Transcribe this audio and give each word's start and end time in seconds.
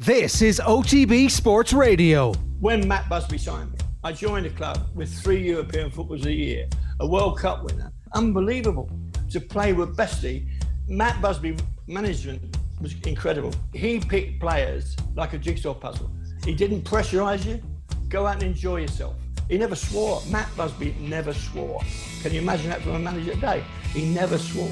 This 0.00 0.42
is 0.42 0.60
OTB 0.64 1.28
Sports 1.28 1.72
Radio. 1.72 2.32
When 2.60 2.86
Matt 2.86 3.08
Busby 3.08 3.36
signed 3.36 3.72
me, 3.72 3.78
I 4.04 4.12
joined 4.12 4.46
a 4.46 4.50
club 4.50 4.86
with 4.94 5.12
three 5.12 5.42
European 5.42 5.90
footballers 5.90 6.24
a 6.24 6.32
year, 6.32 6.68
a 7.00 7.06
World 7.08 7.36
Cup 7.40 7.64
winner. 7.64 7.90
Unbelievable 8.14 8.88
to 9.28 9.40
play 9.40 9.72
with 9.72 9.96
Busby. 9.96 10.46
Matt 10.86 11.20
Busby 11.20 11.56
management 11.88 12.56
was 12.80 12.94
incredible. 13.08 13.52
He 13.74 13.98
picked 13.98 14.38
players 14.40 14.96
like 15.16 15.32
a 15.32 15.38
jigsaw 15.38 15.74
puzzle. 15.74 16.12
He 16.44 16.54
didn't 16.54 16.82
pressurise 16.82 17.44
you. 17.44 17.60
Go 18.08 18.24
out 18.24 18.34
and 18.34 18.44
enjoy 18.44 18.82
yourself. 18.82 19.16
He 19.48 19.56
never 19.58 19.74
swore. 19.74 20.22
Matt 20.30 20.48
Busby 20.56 20.94
never 21.00 21.32
swore. 21.32 21.80
Can 22.22 22.32
you 22.32 22.40
imagine 22.40 22.68
that 22.70 22.82
from 22.82 22.96
a 22.96 22.98
manager 22.98 23.32
today? 23.34 23.64
He 23.92 24.04
never 24.12 24.36
swore. 24.38 24.70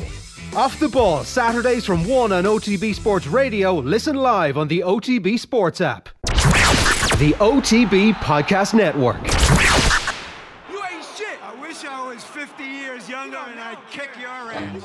Off 0.54 0.78
the 0.78 0.88
ball, 0.88 1.24
Saturdays 1.24 1.84
from 1.84 2.06
1 2.06 2.32
on 2.32 2.44
OTB 2.44 2.94
Sports 2.94 3.26
Radio. 3.26 3.74
Listen 3.74 4.16
live 4.16 4.56
on 4.58 4.68
the 4.68 4.80
OTB 4.80 5.38
Sports 5.38 5.80
app. 5.80 6.08
The 7.18 7.34
OTB 7.38 8.12
Podcast 8.14 8.74
Network. 8.74 9.16
You 10.70 10.82
ain't 10.84 11.04
shit. 11.16 11.38
I 11.42 11.54
wish 11.60 11.84
I 11.84 12.06
was 12.12 12.22
50 12.22 12.62
years 12.62 13.08
younger 13.08 13.38
and 13.38 13.58
I'd 13.58 13.78
kick 13.90 14.10
your 14.20 14.52
ass. 14.52 14.84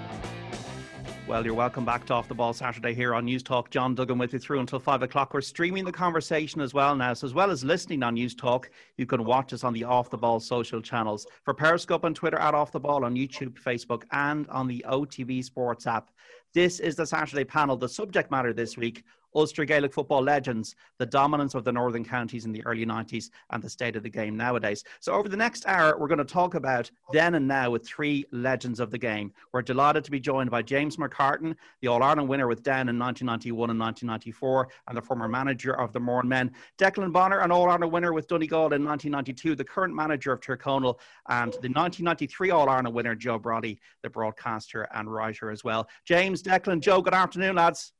Well, 1.31 1.45
you're 1.45 1.53
welcome 1.53 1.85
back 1.85 2.05
to 2.07 2.13
Off 2.13 2.27
the 2.27 2.35
Ball 2.35 2.51
Saturday 2.51 2.93
here 2.93 3.15
on 3.15 3.25
Newstalk. 3.25 3.69
John 3.69 3.95
Duggan 3.95 4.17
with 4.17 4.33
you 4.33 4.39
through 4.39 4.59
until 4.59 4.79
five 4.79 5.01
o'clock. 5.01 5.33
We're 5.33 5.39
streaming 5.39 5.85
the 5.85 5.91
conversation 5.93 6.59
as 6.59 6.73
well 6.73 6.93
now. 6.93 7.13
So, 7.13 7.25
as 7.25 7.33
well 7.33 7.51
as 7.51 7.63
listening 7.63 8.03
on 8.03 8.17
Newstalk, 8.17 8.65
you 8.97 9.05
can 9.05 9.23
watch 9.23 9.53
us 9.53 9.63
on 9.63 9.71
the 9.71 9.85
Off 9.85 10.09
the 10.09 10.17
Ball 10.17 10.41
social 10.41 10.81
channels 10.81 11.25
for 11.45 11.53
Periscope 11.53 12.03
on 12.03 12.13
Twitter 12.13 12.37
at 12.37 12.53
Off 12.53 12.73
the 12.73 12.81
Ball 12.81 13.05
on 13.05 13.15
YouTube, 13.15 13.53
Facebook, 13.53 14.03
and 14.11 14.45
on 14.49 14.67
the 14.67 14.83
OTB 14.89 15.41
Sports 15.41 15.87
app. 15.87 16.09
This 16.53 16.81
is 16.81 16.97
the 16.97 17.05
Saturday 17.05 17.45
panel. 17.45 17.77
The 17.77 17.87
subject 17.87 18.29
matter 18.29 18.51
this 18.51 18.75
week 18.75 19.05
Ulster 19.35 19.65
Gaelic 19.65 19.93
football 19.93 20.21
legends, 20.21 20.75
the 20.97 21.05
dominance 21.05 21.55
of 21.55 21.63
the 21.63 21.71
northern 21.71 22.03
counties 22.03 22.45
in 22.45 22.51
the 22.51 22.65
early 22.65 22.85
90s, 22.85 23.29
and 23.51 23.63
the 23.63 23.69
state 23.69 23.95
of 23.95 24.03
the 24.03 24.09
game 24.09 24.35
nowadays. 24.35 24.83
So, 24.99 25.13
over 25.13 25.29
the 25.29 25.37
next 25.37 25.65
hour, 25.67 25.97
we're 25.97 26.07
going 26.07 26.17
to 26.17 26.25
talk 26.25 26.55
about 26.55 26.89
then 27.11 27.35
and 27.35 27.47
now 27.47 27.71
with 27.71 27.85
three 27.85 28.25
legends 28.31 28.79
of 28.79 28.91
the 28.91 28.97
game. 28.97 29.31
We're 29.53 29.61
delighted 29.61 30.03
to 30.05 30.11
be 30.11 30.19
joined 30.19 30.51
by 30.51 30.61
James 30.61 30.97
McCartan, 30.97 31.55
the 31.81 31.87
All 31.87 32.03
Ireland 32.03 32.29
winner 32.29 32.47
with 32.47 32.63
Down 32.63 32.89
in 32.89 32.99
1991 32.99 33.69
and 33.69 33.79
1994, 33.79 34.67
and 34.87 34.97
the 34.97 35.01
former 35.01 35.27
manager 35.27 35.79
of 35.79 35.93
the 35.93 35.99
Mourne 35.99 36.27
Men. 36.27 36.51
Declan 36.77 37.11
Bonner, 37.11 37.39
an 37.39 37.51
All 37.51 37.69
Ireland 37.69 37.91
winner 37.91 38.13
with 38.13 38.27
Donegal 38.27 38.73
in 38.73 38.85
1992, 38.85 39.55
the 39.55 39.63
current 39.63 39.95
manager 39.95 40.31
of 40.31 40.41
Tyrconnell, 40.41 40.99
and 41.29 41.53
the 41.53 41.69
1993 41.69 42.51
All 42.51 42.69
Ireland 42.69 42.93
winner, 42.93 43.15
Joe 43.15 43.39
Brolly, 43.39 43.79
the 44.03 44.09
broadcaster 44.09 44.87
and 44.93 45.11
writer 45.11 45.51
as 45.51 45.63
well. 45.63 45.87
James, 46.05 46.43
Declan, 46.43 46.81
Joe, 46.81 47.01
good 47.01 47.13
afternoon, 47.13 47.55
lads. 47.55 47.93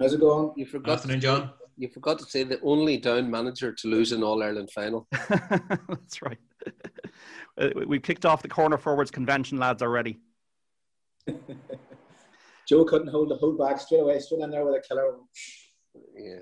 How's 0.00 0.14
it 0.14 0.20
going? 0.20 0.52
You 0.56 0.66
forgot. 0.66 0.94
Afternoon, 0.94 1.20
John. 1.20 1.50
You 1.78 1.88
forgot 1.88 2.18
to 2.20 2.24
say 2.24 2.42
the 2.42 2.60
only 2.62 2.96
down 2.96 3.30
manager 3.30 3.72
to 3.72 3.88
lose 3.88 4.12
an 4.12 4.22
All 4.22 4.42
Ireland 4.42 4.70
final. 4.70 5.06
That's 5.28 6.22
right. 6.22 6.38
We've 7.86 8.02
kicked 8.02 8.24
off 8.24 8.42
the 8.42 8.48
corner 8.48 8.78
forwards 8.78 9.10
convention, 9.10 9.58
lads, 9.58 9.82
already. 9.82 10.18
Joe 12.68 12.84
couldn't 12.84 13.08
hold 13.08 13.30
the 13.30 13.36
hold 13.36 13.58
back 13.58 13.78
straight 13.80 14.00
away, 14.00 14.18
straight 14.18 14.40
in 14.40 14.50
there 14.50 14.64
with 14.64 14.74
a 14.74 14.82
killer. 14.86 15.16
Yeah. 16.14 16.40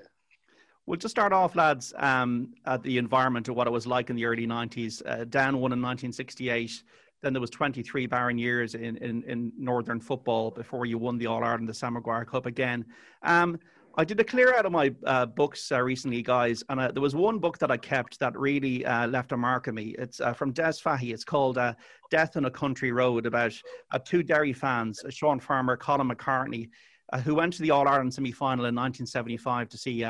We'll 0.85 0.97
just 0.97 1.13
start 1.13 1.33
off, 1.33 1.55
lads, 1.55 1.93
um, 1.97 2.53
at 2.65 2.83
the 2.83 2.97
environment 2.97 3.49
of 3.49 3.55
what 3.55 3.67
it 3.67 3.71
was 3.71 3.87
like 3.87 4.09
in 4.09 4.15
the 4.15 4.25
early 4.25 4.45
90s. 4.45 5.01
Uh, 5.05 5.25
Down 5.25 5.53
won 5.59 5.71
in 5.71 5.81
1968. 5.81 6.83
Then 7.25 7.33
there 7.33 7.41
was 7.41 7.49
23 7.49 8.05
barren 8.05 8.37
years 8.37 8.75
in, 8.75 8.97
in, 8.97 9.23
in 9.23 9.51
Northern 9.57 9.99
football 9.99 10.51
before 10.51 10.85
you 10.85 10.99
won 10.99 11.17
the 11.17 11.25
All 11.25 11.43
Ireland, 11.43 11.67
the 11.67 11.73
Sam 11.73 11.93
Maguire 11.93 12.23
Cup 12.23 12.45
again. 12.45 12.85
Um, 13.23 13.57
I 13.97 14.03
did 14.03 14.19
a 14.19 14.23
clear 14.23 14.53
out 14.53 14.67
of 14.67 14.71
my 14.71 14.93
uh, 15.07 15.25
books 15.25 15.71
uh, 15.71 15.81
recently, 15.81 16.21
guys, 16.21 16.63
and 16.69 16.79
uh, 16.79 16.91
there 16.91 17.01
was 17.01 17.15
one 17.15 17.39
book 17.39 17.57
that 17.57 17.71
I 17.71 17.77
kept 17.77 18.19
that 18.19 18.37
really 18.37 18.85
uh, 18.85 19.07
left 19.07 19.31
a 19.31 19.37
mark 19.37 19.67
on 19.67 19.73
me. 19.73 19.95
It's 19.97 20.21
uh, 20.21 20.33
from 20.33 20.51
Des 20.51 20.73
Fahy. 20.73 21.13
It's 21.13 21.23
called 21.23 21.57
uh, 21.57 21.73
Death 22.11 22.37
on 22.37 22.45
a 22.45 22.51
Country 22.51 22.91
Road 22.91 23.25
about 23.25 23.59
two 24.03 24.21
Derry 24.21 24.53
fans, 24.53 25.03
Sean 25.09 25.39
Farmer, 25.39 25.75
Colin 25.77 26.07
McCartney, 26.07 26.69
who 27.23 27.33
went 27.33 27.53
to 27.53 27.63
the 27.63 27.71
All 27.71 27.87
Ireland 27.87 28.13
semi 28.13 28.31
final 28.31 28.65
in 28.65 28.75
1975 28.75 29.69
to 29.69 29.77
see 29.79 30.05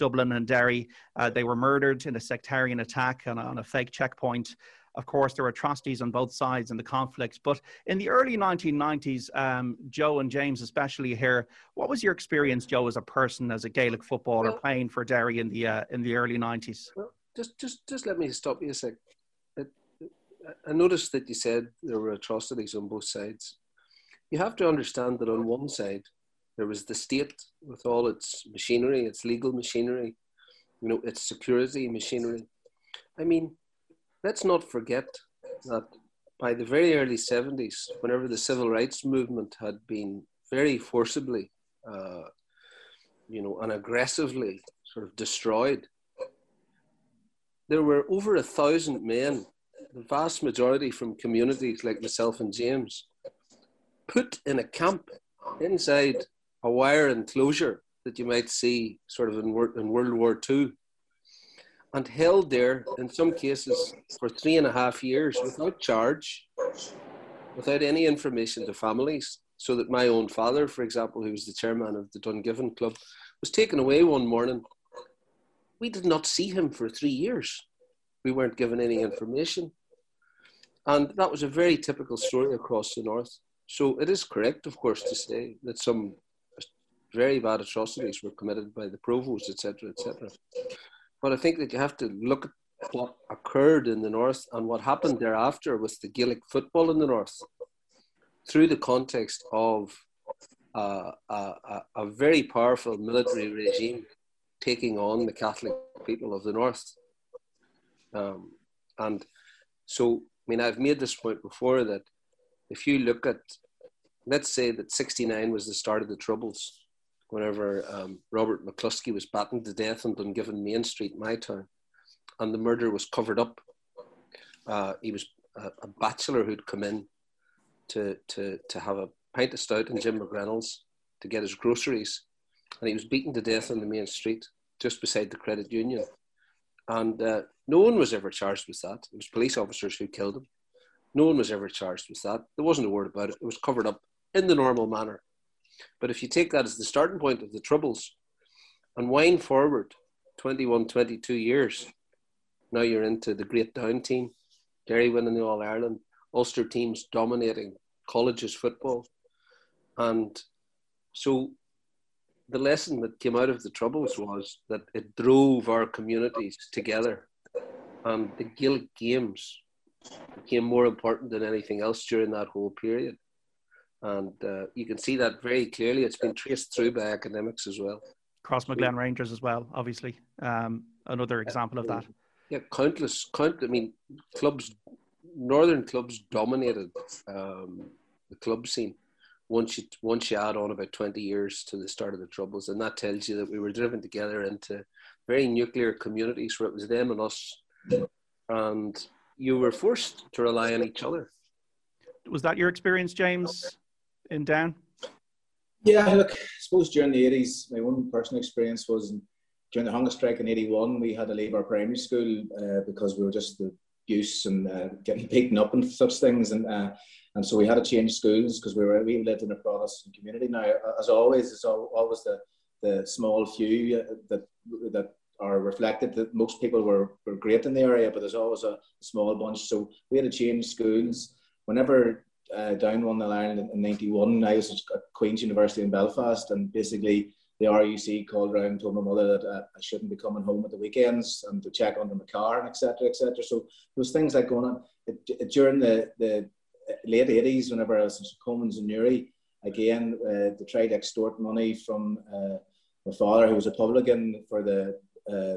Dublin 0.00 0.32
and 0.32 0.48
Derry. 0.48 0.88
they 1.32 1.44
were 1.44 1.54
murdered 1.54 2.06
in 2.06 2.16
a 2.16 2.20
sectarian 2.20 2.80
attack 2.80 3.22
on 3.28 3.38
on 3.38 3.58
a 3.58 3.64
fake 3.64 3.92
checkpoint. 3.92 4.56
Of 4.96 5.04
course, 5.06 5.34
there 5.34 5.42
were 5.42 5.50
atrocities 5.50 6.00
on 6.00 6.10
both 6.10 6.32
sides 6.32 6.70
in 6.70 6.76
the 6.76 6.82
conflict. 6.82 7.40
But 7.42 7.60
in 7.86 7.98
the 7.98 8.08
early 8.08 8.36
1990s, 8.36 9.28
um, 9.34 9.76
Joe 9.90 10.20
and 10.20 10.30
James, 10.30 10.62
especially 10.62 11.14
here, 11.14 11.48
what 11.74 11.90
was 11.90 12.02
your 12.02 12.12
experience, 12.12 12.64
Joe, 12.64 12.86
as 12.86 12.96
a 12.96 13.02
person, 13.02 13.50
as 13.50 13.64
a 13.64 13.68
Gaelic 13.68 14.02
footballer, 14.02 14.50
well, 14.50 14.58
playing 14.58 14.88
for 14.88 15.04
Derry 15.04 15.38
in 15.38 15.50
the 15.50 15.66
uh, 15.66 15.84
in 15.90 16.02
the 16.02 16.16
early 16.16 16.38
90s? 16.38 16.88
Well, 16.96 17.12
just 17.36 17.58
just 17.58 17.86
just 17.86 18.06
let 18.06 18.18
me 18.18 18.30
stop 18.30 18.62
you 18.62 18.70
a 18.70 18.74
sec. 18.74 18.94
I 20.66 20.72
noticed 20.72 21.12
that 21.12 21.28
you 21.28 21.34
said 21.34 21.68
there 21.82 21.98
were 21.98 22.12
atrocities 22.12 22.74
on 22.74 22.88
both 22.88 23.04
sides. 23.04 23.56
You 24.30 24.38
have 24.38 24.56
to 24.56 24.68
understand 24.68 25.18
that 25.18 25.28
on 25.28 25.46
one 25.46 25.68
side 25.68 26.04
there 26.56 26.66
was 26.66 26.84
the 26.84 26.94
state 26.94 27.34
with 27.66 27.84
all 27.84 28.06
its 28.06 28.44
machinery, 28.50 29.04
its 29.04 29.24
legal 29.24 29.52
machinery, 29.52 30.14
you 30.80 30.88
know, 30.88 31.00
its 31.04 31.22
security 31.22 31.88
machinery. 31.88 32.46
I 33.18 33.24
mean, 33.24 33.56
let's 34.26 34.44
not 34.44 34.68
forget 34.74 35.08
that 35.70 35.86
by 36.44 36.52
the 36.52 36.64
very 36.74 36.90
early 36.98 37.20
70s, 37.32 37.76
whenever 38.00 38.26
the 38.26 38.44
civil 38.48 38.68
rights 38.68 39.04
movement 39.04 39.54
had 39.60 39.76
been 39.86 40.12
very 40.50 40.78
forcibly, 40.78 41.44
uh, 41.90 42.24
you 43.28 43.40
know, 43.40 43.54
and 43.60 43.70
aggressively 43.70 44.54
sort 44.92 45.04
of 45.06 45.14
destroyed, 45.14 45.82
there 47.68 47.84
were 47.88 48.04
over 48.16 48.32
a 48.36 48.50
thousand 48.58 48.98
men, 49.16 49.46
the 49.94 50.04
vast 50.16 50.42
majority 50.42 50.90
from 50.90 51.22
communities 51.24 51.84
like 51.84 52.02
myself 52.02 52.40
and 52.40 52.52
James, 52.52 52.92
put 54.08 54.40
in 54.44 54.58
a 54.58 54.70
camp 54.80 55.02
inside 55.60 56.18
a 56.64 56.70
wire 56.80 57.08
enclosure 57.08 57.76
that 58.04 58.18
you 58.18 58.24
might 58.24 58.50
see 58.50 58.98
sort 59.06 59.28
of 59.30 59.36
in, 59.38 59.48
in 59.80 59.88
World 59.94 60.14
War 60.14 60.32
II 60.50 60.72
and 61.96 62.06
held 62.06 62.50
there 62.50 62.84
in 62.98 63.08
some 63.08 63.32
cases 63.32 63.94
for 64.20 64.28
three 64.28 64.58
and 64.58 64.66
a 64.66 64.72
half 64.72 65.02
years 65.02 65.34
without 65.42 65.80
charge, 65.80 66.46
without 67.56 67.82
any 67.82 68.04
information 68.04 68.66
to 68.66 68.74
families. 68.74 69.38
So 69.56 69.74
that 69.76 69.90
my 69.90 70.08
own 70.08 70.28
father, 70.28 70.68
for 70.68 70.82
example, 70.82 71.22
who 71.22 71.30
was 71.30 71.46
the 71.46 71.54
chairman 71.54 71.96
of 71.96 72.12
the 72.12 72.20
Dungiven 72.20 72.76
Club, 72.76 72.94
was 73.40 73.50
taken 73.50 73.78
away 73.78 74.04
one 74.04 74.26
morning. 74.26 74.62
We 75.80 75.88
did 75.88 76.04
not 76.04 76.26
see 76.26 76.50
him 76.50 76.68
for 76.68 76.90
three 76.90 77.16
years. 77.26 77.66
We 78.22 78.32
weren't 78.32 78.58
given 78.58 78.78
any 78.78 79.00
information. 79.00 79.72
And 80.84 81.14
that 81.16 81.30
was 81.30 81.42
a 81.42 81.48
very 81.48 81.78
typical 81.78 82.18
story 82.18 82.54
across 82.54 82.94
the 82.94 83.04
north. 83.04 83.32
So 83.66 83.98
it 83.98 84.10
is 84.10 84.22
correct, 84.22 84.66
of 84.66 84.76
course, 84.76 85.02
to 85.04 85.14
say 85.14 85.56
that 85.62 85.78
some 85.78 86.14
very 87.14 87.38
bad 87.38 87.62
atrocities 87.62 88.22
were 88.22 88.32
committed 88.32 88.74
by 88.74 88.88
the 88.88 88.98
Provos, 88.98 89.48
etc., 89.48 89.88
etc. 89.88 90.28
But 91.22 91.32
I 91.32 91.36
think 91.36 91.58
that 91.58 91.72
you 91.72 91.78
have 91.78 91.96
to 91.98 92.06
look 92.06 92.44
at 92.44 92.50
what 92.92 93.14
occurred 93.30 93.88
in 93.88 94.02
the 94.02 94.10
north 94.10 94.44
and 94.52 94.66
what 94.66 94.80
happened 94.80 95.18
thereafter 95.18 95.76
with 95.76 95.98
the 96.00 96.08
Gaelic 96.08 96.40
football 96.48 96.90
in 96.90 96.98
the 96.98 97.06
north 97.06 97.34
through 98.48 98.68
the 98.68 98.76
context 98.76 99.44
of 99.52 99.92
uh, 100.74 101.10
a, 101.30 101.82
a, 101.96 102.06
very 102.06 102.42
powerful 102.42 102.98
military 102.98 103.48
regime 103.48 104.04
taking 104.60 104.98
on 104.98 105.24
the 105.24 105.32
Catholic 105.32 105.72
people 106.04 106.34
of 106.34 106.44
the 106.44 106.52
north. 106.52 106.84
Um, 108.12 108.52
and 108.98 109.24
so, 109.86 110.16
I 110.16 110.44
mean, 110.48 110.60
I've 110.60 110.78
made 110.78 111.00
this 111.00 111.14
point 111.14 111.40
before 111.40 111.82
that 111.84 112.02
if 112.68 112.86
you 112.86 112.98
look 112.98 113.24
at, 113.24 113.40
let's 114.26 114.52
say 114.52 114.70
that 114.72 114.92
69 114.92 115.50
was 115.50 115.66
the 115.66 115.74
start 115.74 116.02
of 116.02 116.08
the 116.08 116.16
Troubles, 116.16 116.85
whenever 117.30 117.84
um, 117.90 118.18
Robert 118.30 118.64
McCluskey 118.64 119.12
was 119.12 119.26
battened 119.26 119.64
to 119.64 119.74
death 119.74 120.04
on 120.04 120.14
Dungiven 120.14 120.62
Main 120.62 120.84
Street, 120.84 121.18
my 121.18 121.36
town, 121.36 121.66
and 122.40 122.52
the 122.52 122.58
murder 122.58 122.90
was 122.90 123.06
covered 123.06 123.38
up. 123.38 123.60
Uh, 124.66 124.94
he 125.02 125.12
was 125.12 125.26
a, 125.56 125.68
a, 125.82 125.86
bachelor 126.00 126.44
who'd 126.44 126.66
come 126.66 126.82
in 126.82 127.06
to, 127.88 128.16
to, 128.28 128.58
to 128.68 128.80
have 128.80 128.98
a 128.98 129.08
pint 129.34 129.54
of 129.54 129.60
stout 129.60 129.90
in 129.90 130.00
Jim 130.00 130.18
McReynolds, 130.18 130.78
to 131.20 131.28
get 131.28 131.42
his 131.42 131.54
groceries, 131.54 132.22
and 132.80 132.88
he 132.88 132.94
was 132.94 133.04
beaten 133.04 133.32
to 133.32 133.40
death 133.40 133.70
on 133.70 133.80
the 133.80 133.86
main 133.86 134.06
street 134.06 134.46
just 134.80 135.00
beside 135.00 135.30
the 135.30 135.36
credit 135.36 135.72
union. 135.72 136.04
And 136.88 137.20
uh, 137.22 137.42
no 137.66 137.80
one 137.80 137.98
was 137.98 138.12
ever 138.12 138.30
charged 138.30 138.66
with 138.68 138.80
that. 138.82 139.06
It 139.12 139.16
was 139.16 139.28
police 139.28 139.56
officers 139.56 139.96
who 139.96 140.06
killed 140.06 140.36
him. 140.36 140.46
No 141.14 141.26
one 141.26 141.38
was 141.38 141.50
ever 141.50 141.68
charged 141.68 142.06
with 142.08 142.20
that. 142.22 142.44
There 142.56 142.64
wasn't 142.64 142.86
a 142.86 142.90
word 142.90 143.06
about 143.06 143.30
it. 143.30 143.36
It 143.40 143.44
was 143.44 143.58
covered 143.58 143.86
up 143.86 144.00
in 144.34 144.46
the 144.46 144.54
normal 144.54 144.86
manner. 144.86 145.22
But 146.00 146.10
if 146.10 146.22
you 146.22 146.28
take 146.28 146.52
that 146.52 146.64
as 146.64 146.76
the 146.76 146.84
starting 146.84 147.18
point 147.18 147.42
of 147.42 147.52
the 147.52 147.60
troubles 147.60 148.12
and 148.96 149.10
wind 149.10 149.42
forward 149.42 149.94
21, 150.38 150.86
22 150.88 151.34
years, 151.34 151.86
now 152.72 152.80
you're 152.82 153.04
into 153.04 153.34
the 153.34 153.44
Great 153.44 153.74
Down 153.74 154.00
team, 154.00 154.30
Derry 154.86 155.08
winning 155.08 155.34
the 155.34 155.42
All 155.42 155.62
Ireland, 155.62 156.00
Ulster 156.34 156.64
teams 156.64 157.04
dominating 157.10 157.74
colleges 158.08 158.54
football. 158.54 159.06
And 159.96 160.40
so 161.12 161.50
the 162.48 162.58
lesson 162.58 163.00
that 163.00 163.18
came 163.18 163.36
out 163.36 163.50
of 163.50 163.62
the 163.62 163.70
Troubles 163.70 164.18
was 164.18 164.58
that 164.68 164.82
it 164.94 165.16
drove 165.16 165.68
our 165.68 165.86
communities 165.86 166.56
together. 166.72 167.28
And 168.04 168.30
the 168.38 168.44
Gaelic 168.44 168.94
Games 168.94 169.60
became 170.34 170.64
more 170.64 170.86
important 170.86 171.30
than 171.30 171.42
anything 171.42 171.80
else 171.80 172.06
during 172.06 172.30
that 172.32 172.48
whole 172.48 172.70
period. 172.70 173.16
And 174.02 174.32
uh, 174.44 174.66
you 174.74 174.86
can 174.86 174.98
see 174.98 175.16
that 175.16 175.42
very 175.42 175.66
clearly. 175.66 176.04
It's 176.04 176.18
been 176.18 176.34
traced 176.34 176.74
through 176.74 176.92
by 176.92 177.02
academics 177.02 177.66
as 177.66 177.80
well. 177.80 178.00
Crossmaglen 178.44 178.94
Rangers 178.94 179.32
as 179.32 179.42
well, 179.42 179.66
obviously. 179.74 180.18
Um, 180.40 180.84
another 181.06 181.40
example 181.40 181.78
of 181.78 181.86
that. 181.88 182.04
Yeah, 182.50 182.60
countless, 182.72 183.28
count. 183.34 183.56
I 183.62 183.66
mean, 183.66 183.92
clubs, 184.36 184.76
northern 185.36 185.84
clubs 185.84 186.20
dominated 186.30 186.90
um, 187.26 187.90
the 188.30 188.36
club 188.36 188.68
scene 188.68 188.94
once 189.48 189.78
you 189.78 189.84
once 190.02 190.30
you 190.30 190.36
add 190.36 190.56
on 190.56 190.70
about 190.70 190.92
20 190.92 191.20
years 191.20 191.64
to 191.64 191.76
the 191.76 191.88
start 191.88 192.14
of 192.14 192.20
the 192.20 192.26
troubles 192.26 192.68
and 192.68 192.80
that 192.80 192.96
tells 192.96 193.28
you 193.28 193.36
that 193.36 193.50
we 193.50 193.58
were 193.58 193.70
driven 193.70 194.00
together 194.00 194.42
into 194.42 194.84
very 195.28 195.46
nuclear 195.46 195.92
communities 195.92 196.58
where 196.58 196.68
it 196.68 196.74
was 196.74 196.88
them 196.88 197.10
and 197.10 197.20
us 197.20 197.62
and 198.48 199.06
you 199.36 199.58
were 199.58 199.72
forced 199.72 200.24
to 200.32 200.42
rely 200.42 200.74
on 200.74 200.82
each 200.82 201.02
other 201.02 201.30
was 202.28 202.42
that 202.42 202.56
your 202.56 202.68
experience 202.68 203.12
james 203.12 203.78
in 204.30 204.44
down 204.44 204.74
yeah 205.82 206.06
look 206.14 206.32
i 206.32 206.58
suppose 206.60 206.90
during 206.90 207.12
the 207.12 207.24
80s 207.24 207.70
my 207.70 207.80
own 207.80 208.10
personal 208.10 208.40
experience 208.40 208.88
was 208.88 209.14
during 209.72 209.86
the 209.86 209.92
hunger 209.92 210.10
strike 210.10 210.40
in 210.40 210.48
81 210.48 211.00
we 211.00 211.14
had 211.14 211.28
to 211.28 211.34
leave 211.34 211.54
our 211.54 211.62
primary 211.62 211.98
school 211.98 212.44
uh, 212.58 212.80
because 212.86 213.16
we 213.16 213.24
were 213.24 213.32
just 213.32 213.58
the 213.58 213.72
use 214.06 214.46
and 214.46 214.68
uh, 214.68 214.88
getting 215.04 215.26
beaten 215.26 215.58
up 215.58 215.74
and 215.74 215.84
such 215.84 216.14
things 216.14 216.52
and 216.52 216.66
uh, 216.66 216.90
and 217.36 217.44
so 217.44 217.56
we 217.58 217.66
had 217.66 217.74
to 217.74 217.82
change 217.82 218.14
schools 218.14 218.58
because 218.58 218.74
we 218.74 218.84
were 218.84 219.02
we 219.04 219.22
lived 219.22 219.42
in 219.42 219.52
a 219.52 219.56
Protestant 219.56 220.16
community. 220.16 220.48
Now, 220.48 220.64
as 220.98 221.10
always, 221.10 221.52
it's 221.52 221.64
always 221.64 222.24
the 222.24 222.38
the 222.82 223.06
small 223.06 223.44
few 223.44 224.00
uh, 224.00 224.14
that 224.30 224.48
that 224.92 225.14
are 225.38 225.60
reflected 225.60 226.14
that 226.14 226.34
most 226.34 226.62
people 226.62 226.82
were, 226.82 227.12
were 227.26 227.36
great 227.36 227.66
in 227.66 227.74
the 227.74 227.82
area, 227.82 228.10
but 228.10 228.20
there's 228.20 228.34
always 228.34 228.64
a 228.64 228.78
small 229.00 229.34
bunch. 229.34 229.64
So 229.64 229.90
we 230.10 230.16
had 230.16 230.30
to 230.30 230.36
change 230.36 230.64
schools. 230.64 231.34
Whenever 231.66 232.24
uh, 232.54 232.74
down 232.74 233.04
won 233.04 233.18
the 233.18 233.26
line 233.26 233.50
in, 233.50 233.70
in 233.72 233.80
91, 233.80 234.44
I 234.44 234.56
was 234.56 234.84
at 234.94 235.00
Queen's 235.14 235.42
University 235.42 235.82
in 235.82 235.90
Belfast, 235.90 236.50
and 236.50 236.72
basically 236.72 237.30
the 237.58 237.66
RUC 237.66 238.28
called 238.28 238.52
around 238.52 238.66
and 238.66 238.80
told 238.80 238.94
my 238.94 239.00
mother 239.00 239.26
that 239.26 239.46
uh, 239.46 239.60
I 239.60 239.80
shouldn't 239.80 240.10
be 240.10 240.16
coming 240.16 240.42
home 240.42 240.64
at 240.64 240.70
the 240.70 240.76
weekends 240.76 241.44
and 241.50 241.62
to 241.62 241.70
check 241.70 241.96
under 242.00 242.14
my 242.14 242.24
car 242.30 242.60
and 242.60 242.68
etc. 242.68 243.08
etc. 243.08 243.42
So 243.42 243.66
was 243.96 244.12
things 244.12 244.34
like 244.34 244.48
going 244.48 244.66
on 244.66 244.82
it, 245.06 245.50
during 245.50 245.78
the, 245.78 246.10
the 246.18 246.50
late 247.04 247.28
80s, 247.28 247.70
whenever 247.70 247.98
I 247.98 248.04
was 248.04 248.20
in 248.20 248.26
Commons 248.44 248.78
and 248.78 248.86
Newry, 248.86 249.32
again, 249.64 250.18
uh, 250.24 250.56
they 250.58 250.64
tried 250.68 250.88
to 250.88 250.94
extort 250.94 251.40
money 251.40 251.74
from 251.74 252.18
uh, 252.32 252.58
my 253.04 253.12
father, 253.18 253.48
who 253.48 253.54
was 253.54 253.66
a 253.66 253.72
publican, 253.72 254.44
for 254.48 254.62
the 254.62 254.98
uh, 255.32 255.56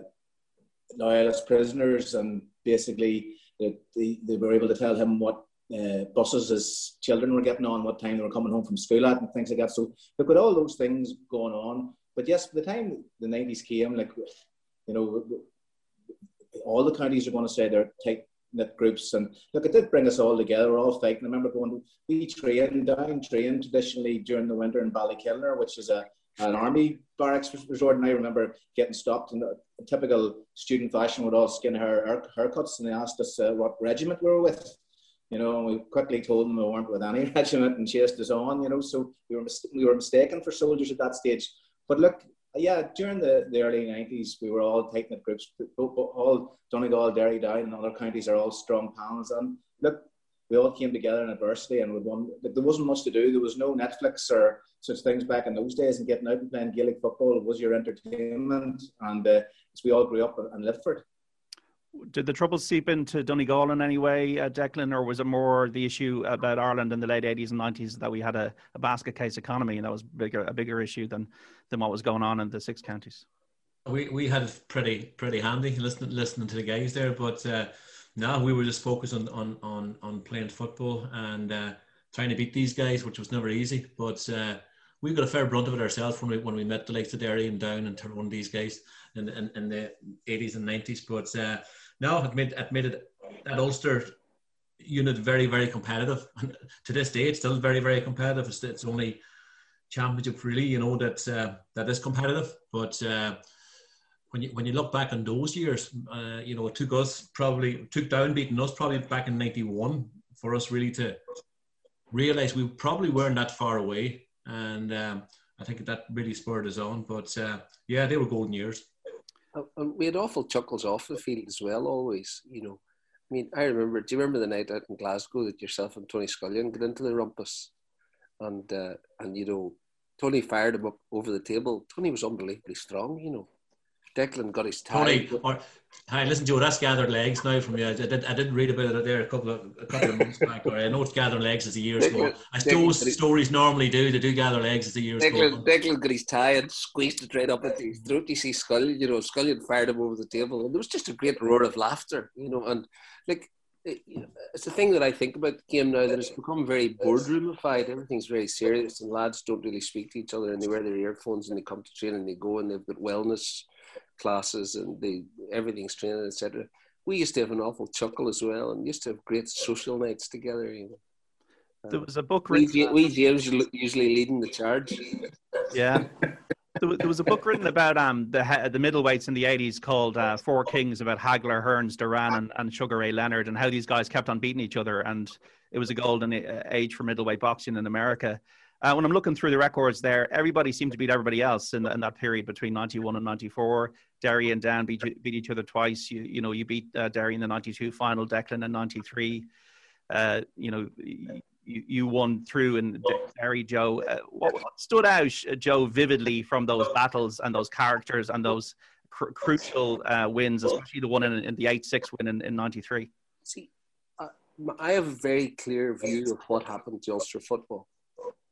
loyalist 0.98 1.48
prisoners. 1.48 2.14
And 2.14 2.44
basically, 2.64 3.34
they, 3.60 3.78
they 3.96 4.38
were 4.38 4.54
able 4.54 4.68
to 4.68 4.76
tell 4.76 4.96
him 4.96 5.20
what 5.20 5.44
uh, 5.78 6.06
buses 6.16 6.52
as 6.52 6.98
children 7.02 7.34
were 7.34 7.42
getting 7.42 7.66
on, 7.66 7.84
what 7.84 8.00
time 8.00 8.18
they 8.18 8.24
were 8.24 8.32
coming 8.32 8.52
home 8.52 8.66
from 8.66 8.78
school 8.78 9.06
at, 9.06 9.20
and 9.20 9.32
things 9.34 9.50
like 9.50 9.60
that. 9.60 9.72
So 9.72 9.94
look 10.18 10.30
at 10.30 10.38
all 10.38 10.56
those 10.56 10.76
things 10.76 11.14
going 11.30 11.54
on. 11.54 11.94
But 12.16 12.28
yes, 12.28 12.48
by 12.48 12.62
the 12.62 12.66
time 12.66 13.04
the 13.20 13.28
90s 13.28 13.64
came, 13.64 13.96
like, 13.96 14.12
you 14.88 14.94
know, 14.94 15.24
all 16.66 16.84
the 16.84 16.96
counties 16.96 17.28
are 17.28 17.32
going 17.32 17.48
to 17.48 17.54
say 17.54 17.70
they're 17.70 17.92
take, 18.04 18.26
knit 18.54 18.76
groups. 18.78 19.14
And 19.14 19.36
look, 19.54 19.66
it 19.66 19.72
did 19.72 19.92
bring 19.92 20.08
us 20.08 20.20
all 20.20 20.38
together. 20.38 20.72
We're 20.72 20.80
all 20.80 21.00
fighting. 21.00 21.24
I 21.24 21.26
remember 21.26 21.52
going 21.52 21.72
to, 21.72 21.84
we 22.08 22.26
trained 22.26 22.88
down, 22.88 23.22
trained 23.22 23.64
traditionally 23.64 24.20
during 24.20 24.48
the 24.48 24.56
winter 24.56 24.82
in 24.82 24.92
Ballykinler, 24.92 25.58
which 25.60 25.78
is 25.78 25.90
a, 25.90 26.06
an 26.40 26.56
army 26.56 27.00
barracks 27.18 27.56
resort. 27.70 27.98
And 27.98 28.06
I 28.06 28.12
remember 28.12 28.56
getting 28.76 28.94
stopped 28.94 29.34
in 29.34 29.44
typical 29.88 30.46
student 30.56 30.92
fashion 30.92 31.26
with 31.26 31.34
all 31.34 31.48
skin 31.48 31.76
hair 31.76 32.24
haircuts. 32.38 32.80
And 32.80 32.88
they 32.88 32.94
asked 32.94 33.20
us 33.20 33.40
uh, 33.40 33.52
what 33.52 33.76
regiment 33.82 34.24
we 34.24 34.30
were 34.30 34.42
with. 34.42 34.79
You 35.30 35.38
know, 35.38 35.58
and 35.58 35.66
we 35.66 35.80
quickly 35.92 36.22
told 36.22 36.48
them 36.48 36.58
we 36.58 36.64
weren't 36.64 36.90
with 36.90 37.04
any 37.04 37.26
regiment 37.36 37.78
and 37.78 37.88
chased 37.88 38.20
us 38.20 38.32
on, 38.32 38.64
you 38.64 38.70
know. 38.70 38.82
So 38.82 39.14
we 39.30 39.36
were, 39.36 39.44
mis- 39.44 39.66
we 39.74 39.86
were 39.86 39.96
mistaken 39.96 40.42
for 40.42 40.52
soldiers 40.52 40.92
at 40.92 40.98
that 40.98 41.16
stage. 41.16 41.48
But 41.88 42.00
look, 42.00 42.24
yeah, 42.56 42.88
during 42.96 43.20
the, 43.20 43.48
the 43.52 43.62
early 43.62 43.86
90s, 43.86 44.42
we 44.42 44.50
were 44.50 44.62
all 44.62 44.90
tight 44.90 45.10
knit 45.12 45.22
groups. 45.22 45.52
All 45.78 46.58
Donegal, 46.72 47.12
Derry, 47.12 47.40
Down, 47.40 47.60
and 47.60 47.76
other 47.76 47.92
counties 47.92 48.28
are 48.28 48.36
all 48.36 48.52
strong 48.52 48.94
panels. 48.98 49.30
And 49.32 49.58
look, 49.82 50.02
we 50.50 50.58
all 50.58 50.72
came 50.72 50.92
together 50.92 51.24
in 51.24 51.30
adversity 51.30 51.82
and 51.82 51.94
we 51.94 52.00
won. 52.00 52.30
There 52.42 52.64
wasn't 52.64 52.88
much 52.88 53.04
to 53.04 53.12
do. 53.12 53.32
There 53.32 53.42
was 53.42 53.58
no 53.58 53.76
Netflix 53.76 54.32
or 54.32 54.62
such 54.82 55.02
things 55.02 55.24
back 55.24 55.46
in 55.46 55.54
those 55.54 55.76
days. 55.76 56.00
And 56.00 56.08
getting 56.08 56.28
out 56.28 56.40
and 56.40 56.50
playing 56.52 56.72
Gaelic 56.72 57.00
football 57.02 57.40
was 57.42 57.60
your 57.60 57.76
entertainment. 57.76 58.82
And 59.02 59.28
uh, 59.28 59.42
we 59.84 59.92
all 59.92 60.06
grew 60.06 60.26
up 60.26 60.40
and 60.40 60.66
lived 60.66 60.82
for 60.84 60.94
it 60.94 61.04
did 62.12 62.26
the 62.26 62.34
troubles 62.34 62.66
seep 62.66 62.90
into 62.90 63.24
Donegal 63.24 63.72
in 63.72 63.82
any 63.82 63.98
way, 63.98 64.40
uh, 64.40 64.50
Declan, 64.50 64.94
or 64.94 65.04
was 65.04 65.20
it 65.20 65.26
more 65.26 65.70
the 65.70 65.86
issue 65.86 66.24
about 66.28 66.60
Ireland 66.60 66.94
in 66.94 67.00
the 67.00 67.08
late 67.08 67.24
80s 67.24 67.52
and 67.52 67.60
90s 67.60 67.98
that 68.00 68.12
we 68.12 68.22
had 68.22 68.36
a, 68.36 68.54
a 68.76 68.80
basket 68.80 69.16
case 69.16 69.38
economy 69.38 69.78
and 69.78 69.86
that 69.86 69.92
was 69.92 70.04
bigger, 70.04 70.44
a 70.46 70.54
bigger 70.54 70.82
issue 70.82 71.08
than, 71.08 71.28
than 71.70 71.80
what 71.80 71.92
was 71.92 72.02
going 72.02 72.24
on 72.24 72.40
in 72.40 72.50
the 72.50 72.60
six 72.60 72.82
counties? 72.82 73.26
We, 73.88 74.10
we 74.10 74.28
had 74.28 74.44
it 74.44 74.62
pretty 74.68 75.06
pretty 75.18 75.40
handy 75.40 75.76
listening 75.78 76.12
listening 76.12 76.48
to 76.50 76.58
the 76.58 76.64
guys 76.64 76.94
there, 76.94 77.12
but 77.12 77.44
uh, 77.46 77.68
no, 78.16 78.38
we 78.40 78.54
were 78.54 78.64
just 78.64 78.84
focused 78.84 79.14
on 79.14 79.28
on 79.30 79.58
on, 79.64 79.96
on 80.04 80.22
playing 80.22 80.50
football 80.50 81.08
and 81.12 81.52
uh, 81.52 81.74
trying 82.14 82.30
to 82.30 82.36
beat 82.36 82.54
these 82.54 82.74
guys, 82.74 83.04
which 83.06 83.18
was 83.18 83.32
never 83.32 83.50
easy. 83.50 83.88
But 83.98 84.28
uh, 84.30 84.58
we 85.02 85.14
got 85.14 85.24
a 85.24 85.28
fair 85.28 85.46
brunt 85.46 85.68
of 85.68 85.74
it 85.74 85.82
ourselves 85.82 86.22
when 86.22 86.30
we 86.30 86.38
when 86.38 86.56
we 86.56 86.64
met 86.64 86.86
the 86.86 86.94
likes 86.94 87.14
of 87.14 87.20
Derry 87.20 87.48
and 87.48 87.60
Down 87.60 87.88
and 87.88 87.98
Tyrone, 87.98 88.30
these 88.30 88.50
guys 88.50 88.82
in, 89.16 89.30
in, 89.30 89.50
in 89.56 89.70
the 89.70 89.94
80s 90.28 90.56
and 90.56 90.68
90s. 90.68 91.02
But 91.08 91.36
uh, 91.40 91.62
no, 92.00 92.24
it 92.24 92.36
made, 92.36 92.54
it 92.54 92.72
made 92.72 92.86
it, 92.86 93.12
that 93.46 93.60
Ulster 93.60 94.06
unit 94.80 95.18
very, 95.18 95.46
very 95.46 95.68
competitive. 95.68 96.28
And 96.38 96.56
to 96.86 96.94
this 96.94 97.12
day, 97.12 97.24
it's 97.24 97.40
still 97.40 97.60
very, 97.60 97.80
very 97.80 98.02
competitive. 98.02 98.48
It's, 98.48 98.64
it's 98.64 98.86
only 98.86 99.22
championship 99.90 100.44
really, 100.44 100.66
you 100.66 100.80
know, 100.80 100.96
that, 100.98 101.28
uh, 101.28 101.56
that 101.76 101.90
is 101.90 102.00
competitive. 102.00 102.54
But 102.72 103.02
uh, 103.04 103.36
when 104.32 104.44
you 104.44 104.50
when 104.54 104.66
you 104.66 104.74
look 104.74 104.92
back 104.92 105.12
on 105.12 105.24
those 105.24 105.56
years, 105.56 105.90
uh, 106.12 106.42
you 106.44 106.56
know, 106.56 106.68
it 106.68 106.76
took 106.76 106.94
us 106.94 107.30
probably 107.34 107.88
took 107.92 108.10
down 108.10 108.34
beating 108.34 108.60
us 108.60 108.74
probably 108.74 109.00
back 109.00 109.28
in 109.28 109.38
'91 109.38 110.06
for 110.36 110.56
us 110.56 110.72
really 110.72 110.92
to 110.92 111.16
realize 112.12 112.56
we 112.56 112.68
probably 112.68 113.10
weren't 113.10 113.36
that 113.36 113.52
far 113.52 113.78
away, 113.78 114.28
and 114.46 114.94
um, 114.94 115.24
I 115.60 115.64
think 115.64 115.86
that 115.86 116.06
really 116.14 116.34
spurred 116.34 116.68
us 116.68 116.78
on. 116.78 117.04
But 117.04 117.36
uh, 117.38 117.60
yeah, 117.88 118.06
they 118.06 118.18
were 118.18 118.26
golden 118.26 118.54
years. 118.54 118.84
And 119.78 119.96
we 119.98 120.06
had 120.06 120.16
awful 120.16 120.46
chuckles 120.46 120.86
off 120.86 121.08
the 121.08 121.18
field 121.18 121.46
as 121.48 121.60
well, 121.62 121.88
always. 121.88 122.42
You 122.50 122.64
know, 122.64 122.80
I 123.32 123.34
mean, 123.34 123.50
I 123.56 123.64
remember. 123.64 124.02
Do 124.02 124.16
you 124.16 124.20
remember 124.20 124.40
the 124.40 124.48
night 124.48 124.72
out 124.72 124.84
in 124.90 124.96
Glasgow 124.96 125.46
that 125.46 125.62
yourself 125.62 125.98
and 125.98 126.08
Tony 126.10 126.28
Scullion 126.28 126.72
got 126.72 126.84
into 126.84 127.04
the 127.04 127.14
rumpus, 127.14 127.72
and 128.40 128.72
uh, 128.72 128.94
and 129.20 129.38
you 129.38 129.46
know, 129.46 129.74
Tony 130.20 130.42
fired 130.42 130.76
him 130.76 130.86
up 130.86 130.98
over 131.12 131.32
the 131.32 131.40
table. 131.40 131.86
Tony 131.94 132.12
was 132.12 132.24
unbelievably 132.24 132.76
strong. 132.76 133.20
You 133.20 133.32
know, 133.32 133.48
Declan 134.16 134.52
got 134.52 134.66
his 134.66 134.82
tie. 134.82 135.26
Tony, 135.26 135.60
hi, 136.10 136.24
listen, 136.24 136.46
Joe, 136.46 136.60
that's 136.60 136.80
gathered 136.80 137.12
legs 137.12 137.44
now 137.44 137.60
from 137.60 137.78
you. 137.78 137.88
I 137.88 137.94
did, 137.94 138.26
I 138.26 138.34
did 138.34 138.52
read 138.52 138.72
about 138.72 138.96
it 138.96 139.06
there 139.06 139.22
a 139.22 139.26
couple 139.28 139.50
of 139.52 139.62
a 139.80 139.86
couple 139.86 140.10
of 140.10 140.18
months 140.18 140.38
back. 140.48 140.66
Or 140.66 140.76
I 140.76 140.88
know 140.88 141.02
it's 141.02 141.12
gathering 141.12 141.44
legs 141.44 141.68
as 141.68 141.76
the 141.76 141.82
years 141.82 142.06
Declan, 142.06 142.32
go. 142.32 142.34
As 142.54 142.64
those 142.64 143.14
stories 143.14 143.52
normally 143.52 143.90
do, 143.90 144.12
they 144.12 144.20
do 144.20 144.34
gather 144.34 144.60
legs 144.60 144.88
as 144.88 144.94
the 144.94 145.02
years 145.02 145.22
Declan, 145.22 145.52
go. 145.52 145.72
Declan 145.72 146.00
got 146.00 146.12
his 146.12 146.26
tie 146.26 146.54
and 146.54 146.72
squeezed 146.72 147.24
it 147.24 147.36
right 147.36 147.50
up 147.50 147.64
at 147.64 147.80
his 147.80 148.00
throat. 148.00 148.28
You 148.28 148.36
see 148.36 148.52
Scullion, 148.52 149.00
you 149.00 149.08
know, 149.08 149.20
Scullion 149.20 149.62
fired 149.62 149.90
him 149.90 150.02
over 150.02 150.16
the 150.16 150.26
table, 150.26 150.66
and 150.66 150.74
there 150.74 150.80
was 150.80 150.88
just 150.88 151.10
a 151.10 151.14
great 151.14 151.42
roar 151.42 151.64
of 151.64 151.78
laughter, 151.78 152.32
you 152.36 152.50
know, 152.50 152.66
and 152.66 152.88
like 153.28 153.50
eh, 153.86 153.96
it's 154.54 154.68
a 154.68 154.72
thing 154.72 154.92
that 154.94 155.04
I 155.04 155.12
think 155.12 155.36
about 155.36 155.58
the 155.58 155.64
game 155.70 155.92
now 155.92 156.08
that 156.08 156.20
it's 156.20 156.32
become 156.32 156.66
very 156.66 156.96
boardroomified. 156.96 157.90
Everything's 157.90 158.28
very 158.28 158.48
serious, 158.48 159.02
and 159.02 159.12
lads 159.12 159.44
don't 159.44 159.64
really 159.64 159.82
speak 159.82 160.12
to 160.12 160.20
each 160.20 160.34
other, 160.34 160.54
and 160.54 160.62
they 160.62 160.68
wear 160.68 160.84
their 160.84 160.98
earphones 160.98 161.50
and 161.50 161.58
they 161.58 161.64
come 161.64 161.84
to 161.84 161.94
train 161.94 162.16
and 162.16 162.28
they 162.28 162.36
go 162.36 162.60
and 162.60 162.72
they've 162.72 162.86
got 162.86 162.98
wellness 162.98 163.64
classes 164.20 164.76
and 164.76 165.00
the 165.02 165.24
everything's 165.52 165.96
training, 165.96 166.26
etc. 166.28 166.66
We 167.06 167.18
used 167.18 167.34
to 167.36 167.42
have 167.42 167.52
an 167.52 167.62
awful 167.62 167.88
chuckle 167.88 168.28
as 168.30 168.42
well, 168.42 168.72
and 168.72 168.86
used 168.86 169.04
to 169.04 169.10
have 169.10 169.26
great 169.26 169.50
social 169.50 169.98
nights 169.98 170.28
together. 170.28 170.72
You 170.74 170.90
know. 170.90 171.90
There 171.90 172.00
was 172.02 172.18
a 172.18 172.24
book 172.24 172.50
We, 172.50 172.68
written. 172.68 172.94
we 172.94 173.10
James 173.10 173.48
usually 173.72 174.16
leading 174.16 174.40
the 174.40 174.50
charge. 174.50 174.94
Yeah. 175.74 176.04
There, 176.80 176.98
there 176.98 177.08
was 177.08 177.20
a 177.20 177.24
book 177.24 177.46
written 177.46 177.68
about 177.68 177.98
um 177.98 178.30
the 178.32 178.70
the 178.72 178.80
middleweights 178.80 179.28
in 179.28 179.34
the 179.34 179.46
eighties 179.46 179.80
called 179.80 180.18
uh, 180.18 180.38
Four 180.38 180.64
Kings 180.66 181.02
about 181.02 181.18
Hagler, 181.20 181.66
Hearns, 181.66 181.98
Duran, 181.98 182.34
and, 182.36 182.52
and 182.58 182.74
Sugar 182.74 182.98
Ray 182.98 183.12
Leonard, 183.12 183.48
and 183.48 183.58
how 183.58 183.70
these 183.70 183.86
guys 183.86 184.08
kept 184.08 184.30
on 184.30 184.40
beating 184.40 184.60
each 184.62 184.78
other, 184.78 185.02
and 185.02 185.30
it 185.72 185.80
was 185.80 185.90
a 185.90 185.94
golden 185.94 186.34
age 186.72 186.96
for 186.96 187.04
middleweight 187.04 187.40
boxing 187.40 187.76
in 187.76 187.86
America. 187.88 188.40
Uh, 188.82 188.94
when 188.94 189.04
I'm 189.04 189.12
looking 189.12 189.36
through 189.36 189.52
the 189.52 189.58
records 189.58 190.00
there, 190.00 190.32
everybody 190.34 190.72
seemed 190.72 190.94
to 190.94 190.98
beat 190.98 191.10
everybody 191.10 191.42
else 191.42 191.74
in, 191.74 191.86
in 191.86 192.00
that 192.00 192.16
period 192.16 192.46
between 192.46 192.74
91 192.74 193.18
and 193.18 193.26
94. 193.26 193.92
Derry 194.22 194.52
and 194.52 194.62
Down 194.62 194.86
beat, 194.86 195.22
beat 195.22 195.34
each 195.34 195.50
other 195.50 195.64
twice. 195.64 196.10
You, 196.10 196.22
you 196.22 196.42
know, 196.42 196.54
you 196.54 196.64
beat 196.64 196.88
uh, 196.96 197.10
Derry 197.10 197.36
in 197.36 197.42
the 197.42 197.48
92 197.48 197.92
final, 197.92 198.26
Declan 198.26 198.64
in 198.64 198.72
93. 198.72 199.44
Uh, 200.10 200.42
you 200.56 200.72
know, 200.72 200.90
you, 200.98 201.42
you 201.66 202.08
won 202.08 202.46
through 202.46 202.78
and 202.78 203.04
Derry, 203.40 203.66
Joe. 203.66 204.02
Uh, 204.02 204.20
what, 204.30 204.54
what 204.54 204.80
stood 204.80 205.06
out, 205.06 205.34
uh, 205.52 205.56
Joe, 205.56 205.86
vividly 205.86 206.42
from 206.42 206.66
those 206.66 206.88
battles 206.94 207.42
and 207.44 207.54
those 207.54 207.68
characters 207.68 208.30
and 208.30 208.44
those 208.44 208.76
cr- 209.10 209.32
crucial 209.32 210.02
uh, 210.06 210.28
wins, 210.30 210.64
especially 210.64 211.02
the 211.02 211.08
one 211.08 211.24
in, 211.24 211.34
in 211.34 211.56
the 211.56 211.68
8 211.68 211.86
6 211.86 212.12
win 212.14 212.30
in, 212.30 212.42
in 212.42 212.56
93? 212.56 213.12
See, 213.44 213.72
I 214.80 214.92
have 214.94 215.08
a 215.08 215.12
very 215.12 215.50
clear 215.50 215.94
view 215.94 216.32
of 216.32 216.40
what 216.48 216.64
happened 216.64 217.04
to 217.04 217.14
Ulster 217.14 217.42
football. 217.42 217.89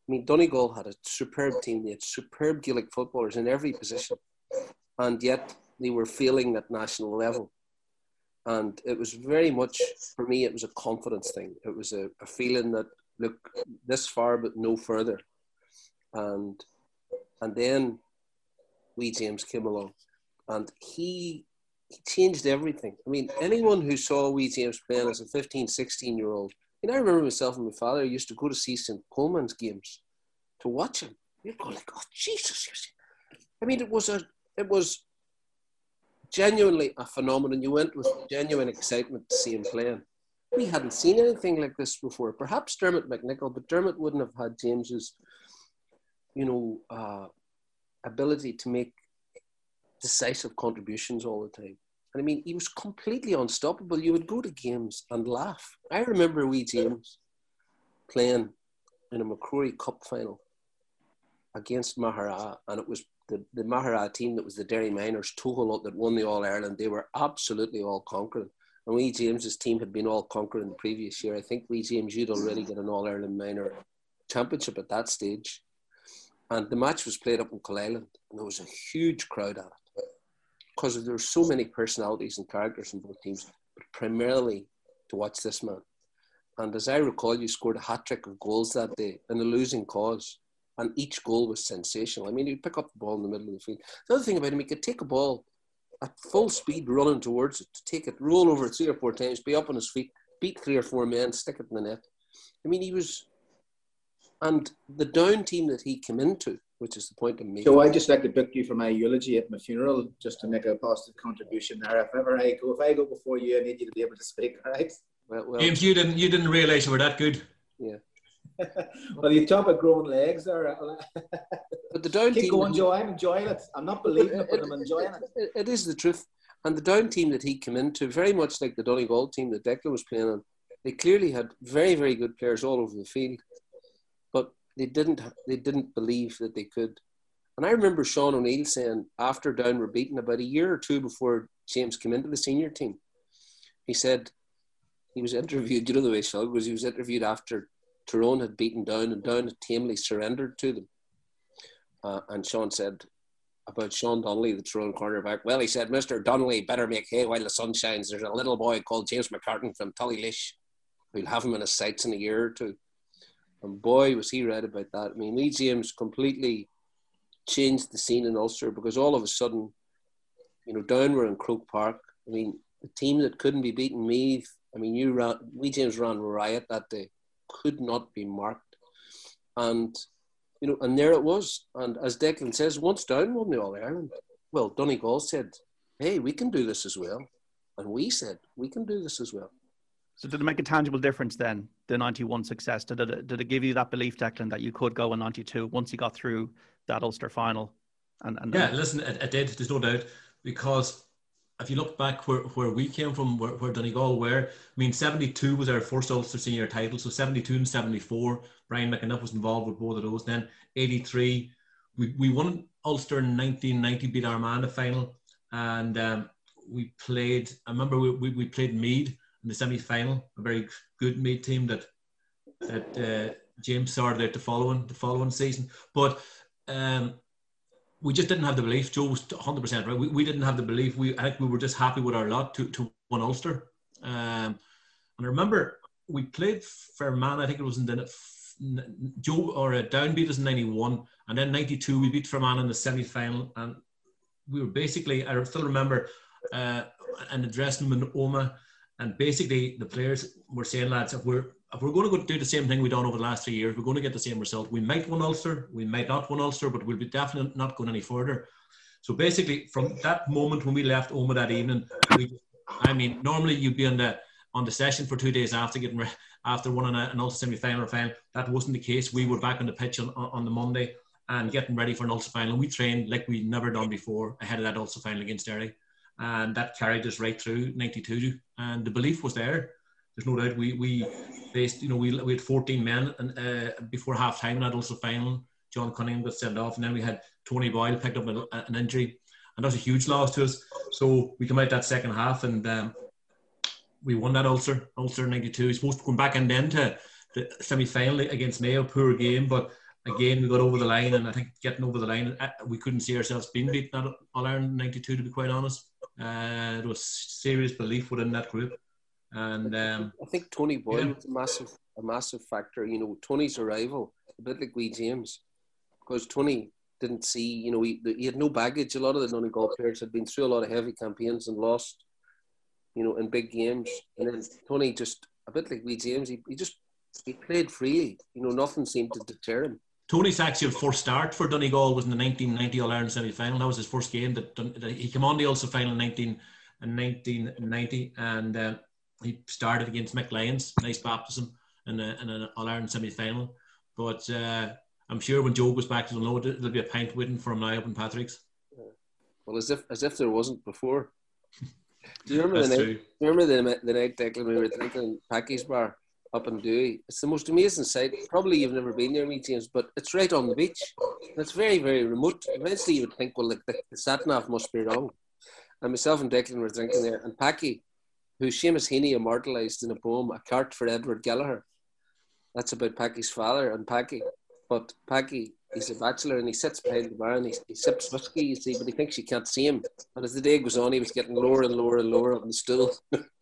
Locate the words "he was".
52.44-52.68, 102.84-103.26, 145.14-145.34, 146.66-146.84, 380.94-381.12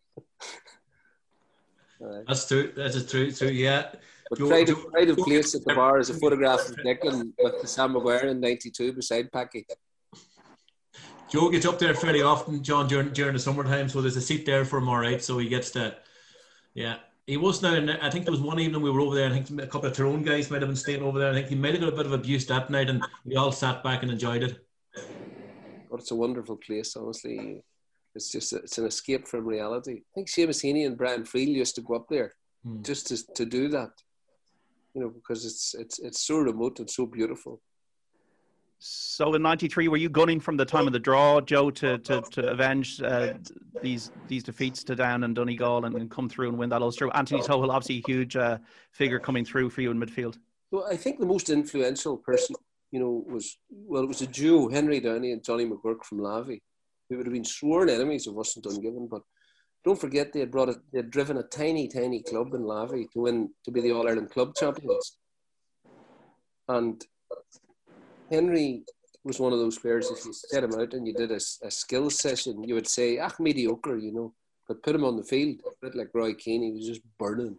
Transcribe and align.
That's 2.00 2.46
true. 2.46 2.72
That's 2.76 2.96
a 2.96 3.06
true. 3.06 3.32
True. 3.32 3.48
Yeah. 3.48 3.90
But 4.28 4.38
Joe, 4.38 4.48
pride, 4.48 4.68
of, 4.68 4.90
pride 4.90 5.08
of 5.08 5.16
place 5.18 5.54
at 5.54 5.64
the 5.64 5.74
bar 5.74 5.98
is 5.98 6.10
a 6.10 6.14
photograph 6.14 6.68
of 6.68 6.76
Declan 6.84 7.32
with 7.38 7.60
the 7.60 7.68
Sam 7.68 7.92
Maguire 7.92 8.26
in 8.26 8.40
'92 8.40 8.92
beside 8.92 9.30
Packy. 9.30 9.66
Joe 11.30 11.48
gets 11.48 11.66
up 11.66 11.78
there 11.78 11.94
fairly 11.94 12.22
often, 12.22 12.62
John, 12.62 12.88
during 12.88 13.12
during 13.12 13.34
the 13.34 13.38
summertime. 13.38 13.88
So 13.88 14.00
there's 14.00 14.16
a 14.16 14.20
seat 14.20 14.46
there 14.46 14.64
for 14.64 14.78
him, 14.78 14.88
all 14.88 14.98
right. 14.98 15.22
So 15.22 15.38
he 15.38 15.48
gets 15.48 15.70
to, 15.72 15.96
yeah, 16.74 16.96
he 17.26 17.36
was 17.36 17.62
now. 17.62 17.74
I 18.02 18.10
think 18.10 18.24
there 18.24 18.32
was 18.32 18.40
one 18.40 18.58
evening 18.58 18.82
we 18.82 18.90
were 18.90 19.00
over 19.00 19.14
there. 19.14 19.30
I 19.30 19.40
think 19.40 19.60
a 19.60 19.66
couple 19.66 19.88
of 19.88 19.96
Tyrone 19.96 20.22
guys 20.22 20.50
might 20.50 20.62
have 20.62 20.68
been 20.68 20.76
staying 20.76 21.02
over 21.02 21.18
there. 21.18 21.30
I 21.30 21.34
think 21.34 21.48
he 21.48 21.54
might 21.54 21.72
have 21.72 21.80
got 21.80 21.92
a 21.92 21.96
bit 21.96 22.06
of 22.06 22.12
abuse 22.12 22.46
that 22.46 22.70
night, 22.70 22.90
and 22.90 23.04
we 23.24 23.36
all 23.36 23.52
sat 23.52 23.82
back 23.82 24.02
and 24.02 24.10
enjoyed 24.10 24.42
it. 24.42 24.64
But 25.90 26.00
it's 26.00 26.10
a 26.10 26.16
wonderful 26.16 26.56
place, 26.56 26.96
honestly. 26.96 27.62
It's 28.16 28.30
just 28.30 28.52
a, 28.52 28.56
it's 28.56 28.78
an 28.78 28.86
escape 28.86 29.28
from 29.28 29.46
reality. 29.46 30.00
I 30.00 30.12
think 30.14 30.28
Seamus 30.28 30.64
Heaney 30.64 30.86
and 30.86 30.96
Brian 30.96 31.22
Friel 31.22 31.48
used 31.48 31.74
to 31.76 31.82
go 31.82 31.94
up 31.94 32.08
there 32.08 32.34
hmm. 32.64 32.82
just 32.82 33.06
to 33.08 33.34
to 33.34 33.44
do 33.44 33.68
that, 33.68 33.90
you 34.94 35.02
know, 35.02 35.10
because 35.10 35.44
it's 35.44 35.74
it's 35.74 35.98
it's 35.98 36.26
so 36.26 36.38
remote 36.38 36.80
and 36.80 36.90
so 36.90 37.06
beautiful. 37.06 37.60
So 38.78 39.34
in 39.34 39.42
'93, 39.42 39.88
were 39.88 39.96
you 39.96 40.08
gunning 40.08 40.38
from 40.38 40.56
the 40.56 40.64
time 40.64 40.86
of 40.86 40.92
the 40.92 40.98
draw, 40.98 41.40
Joe, 41.40 41.70
to 41.70 41.98
to, 41.98 42.20
to 42.20 42.50
avenge 42.50 43.00
uh, 43.02 43.34
these 43.82 44.10
these 44.28 44.42
defeats 44.42 44.84
to 44.84 44.94
Down 44.94 45.24
and 45.24 45.34
Donegal 45.34 45.84
and, 45.84 45.94
and, 45.96 46.10
come 46.10 46.28
through 46.28 46.50
and 46.50 46.58
win 46.58 46.68
that 46.70 46.82
Ulster? 46.82 47.14
Anthony 47.14 47.40
Tohill, 47.40 47.70
obviously 47.70 47.98
a 47.98 48.02
huge 48.06 48.36
uh, 48.36 48.58
figure 48.92 49.18
coming 49.18 49.44
through 49.44 49.70
for 49.70 49.80
you 49.80 49.90
in 49.90 49.98
midfield. 49.98 50.38
Well, 50.70 50.86
I 50.90 50.96
think 50.96 51.18
the 51.18 51.26
most 51.26 51.48
influential 51.48 52.18
person, 52.18 52.56
you 52.90 53.00
know, 53.00 53.24
was 53.26 53.56
well, 53.70 54.02
it 54.02 54.08
was 54.08 54.20
a 54.20 54.26
duo, 54.26 54.68
Henry 54.68 55.00
Downey 55.00 55.32
and 55.32 55.42
Johnny 55.42 55.64
McGurk 55.64 56.04
from 56.04 56.18
Lavey, 56.18 56.60
who 57.08 57.16
would 57.16 57.26
have 57.26 57.32
been 57.32 57.44
sworn 57.44 57.88
enemies 57.88 58.26
of 58.26 58.38
us 58.38 58.56
and 58.56 58.64
Dungiven. 58.64 59.08
But 59.08 59.22
don't 59.84 60.00
forget, 60.00 60.32
they 60.32 60.40
had 60.40 60.50
brought 60.50 60.70
it, 60.70 60.78
they 60.92 60.98
had 60.98 61.10
driven 61.10 61.36
a 61.36 61.42
tiny, 61.42 61.88
tiny 61.88 62.22
club 62.22 62.54
in 62.54 62.62
Lavey 62.62 63.06
to 63.12 63.20
win 63.20 63.50
to 63.64 63.70
be 63.70 63.80
the 63.80 63.92
All 63.92 64.08
Ireland 64.08 64.30
club 64.30 64.54
champions, 64.56 65.18
and 66.68 67.04
Henry 68.30 68.82
was 69.22 69.40
one 69.40 69.52
of 69.52 69.58
those 69.58 69.78
players. 69.78 70.10
If 70.10 70.24
you 70.24 70.32
set 70.32 70.64
him 70.64 70.74
out 70.74 70.94
and 70.94 71.06
you 71.06 71.14
did 71.14 71.30
a, 71.30 71.40
a 71.62 71.70
skills 71.70 72.18
session, 72.18 72.62
you 72.64 72.74
would 72.74 72.88
say, 72.88 73.18
"Ah, 73.18 73.32
mediocre," 73.38 73.96
you 73.96 74.12
know. 74.12 74.34
But 74.66 74.82
put 74.82 74.96
him 74.96 75.04
on 75.04 75.16
the 75.16 75.22
field, 75.22 75.60
a 75.64 75.70
bit 75.86 75.94
like 75.94 76.10
Roy 76.12 76.34
Keane, 76.34 76.62
he 76.62 76.72
was 76.72 76.86
just 76.86 77.02
burning, 77.18 77.56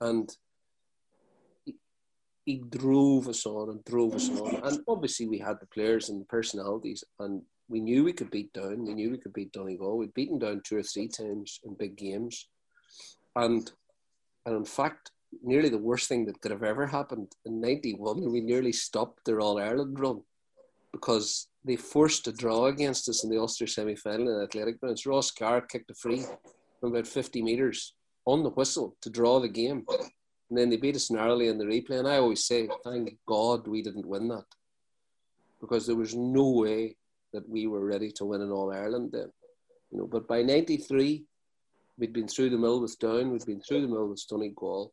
and 0.00 0.28
he, 1.64 1.76
he 2.44 2.56
drove 2.68 3.28
us 3.28 3.46
on 3.46 3.70
and 3.70 3.84
drove 3.84 4.16
us 4.16 4.28
on. 4.28 4.56
And 4.64 4.80
obviously, 4.88 5.28
we 5.28 5.38
had 5.38 5.60
the 5.60 5.66
players 5.66 6.08
and 6.08 6.20
the 6.20 6.24
personalities, 6.24 7.04
and 7.20 7.42
we 7.72 7.80
knew 7.80 8.04
we 8.04 8.12
could 8.12 8.30
beat 8.30 8.52
down. 8.52 8.84
We 8.84 8.94
knew 8.94 9.10
we 9.10 9.18
could 9.18 9.32
beat 9.32 9.52
Donegal. 9.52 9.96
We'd 9.96 10.14
beaten 10.14 10.38
down 10.38 10.60
two 10.62 10.76
or 10.76 10.82
three 10.82 11.08
times 11.08 11.58
in 11.64 11.74
big 11.74 11.96
games, 11.96 12.46
and 13.34 13.72
and 14.44 14.56
in 14.56 14.64
fact, 14.64 15.10
nearly 15.42 15.70
the 15.70 15.78
worst 15.78 16.08
thing 16.08 16.26
that 16.26 16.40
could 16.40 16.50
have 16.50 16.62
ever 16.62 16.86
happened. 16.86 17.32
In 17.46 17.60
91, 17.60 18.30
we 18.30 18.40
nearly 18.40 18.72
stopped 18.72 19.24
their 19.24 19.40
All 19.40 19.58
Ireland 19.58 19.98
run 19.98 20.20
because 20.92 21.48
they 21.64 21.76
forced 21.76 22.28
a 22.28 22.32
draw 22.32 22.66
against 22.66 23.08
us 23.08 23.24
in 23.24 23.30
the 23.30 23.38
Ulster 23.38 23.66
semi 23.66 23.96
final 23.96 24.36
in 24.36 24.42
Athletic 24.42 24.78
Grounds. 24.80 25.06
Ross 25.06 25.30
Carr 25.30 25.62
kicked 25.62 25.90
a 25.90 25.94
free 25.94 26.24
from 26.80 26.90
about 26.90 27.06
50 27.06 27.40
metres 27.40 27.94
on 28.26 28.42
the 28.42 28.50
whistle 28.50 28.96
to 29.00 29.10
draw 29.10 29.40
the 29.40 29.48
game. 29.48 29.86
And 30.50 30.58
then 30.58 30.68
they 30.68 30.76
beat 30.76 30.96
us 30.96 31.10
narrowly 31.10 31.48
in 31.48 31.56
the 31.56 31.64
replay. 31.64 32.00
And 32.00 32.08
I 32.08 32.16
always 32.16 32.44
say, 32.44 32.68
thank 32.84 33.16
God 33.26 33.66
we 33.66 33.80
didn't 33.80 34.06
win 34.06 34.28
that 34.28 34.44
because 35.60 35.86
there 35.86 35.96
was 35.96 36.14
no 36.14 36.50
way 36.50 36.96
that 37.32 37.48
we 37.48 37.66
were 37.66 37.84
ready 37.84 38.10
to 38.12 38.24
win 38.24 38.42
an 38.42 38.50
All 38.50 38.72
Ireland 38.72 39.10
then. 39.12 39.30
You 39.90 39.98
know, 39.98 40.06
but 40.06 40.26
by 40.28 40.42
93, 40.42 41.24
we'd 41.98 42.12
been 42.12 42.28
through 42.28 42.50
the 42.50 42.58
mill 42.58 42.80
with 42.80 42.98
Down, 42.98 43.30
we'd 43.30 43.46
been 43.46 43.60
through 43.60 43.82
the 43.82 43.88
mill 43.88 44.08
with 44.08 44.26
Donegal, 44.28 44.92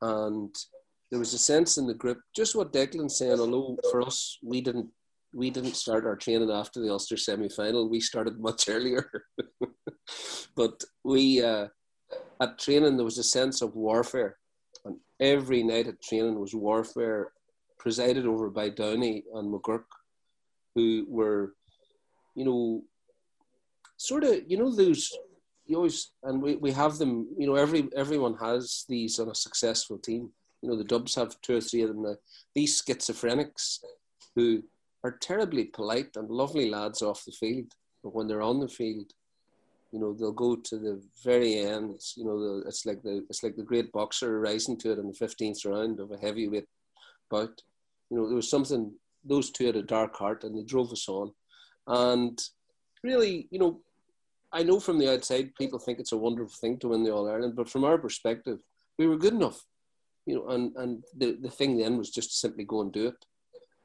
and 0.00 0.54
there 1.10 1.18
was 1.18 1.34
a 1.34 1.38
sense 1.38 1.78
in 1.78 1.86
the 1.86 1.94
group, 1.94 2.18
just 2.34 2.56
what 2.56 2.72
Declan's 2.72 3.18
saying, 3.18 3.38
although 3.38 3.76
for 3.90 4.02
us, 4.02 4.38
we 4.42 4.60
didn't 4.60 4.88
we 5.34 5.50
didn't 5.50 5.76
start 5.76 6.04
our 6.04 6.16
training 6.16 6.50
after 6.50 6.80
the 6.80 6.90
Ulster 6.90 7.16
semi 7.16 7.48
final. 7.48 7.88
We 7.88 8.00
started 8.00 8.38
much 8.38 8.64
earlier. 8.68 9.10
but 10.56 10.82
we, 11.04 11.42
uh, 11.42 11.68
at 12.40 12.58
training, 12.58 12.96
there 12.96 13.04
was 13.04 13.18
a 13.18 13.24
sense 13.24 13.62
of 13.62 13.74
warfare. 13.74 14.36
And 14.84 14.96
every 15.20 15.62
night 15.62 15.88
at 15.88 16.02
training 16.02 16.38
was 16.38 16.54
warfare 16.54 17.32
presided 17.78 18.26
over 18.26 18.50
by 18.50 18.68
Downey 18.68 19.24
and 19.34 19.52
McGurk, 19.52 19.84
who 20.74 21.06
were, 21.08 21.54
you 22.34 22.44
know, 22.44 22.82
sort 23.96 24.24
of, 24.24 24.42
you 24.46 24.56
know, 24.56 24.74
those 24.74 25.10
you 25.66 25.76
always 25.76 26.10
and 26.24 26.42
we, 26.42 26.56
we 26.56 26.72
have 26.72 26.98
them 26.98 27.28
you 27.38 27.46
know 27.46 27.54
every 27.54 27.88
everyone 27.96 28.34
has 28.34 28.84
these 28.88 29.20
on 29.20 29.28
a 29.28 29.34
successful 29.34 29.96
team 29.96 30.28
you 30.60 30.68
know 30.68 30.76
the 30.76 30.84
dubs 30.84 31.14
have 31.14 31.40
two 31.40 31.56
or 31.56 31.60
three 31.60 31.82
of 31.82 31.88
them 31.88 32.02
now 32.02 32.16
these 32.52 32.82
schizophrenics 32.82 33.78
who 34.34 34.60
are 35.04 35.12
terribly 35.12 35.64
polite 35.66 36.16
and 36.16 36.28
lovely 36.28 36.68
lads 36.68 37.00
off 37.00 37.24
the 37.24 37.32
field 37.32 37.72
but 38.02 38.12
when 38.12 38.26
they're 38.26 38.42
on 38.42 38.58
the 38.60 38.68
field 38.68 39.12
You 39.92 40.00
know, 40.00 40.14
they'll 40.14 40.32
go 40.32 40.56
to 40.56 40.78
the 40.78 41.02
very 41.22 41.58
end. 41.58 42.00
You 42.16 42.24
know, 42.24 42.62
it's 42.66 42.86
like 42.86 43.02
the 43.02 43.24
it's 43.28 43.42
like 43.42 43.56
the 43.56 43.62
great 43.62 43.92
boxer 43.92 44.40
rising 44.40 44.78
to 44.78 44.92
it 44.92 44.98
in 44.98 45.06
the 45.06 45.14
fifteenth 45.14 45.64
round 45.66 46.00
of 46.00 46.10
a 46.10 46.16
heavyweight 46.16 46.66
bout. 47.30 47.62
You 48.10 48.16
know, 48.16 48.26
there 48.26 48.36
was 48.36 48.48
something. 48.48 48.92
Those 49.24 49.50
two 49.50 49.66
had 49.66 49.76
a 49.76 49.82
dark 49.82 50.16
heart, 50.16 50.44
and 50.44 50.56
they 50.56 50.64
drove 50.64 50.90
us 50.92 51.08
on. 51.08 51.32
And 51.86 52.40
really, 53.02 53.48
you 53.50 53.58
know, 53.58 53.80
I 54.52 54.62
know 54.62 54.80
from 54.80 54.98
the 54.98 55.12
outside 55.12 55.54
people 55.54 55.78
think 55.78 55.98
it's 55.98 56.12
a 56.12 56.16
wonderful 56.16 56.54
thing 56.60 56.78
to 56.78 56.88
win 56.88 57.04
the 57.04 57.12
All 57.12 57.28
Ireland, 57.28 57.56
but 57.56 57.68
from 57.68 57.84
our 57.84 57.98
perspective, 57.98 58.58
we 58.98 59.06
were 59.06 59.16
good 59.16 59.32
enough. 59.32 59.64
You 60.26 60.36
know, 60.36 60.48
and 60.48 60.76
and 60.76 61.04
the 61.16 61.38
the 61.40 61.50
thing 61.50 61.78
then 61.78 61.98
was 61.98 62.10
just 62.10 62.30
to 62.30 62.36
simply 62.36 62.64
go 62.64 62.80
and 62.82 62.92
do 62.92 63.08
it. 63.08 63.26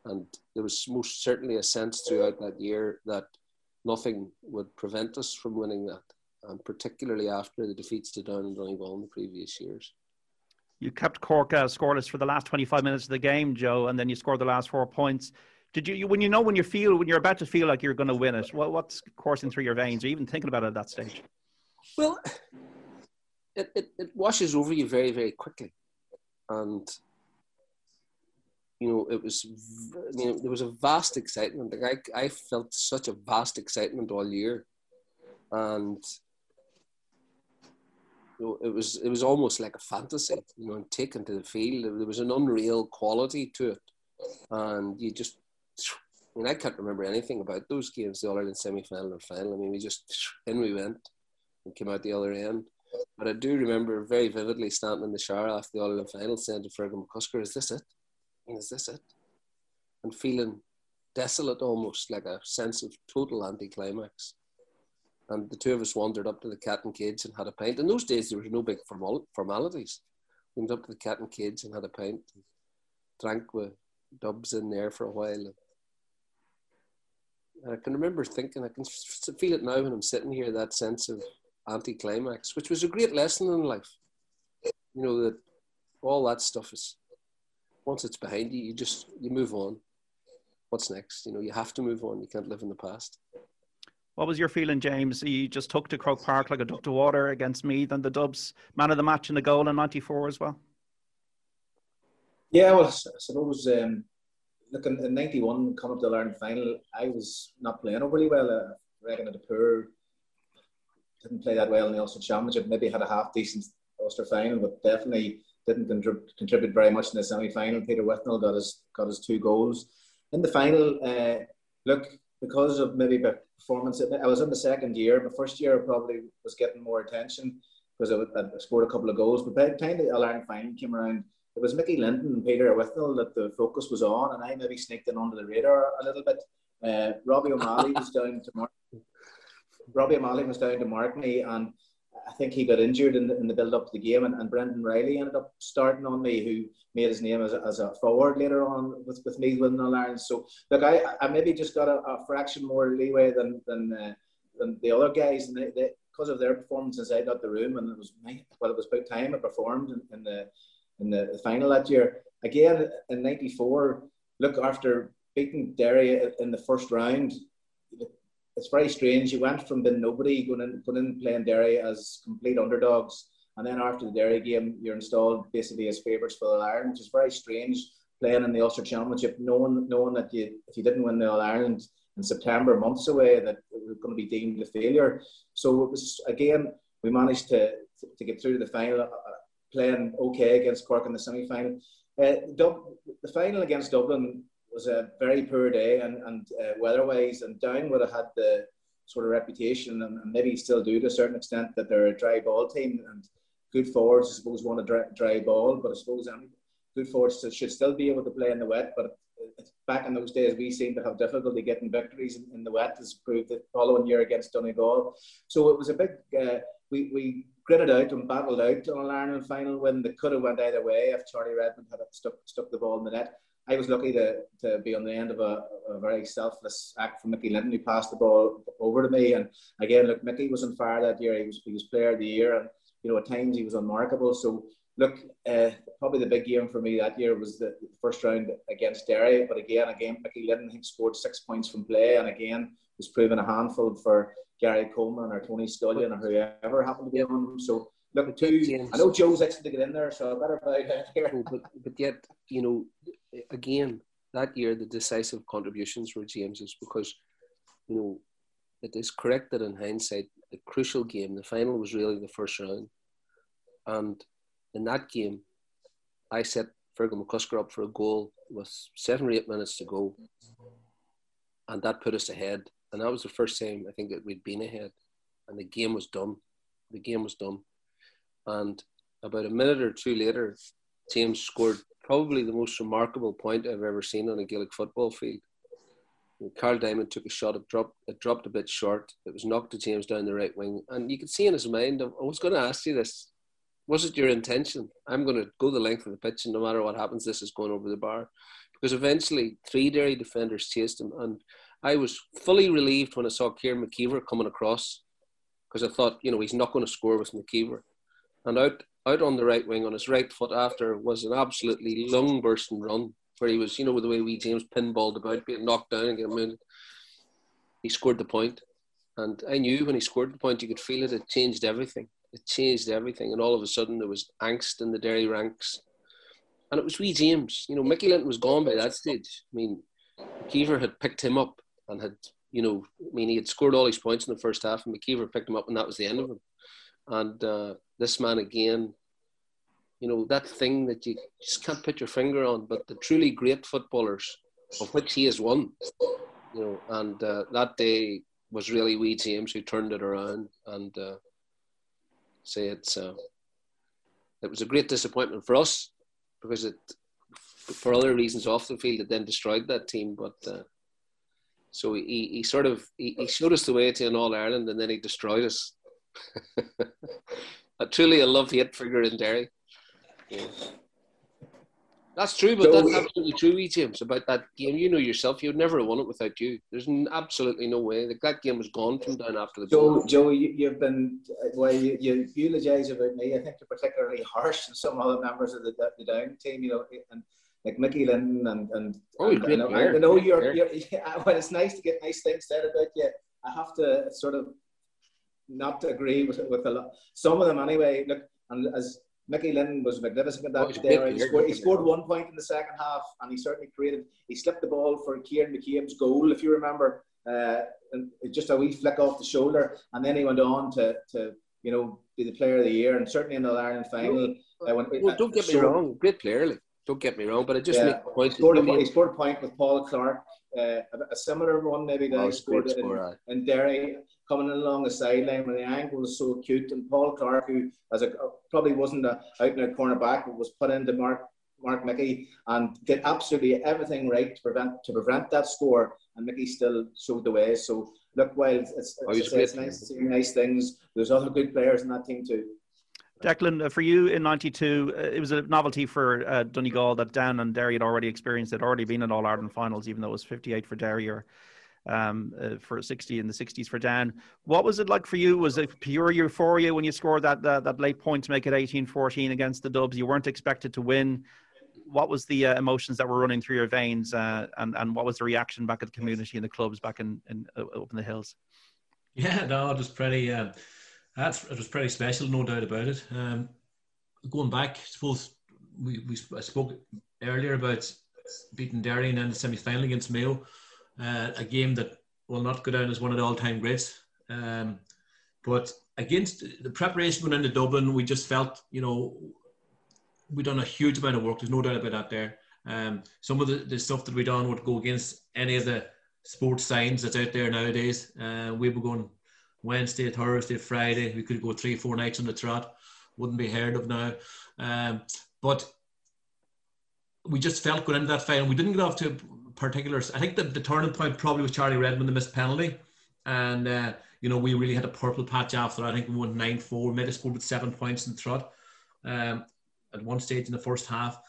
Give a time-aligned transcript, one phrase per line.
[0.06, 3.26] And there was most certainly a sense throughout that year that
[3.84, 6.04] nothing would prevent us from winning that,
[6.48, 9.94] and particularly after the defeats to Down and Donegal in the previous years.
[10.80, 13.98] You kept Cork uh, scoreless for the last 25 minutes of the game, Joe, and
[13.98, 15.32] then you scored the last four points.
[15.78, 17.84] Did you, you when you know when you feel when you're about to feel like
[17.84, 18.52] you're going to win it?
[18.52, 20.04] What, what's coursing through your veins?
[20.04, 21.22] Are even thinking about it at that stage?
[21.96, 22.18] Well,
[23.56, 25.76] it, it, it washes over you very very quickly,
[26.50, 26.88] and
[28.80, 29.46] you know, it was,
[29.96, 31.72] I mean, there was a vast excitement.
[31.80, 34.66] Like I, I felt such a vast excitement all year,
[35.52, 36.04] and
[38.40, 40.34] you know, it was, it was almost like a fantasy.
[40.58, 43.82] You know, and taken to the field, there was an unreal quality to it,
[44.50, 45.38] and you just,
[46.38, 49.20] I mean, I can't remember anything about those games, the All Ireland semi final or
[49.20, 49.54] final.
[49.54, 50.04] I mean, we just
[50.46, 51.10] in we went
[51.66, 52.66] and came out the other end.
[53.18, 56.38] But I do remember very vividly standing in the shower after the All Ireland final,
[56.38, 57.82] saying to Fergal McCusker, "Is this it?
[58.48, 59.02] Is this it?
[60.04, 60.62] And feeling
[61.18, 64.36] desolate almost, like a sense of total anticlimax.
[65.30, 67.52] And the two of us wandered up to the cat and cage and had a
[67.52, 67.80] pint.
[67.80, 70.02] In those days, there was no big formal- formalities.
[70.56, 72.44] We went up to the cat and cage and had a pint and
[73.20, 73.74] drank with
[74.22, 75.46] dubs in there for a while.
[77.64, 80.74] And I can remember thinking, I can feel it now when I'm sitting here, that
[80.74, 81.24] sense of
[81.70, 83.90] anticlimax, which was a great lesson in life.
[84.64, 85.38] You know, that
[86.02, 86.96] all that stuff is
[87.86, 89.78] once it's behind you, you just you move on.
[90.70, 91.26] What's next?
[91.26, 92.20] You know, you have to move on.
[92.20, 93.20] You can't live in the past.
[94.16, 95.22] What was your feeling, James?
[95.22, 98.10] You just took to Croke Park like a duck to water against me, and the
[98.10, 100.60] Dubs, man of the match and the goal in '94 as well.
[102.52, 104.04] Yeah, well, I suppose um,
[104.72, 108.50] looking in '91 coming up to the Ireland final, I was not playing overly well.
[108.50, 108.74] Uh,
[109.08, 109.88] reckon at the poor
[111.22, 112.68] didn't play that well in the Ulster Championship.
[112.68, 113.66] Maybe had a half decent
[114.02, 117.82] Ulster final, but definitely didn't contrib- contribute very much in the semi final.
[117.82, 119.88] Peter Withnell got his got his two goals
[120.32, 121.00] in the final.
[121.04, 121.40] Uh,
[121.86, 122.08] look,
[122.42, 123.24] because of maybe
[123.58, 125.22] performance, I was in the second year.
[125.24, 127.60] My first year probably was getting more attention
[127.98, 129.44] because I, I scored a couple of goals.
[129.44, 131.24] But by the time the Ireland final came around,
[131.58, 134.78] it was Mickey Linton and Peter Withnell that the focus was on, and I maybe
[134.78, 136.38] sneaked in under the radar a little bit.
[136.84, 138.72] Uh, Robbie O'Malley was down to Mark.
[139.94, 141.74] Robbie O'Malley was down to mark me, and
[142.28, 144.36] I think he got injured in the, in the build up to the game, and,
[144.36, 147.80] and Brendan Reilly ended up starting on me, who made his name as a, as
[147.80, 150.18] a forward later on with, with me winning All.
[150.18, 154.14] So, look, I, I maybe just got a, a fraction more leeway than than, uh,
[154.60, 157.78] than the other guys, and they, they, because of their performances performance inside the room,
[157.78, 158.14] and it was
[158.60, 160.50] well, it was about time I performed in, in the
[161.00, 162.22] in the, the final that year.
[162.44, 164.04] Again in '94,
[164.40, 167.34] look after beating Derry in the first round,
[168.58, 169.32] it's very strange.
[169.32, 173.66] You went from being nobody going in, going in playing Derry as complete underdogs, and
[173.66, 177.10] then after the Derry game, you're installed basically as favourites for the Ireland, which is
[177.12, 177.78] very strange.
[178.20, 181.40] Playing in the Ulster Championship, knowing knowing that you if you didn't win the All
[181.40, 181.82] Ireland
[182.18, 185.22] in September, months away, that it was going to be deemed a failure.
[185.54, 187.74] So it was again we managed to
[188.18, 189.08] to get through to the final,
[189.72, 191.80] playing okay against Cork in the semi final.
[192.22, 197.60] Uh, the final against Dublin was a very poor day and, and uh, weather-wise, and
[197.60, 198.66] Down would have had the
[199.06, 202.18] sort of reputation, and, and, maybe still do to a certain extent, that they're a
[202.18, 203.24] dry ball team, and
[203.72, 206.50] good forwards, I suppose, want a dry, dry ball, but I suppose um,
[206.96, 209.18] good forwards should still be able to play in the wet, but
[209.88, 212.98] back in those days, we seemed to have difficulty getting victories in, in the wet,
[213.00, 215.16] as proved the following year against Donegal.
[215.48, 216.60] So it was a big, uh,
[216.92, 220.42] we, we gritted out and battled out on an Ireland final when they could have
[220.42, 223.34] went either way if Charlie Redmond had stuck, stuck the ball in the net.
[223.70, 227.22] I was lucky to, to be on the end of a, a very selfless act
[227.22, 229.34] from Mickey Linton, who passed the ball over to me.
[229.34, 229.50] And
[229.82, 231.38] again, look, Mickey was on fire that year.
[231.38, 232.70] He was, he was player of the year, and
[233.04, 234.34] you know at times he was unmarkable.
[234.34, 234.64] So
[234.98, 238.50] look, uh, probably the big game for me that year was the, the first round
[238.70, 239.46] against Derry.
[239.46, 243.38] But again, again, Mickey Linton he scored six points from play, and again was proven
[243.38, 247.60] a handful for Gary Coleman or Tony Scullion or whoever happened to be on him.
[247.60, 248.90] So look, two.
[248.94, 251.32] I know Joe's actually to get in there, so I better bow down here.
[251.34, 252.16] Oh, but, but yet,
[252.50, 252.86] you know,
[253.52, 254.02] again,
[254.34, 257.14] that year the decisive contributions were James's because,
[257.88, 258.20] you know,
[258.82, 262.60] it is correct that in hindsight, the crucial game, the final was really the first
[262.60, 262.88] round.
[263.86, 264.24] And
[264.74, 265.42] in that game,
[266.32, 266.68] I set
[266.98, 270.16] Fergal McCusker up for a goal with seven or eight minutes to go.
[271.68, 272.62] And that put us ahead.
[272.92, 274.92] And that was the first time I think that we'd been ahead.
[275.48, 276.36] and the game was done.
[276.92, 277.60] The game was done.
[278.46, 278.82] And
[279.24, 280.56] about a minute or two later,
[281.14, 285.42] James scored probably the most remarkable point I've ever seen on a Gaelic football field.
[286.58, 289.12] Karl Diamond took a shot, it dropped, it dropped a bit short.
[289.26, 290.84] It was knocked to James down the right wing.
[290.90, 293.32] And you could see in his mind, I was going to ask you this
[293.88, 294.90] was it your intention?
[295.08, 297.42] I'm going to go the length of the pitch, and no matter what happens, this
[297.42, 298.30] is going over the bar.
[298.74, 301.14] Because eventually, three Derry defenders chased him.
[301.18, 301.42] And
[301.84, 305.04] I was fully relieved when I saw Kieran McKeever coming across
[305.68, 307.80] because I thought, you know, he's not going to score with McKeever.
[308.46, 312.08] And out, out on the right wing, on his right foot after, was an absolutely
[312.10, 315.46] lung bursting run where he was, you know, with the way we James pinballed about,
[315.46, 316.58] being knocked down and getting moved.
[317.84, 318.62] He scored the point.
[319.18, 321.14] And I knew when he scored the point, you could feel it.
[321.14, 322.08] It changed everything.
[322.34, 323.32] It changed everything.
[323.34, 325.82] And all of a sudden, there was angst in the Derry ranks.
[326.72, 327.66] And it was wee James.
[327.70, 329.44] You know, Mickey Linton was gone by that stage.
[329.54, 329.82] I mean,
[330.20, 332.16] McKeever had picked him up and had,
[332.52, 334.96] you know, I mean, he had scored all his points in the first half, and
[334.96, 336.40] McKeever picked him up, and that was the end of him.
[337.08, 338.94] And uh, this man again,
[340.00, 343.32] you know, that thing that you just can't put your finger on, but the truly
[343.32, 344.38] great footballers,
[344.82, 345.72] of which he is one,
[346.54, 348.22] you know, and uh, that day
[348.52, 351.16] was really wee James who turned it around and uh,
[352.44, 353.14] say it's uh,
[354.42, 355.92] it was a great disappointment for us
[356.42, 356.76] because it
[357.66, 360.64] for other reasons off the field it then destroyed that team but uh,
[361.72, 364.70] so he, he sort of he, he showed us the way to an All Ireland
[364.70, 365.74] and then he destroyed us
[367.80, 369.50] a truly a love hate figure in Derry
[370.30, 370.48] yeah.
[372.18, 374.76] That's true, but so, that's absolutely true, James, about that game.
[374.76, 376.58] You know yourself, you'd never have won it without you.
[376.72, 378.12] There's absolutely no way.
[378.12, 381.20] That game was gone from down after the Joe, Joe, you, have been,
[381.54, 383.36] well, you, you eulogise about me.
[383.36, 386.70] I think you're particularly harsh and some other members of the, the down team, you
[386.72, 387.22] know, and
[387.68, 391.36] like Mickey Lynn and, and, oh, and, and I, I know you're, you're, yeah, well,
[391.36, 393.10] it's nice to get nice things said about you.
[393.44, 394.48] I have to sort of
[395.50, 398.06] not agree with, with a lot, some of them anyway.
[398.08, 401.14] Look, and as Mickey Lynn was magnificent in that oh, day.
[401.14, 404.06] He scored, he scored, one point in the second half, and he certainly created.
[404.30, 408.56] He slipped the ball for Kieran McCabe's goal, if you remember, uh, and just a
[408.56, 412.24] wee flick off the shoulder, and then he went on to, to you know, be
[412.24, 414.34] the player of the year, and certainly in the Ireland final.
[414.66, 416.48] Uh, when, well, don't get me wrong, great player.
[416.48, 419.14] Like, don't get me wrong, but it just yeah, He scored, a, he scored a
[419.14, 420.24] point with Paul Clarke,
[420.58, 420.80] uh,
[421.12, 423.98] a, similar one maybe that oh, he scored in, in Derry
[424.28, 426.72] coming along the sideline when the angle was so acute.
[426.72, 428.14] And Paul Clark, who as a
[428.50, 431.26] probably wasn't a out and out cornerback, but was put into Mark
[431.62, 435.96] Mark Mickey and did absolutely everything right to prevent to prevent that score.
[436.16, 437.56] And Mickey still showed the way.
[437.56, 441.30] So look, while it's, it's, oh, it's, it's nice to see nice things, there's other
[441.30, 442.46] good players in that team too.
[443.22, 447.12] Declan, uh, for you in '92, uh, it was a novelty for uh, Donegal that
[447.12, 448.52] Down and Derry had already experienced.
[448.52, 451.26] They'd already been in All Ireland finals, even though it was 58 for Derry or
[451.88, 454.14] um, uh, for 60 in the 60s for Dan.
[454.44, 455.38] What was it like for you?
[455.38, 459.32] Was it pure euphoria when you scored that, that, late point to make it 18-14
[459.32, 459.98] against the Dubs?
[459.98, 461.24] You weren't expected to win.
[461.90, 465.24] What was the emotions that were running through your veins, and and what was the
[465.24, 468.36] reaction back at the community and the clubs back in, in up in the hills?
[469.16, 470.30] Yeah, no, just pretty.
[471.18, 473.04] That's it was pretty special, no doubt about it.
[473.12, 473.50] Um,
[474.30, 475.32] going back, I suppose
[475.82, 476.74] we, we I spoke
[477.24, 477.92] earlier about
[478.56, 480.46] beating Derry and then the semi final against Mayo
[481.00, 484.00] uh, a game that will not go down as one of the all-time greats.
[484.30, 484.80] Um,
[485.46, 489.18] but against the preparation going into Dublin, we just felt, you know,
[490.30, 491.40] we done a huge amount of work.
[491.40, 492.38] There's no doubt about that there.
[492.66, 495.86] Um, some of the, the stuff that we done would go against any of the
[496.24, 498.12] sports signs that's out there nowadays.
[498.20, 499.10] Uh, we were going
[499.64, 501.14] Wednesday, Thursday, Friday.
[501.16, 502.76] We could go three, four nights on the trot.
[503.18, 504.14] Wouldn't be heard of now.
[504.60, 505.02] Um,
[505.42, 505.72] but
[507.26, 508.48] we just felt going into that final.
[508.48, 509.18] We didn't get off to
[509.56, 510.12] particulars.
[510.12, 512.78] I think the, the turning point probably was Charlie Redmond, the missed penalty.
[513.26, 515.92] And, uh, you know, we really had a purple patch after that.
[515.92, 518.52] I think we won 9 4, made score with seven points in the trot
[519.04, 519.46] um,
[519.94, 521.20] at one stage in the first half.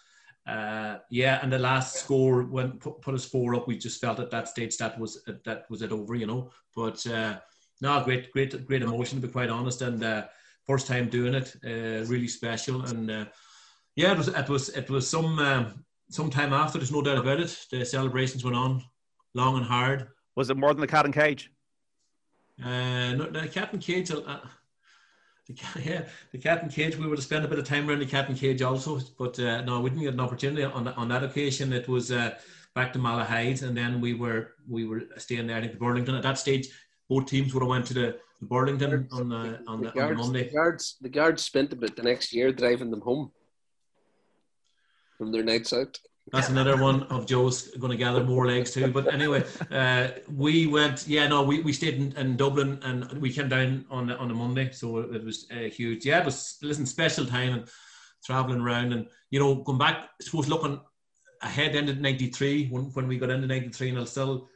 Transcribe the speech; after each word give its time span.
Uh, 0.46 0.98
yeah, 1.10 1.40
and 1.42 1.52
the 1.52 1.58
last 1.58 1.96
score 1.96 2.42
when 2.42 2.72
put, 2.78 3.02
put 3.02 3.14
us 3.14 3.26
four 3.26 3.54
up, 3.54 3.68
we 3.68 3.76
just 3.76 4.00
felt 4.00 4.18
at 4.18 4.30
that 4.30 4.48
stage 4.48 4.78
that 4.78 4.98
was 4.98 5.22
that 5.44 5.66
was 5.68 5.82
it 5.82 5.92
over, 5.92 6.14
you 6.14 6.26
know. 6.26 6.50
But 6.74 7.06
uh, 7.06 7.38
no, 7.80 8.02
great, 8.04 8.32
great, 8.32 8.66
great 8.66 8.82
emotion 8.82 9.20
to 9.20 9.26
be 9.26 9.32
quite 9.32 9.50
honest, 9.50 9.82
and 9.82 10.02
uh, 10.02 10.24
first 10.66 10.86
time 10.86 11.08
doing 11.08 11.34
it, 11.34 11.54
uh, 11.64 12.06
really 12.06 12.28
special, 12.28 12.84
and 12.84 13.10
uh, 13.10 13.24
yeah, 13.96 14.12
it 14.12 14.18
was 14.18 14.28
it 14.28 14.48
was 14.48 14.68
it 14.70 14.90
was 14.90 15.08
some 15.08 15.38
um, 15.38 15.84
sometime 16.10 16.52
after, 16.52 16.78
there's 16.78 16.92
no 16.92 17.02
doubt 17.02 17.18
about 17.18 17.40
it. 17.40 17.66
The 17.70 17.84
celebrations 17.84 18.44
went 18.44 18.56
on 18.56 18.84
long 19.34 19.56
and 19.56 19.64
hard. 19.64 20.08
Was 20.36 20.50
it 20.50 20.56
more 20.56 20.72
than 20.72 20.80
the 20.80 20.86
cat 20.86 21.04
and 21.04 21.14
cage? 21.14 21.50
Uh, 22.62 23.12
no, 23.14 23.30
the 23.30 23.48
cat 23.48 23.72
and 23.72 23.82
cage. 23.82 24.10
Uh, 24.10 24.40
the, 25.46 25.56
yeah, 25.84 26.02
the 26.32 26.38
cat 26.38 26.62
and 26.62 26.72
cage. 26.72 26.96
We 26.96 27.06
would 27.06 27.18
have 27.18 27.24
spent 27.24 27.44
a 27.44 27.48
bit 27.48 27.58
of 27.58 27.66
time 27.66 27.88
around 27.88 28.00
the 28.00 28.06
cat 28.06 28.28
and 28.28 28.38
cage 28.38 28.62
also, 28.62 29.00
but 29.18 29.38
uh, 29.38 29.62
no, 29.62 29.80
we 29.80 29.90
didn't 29.90 30.04
get 30.04 30.14
an 30.14 30.20
opportunity 30.20 30.64
on 30.64 30.88
on 30.88 31.08
that 31.08 31.24
occasion. 31.24 31.72
It 31.72 31.88
was 31.88 32.10
uh, 32.10 32.38
back 32.74 32.92
to 32.92 32.98
Malahide, 32.98 33.62
and 33.62 33.76
then 33.76 34.00
we 34.00 34.14
were 34.14 34.54
we 34.68 34.86
were 34.86 35.02
staying 35.16 35.46
there. 35.46 35.56
I 35.56 35.60
think 35.60 35.72
the 35.72 35.78
Burlington 35.78 36.14
at 36.14 36.22
that 36.22 36.38
stage, 36.38 36.68
both 37.08 37.26
teams 37.26 37.54
would 37.54 37.62
have 37.62 37.70
went 37.70 37.86
to 37.86 37.94
the, 37.94 38.18
the 38.40 38.46
Burlington 38.46 39.08
on 39.12 39.28
the 39.28 39.60
on 39.66 39.80
the, 39.80 39.86
the, 39.88 39.92
guards, 39.92 40.10
on 40.10 40.16
the 40.16 40.22
Monday. 40.22 40.44
The 40.44 40.54
guards, 40.54 40.96
the 41.00 41.08
guards 41.08 41.42
spent 41.42 41.72
about 41.72 41.96
the 41.96 42.02
next 42.02 42.32
year 42.32 42.52
driving 42.52 42.90
them 42.90 43.00
home 43.00 43.32
from 45.16 45.32
their 45.32 45.42
nights 45.42 45.72
out. 45.72 45.98
That's 46.30 46.50
another 46.50 46.76
one 46.76 47.04
of 47.04 47.26
Joe's 47.26 47.68
going 47.76 47.90
to 47.90 47.96
gather 47.96 48.22
more 48.22 48.46
legs 48.46 48.72
too. 48.72 48.88
But 48.88 49.12
anyway, 49.12 49.44
uh, 49.70 50.08
we 50.30 50.66
went. 50.66 51.08
Yeah, 51.08 51.26
no, 51.26 51.42
we, 51.42 51.62
we 51.62 51.72
stayed 51.72 51.94
in, 51.94 52.16
in, 52.16 52.36
Dublin 52.36 52.78
and 52.82 53.10
we 53.14 53.32
came 53.32 53.48
down 53.48 53.86
on 53.90 54.10
on 54.10 54.30
a 54.30 54.34
Monday, 54.34 54.70
so 54.72 54.98
it 54.98 55.24
was 55.24 55.46
uh, 55.50 55.70
huge. 55.70 56.04
Yeah, 56.04 56.20
it 56.20 56.26
was 56.26 56.58
listen 56.62 56.84
special 56.84 57.24
time 57.24 57.54
and 57.54 57.68
traveling 58.24 58.60
around 58.60 58.92
and 58.92 59.06
you 59.30 59.40
know 59.40 59.54
going 59.56 59.78
back. 59.78 59.96
I 60.20 60.24
suppose 60.24 60.48
looking 60.48 60.80
ahead 61.42 61.74
into 61.74 61.94
'93 61.94 62.68
when, 62.68 62.84
when 62.92 63.08
we 63.08 63.18
got 63.18 63.30
into 63.30 63.46
'93, 63.46 63.90
and 63.90 63.98
I'll 63.98 64.06
still 64.06 64.48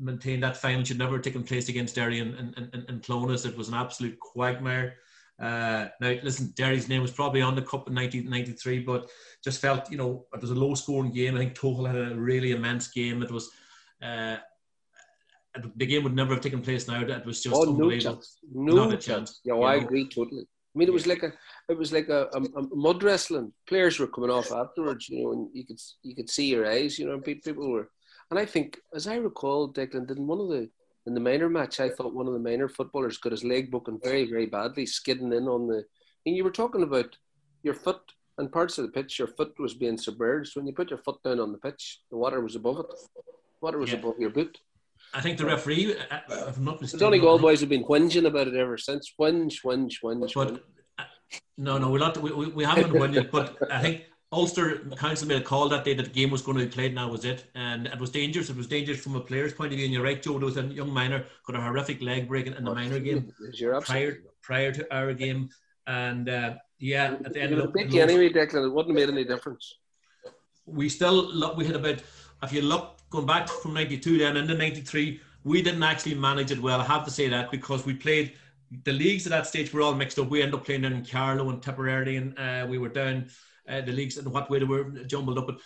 maintain 0.00 0.40
that 0.40 0.56
final 0.56 0.84
should 0.84 0.98
never 0.98 1.14
have 1.14 1.22
taken 1.22 1.44
place 1.44 1.68
against 1.68 1.94
Derry 1.94 2.20
and 2.20 2.34
and, 2.34 2.70
and, 2.72 2.84
and 2.88 3.02
Clones. 3.02 3.44
It 3.44 3.56
was 3.56 3.68
an 3.68 3.74
absolute 3.74 4.18
quagmire. 4.18 4.96
Uh, 5.40 5.88
now, 6.02 6.14
listen, 6.22 6.52
Derry's 6.54 6.88
name 6.88 7.00
was 7.00 7.12
probably 7.12 7.40
on 7.40 7.54
the 7.54 7.62
cup 7.62 7.88
in 7.88 7.94
1993, 7.94 8.80
but 8.80 9.08
just 9.42 9.60
felt, 9.60 9.90
you 9.90 9.96
know, 9.96 10.26
it 10.34 10.40
was 10.40 10.50
a 10.50 10.54
low 10.54 10.74
scoring 10.74 11.12
game. 11.12 11.34
I 11.34 11.38
think 11.38 11.54
Tohill 11.54 11.86
had 11.86 11.96
a 11.96 12.14
really 12.14 12.50
immense 12.52 12.88
game. 12.88 13.22
It 13.22 13.30
was, 13.30 13.50
uh, 14.02 14.36
the 15.76 15.86
game 15.86 16.04
would 16.04 16.14
never 16.14 16.34
have 16.34 16.42
taken 16.42 16.60
place 16.60 16.86
now. 16.86 17.00
It 17.00 17.24
was 17.24 17.42
just 17.42 17.56
oh, 17.56 17.64
no 17.72 17.90
chance. 17.98 18.38
No 18.52 18.90
chance. 18.90 19.04
chance. 19.06 19.40
Yeah, 19.44 19.54
well, 19.54 19.68
I 19.68 19.78
know. 19.78 19.86
agree 19.86 20.08
totally. 20.08 20.42
I 20.42 20.78
mean, 20.78 20.88
it 20.88 20.94
was 20.94 21.06
like 21.06 21.22
a, 21.22 21.32
it 21.68 21.76
was 21.76 21.90
like 21.90 22.08
a, 22.10 22.28
a, 22.34 22.42
a, 22.42 22.76
mud 22.76 23.02
wrestling. 23.02 23.52
Players 23.66 23.98
were 23.98 24.06
coming 24.06 24.30
off 24.30 24.52
afterwards, 24.52 25.08
you 25.08 25.24
know, 25.24 25.32
and 25.32 25.48
you 25.52 25.66
could, 25.66 25.80
you 26.02 26.14
could 26.14 26.30
see 26.30 26.46
your 26.46 26.70
eyes, 26.70 26.98
you 26.98 27.08
know, 27.08 27.18
people 27.18 27.68
were, 27.68 27.88
and 28.30 28.38
I 28.38 28.44
think, 28.44 28.78
as 28.94 29.06
I 29.06 29.16
recall, 29.16 29.72
Declan, 29.72 30.06
didn't 30.06 30.26
one 30.26 30.40
of 30.40 30.48
the 30.48 30.68
in 31.06 31.14
the 31.14 31.20
minor 31.20 31.48
match, 31.48 31.80
I 31.80 31.88
thought 31.88 32.14
one 32.14 32.26
of 32.26 32.34
the 32.34 32.38
minor 32.38 32.68
footballers 32.68 33.18
got 33.18 33.32
his 33.32 33.42
leg 33.42 33.70
broken 33.70 33.98
very, 34.02 34.28
very 34.28 34.46
badly, 34.46 34.86
skidding 34.86 35.32
in 35.32 35.48
on 35.48 35.66
the. 35.66 35.84
And 36.26 36.36
you 36.36 36.44
were 36.44 36.50
talking 36.50 36.82
about 36.82 37.16
your 37.62 37.74
foot 37.74 38.00
and 38.38 38.52
parts 38.52 38.78
of 38.78 38.84
the 38.84 38.92
pitch. 38.92 39.18
Your 39.18 39.28
foot 39.28 39.58
was 39.58 39.74
being 39.74 39.96
submerged 39.96 40.56
when 40.56 40.66
you 40.66 40.74
put 40.74 40.90
your 40.90 40.98
foot 40.98 41.22
down 41.24 41.40
on 41.40 41.52
the 41.52 41.58
pitch. 41.58 42.00
The 42.10 42.16
water 42.16 42.40
was 42.40 42.54
above 42.54 42.80
it. 42.80 42.86
Water 43.60 43.78
was 43.78 43.92
yeah. 43.92 43.98
above 43.98 44.18
your 44.18 44.30
boot. 44.30 44.58
I 45.14 45.20
think 45.20 45.38
the 45.38 45.46
referee, 45.46 45.96
uh, 45.96 46.14
uh, 46.14 46.46
if 46.48 46.58
I'm 46.58 46.64
not 46.64 46.80
mistaken, 46.80 46.98
the 46.98 47.04
Donegal 47.06 47.38
boys 47.38 47.60
have 47.60 47.68
been 47.68 47.84
whinging 47.84 48.26
about 48.26 48.46
it 48.46 48.54
ever 48.54 48.78
since. 48.78 49.12
Whinge, 49.18 49.62
whinge, 49.64 49.94
whinge. 50.04 50.34
But, 50.34 50.48
whinge. 50.48 50.60
Uh, 50.98 51.04
no, 51.56 51.78
no, 51.78 51.90
we're 51.90 51.98
not. 51.98 52.18
We, 52.18 52.30
we, 52.32 52.46
we 52.48 52.64
haven't 52.64 52.92
whinged, 52.92 53.30
but 53.30 53.56
I 53.72 53.82
think 53.82 54.04
Ulster 54.32 54.78
Council 54.96 55.26
made 55.26 55.42
a 55.42 55.44
call 55.44 55.68
that 55.68 55.84
day 55.84 55.92
that 55.94 56.04
the 56.04 56.10
game 56.10 56.30
was 56.30 56.40
going 56.40 56.56
to 56.56 56.64
be 56.64 56.70
played, 56.70 56.92
and 56.92 56.98
that 56.98 57.10
was 57.10 57.24
it. 57.24 57.46
And 57.56 57.88
it 57.88 57.98
was 57.98 58.10
dangerous. 58.10 58.48
It 58.48 58.56
was 58.56 58.68
dangerous 58.68 59.00
from 59.00 59.16
a 59.16 59.20
player's 59.20 59.52
point 59.52 59.72
of 59.72 59.76
view. 59.76 59.86
And 59.86 59.92
you're 59.92 60.04
right, 60.04 60.22
Joe. 60.22 60.38
There 60.38 60.46
was 60.46 60.56
a 60.56 60.62
young 60.62 60.92
minor 60.92 61.24
got 61.46 61.56
a 61.56 61.60
horrific 61.60 62.00
leg 62.00 62.28
break 62.28 62.46
in 62.46 62.64
the 62.64 62.74
minor 62.74 63.00
game 63.00 63.32
prior 63.80 64.18
prior 64.40 64.70
to 64.70 64.94
our 64.94 65.12
game. 65.14 65.50
And 65.88 66.28
uh, 66.28 66.54
yeah, 66.78 67.16
at 67.24 67.32
the 67.32 67.40
end 67.40 67.54
of 67.54 67.72
the 67.72 68.00
anyway, 68.00 68.28
Declan, 68.30 68.66
it 68.66 68.72
wouldn't 68.72 68.96
have 68.96 69.08
made 69.08 69.12
any 69.12 69.24
difference. 69.24 69.78
We 70.64 70.88
still. 70.88 71.56
We 71.56 71.66
had 71.66 71.74
about 71.74 72.00
if 72.44 72.52
you 72.52 72.62
look 72.62 72.98
going 73.10 73.26
back 73.26 73.48
from 73.48 73.74
'92 73.74 74.18
then 74.18 74.36
into 74.36 74.54
'93, 74.54 75.20
we 75.42 75.60
didn't 75.60 75.82
actually 75.82 76.14
manage 76.14 76.52
it 76.52 76.62
well. 76.62 76.80
I 76.80 76.84
have 76.84 77.04
to 77.04 77.10
say 77.10 77.28
that 77.28 77.50
because 77.50 77.84
we 77.84 77.94
played 77.94 78.34
the 78.84 78.92
leagues 78.92 79.26
at 79.26 79.30
that 79.30 79.48
stage 79.48 79.72
were 79.72 79.82
all 79.82 79.94
mixed 79.94 80.20
up. 80.20 80.28
We 80.28 80.42
ended 80.42 80.54
up 80.54 80.64
playing 80.64 80.84
in 80.84 81.04
Carlow 81.04 81.50
and 81.50 81.60
Tipperary, 81.60 82.16
and 82.16 82.38
uh, 82.38 82.66
we 82.68 82.78
were 82.78 82.88
down 82.88 83.28
uh, 83.70 83.80
the 83.80 83.92
leagues 83.92 84.16
and 84.16 84.30
what 84.32 84.50
way 84.50 84.58
they 84.58 84.64
were 84.64 84.84
jumbled 85.06 85.38
up. 85.38 85.46
But 85.46 85.58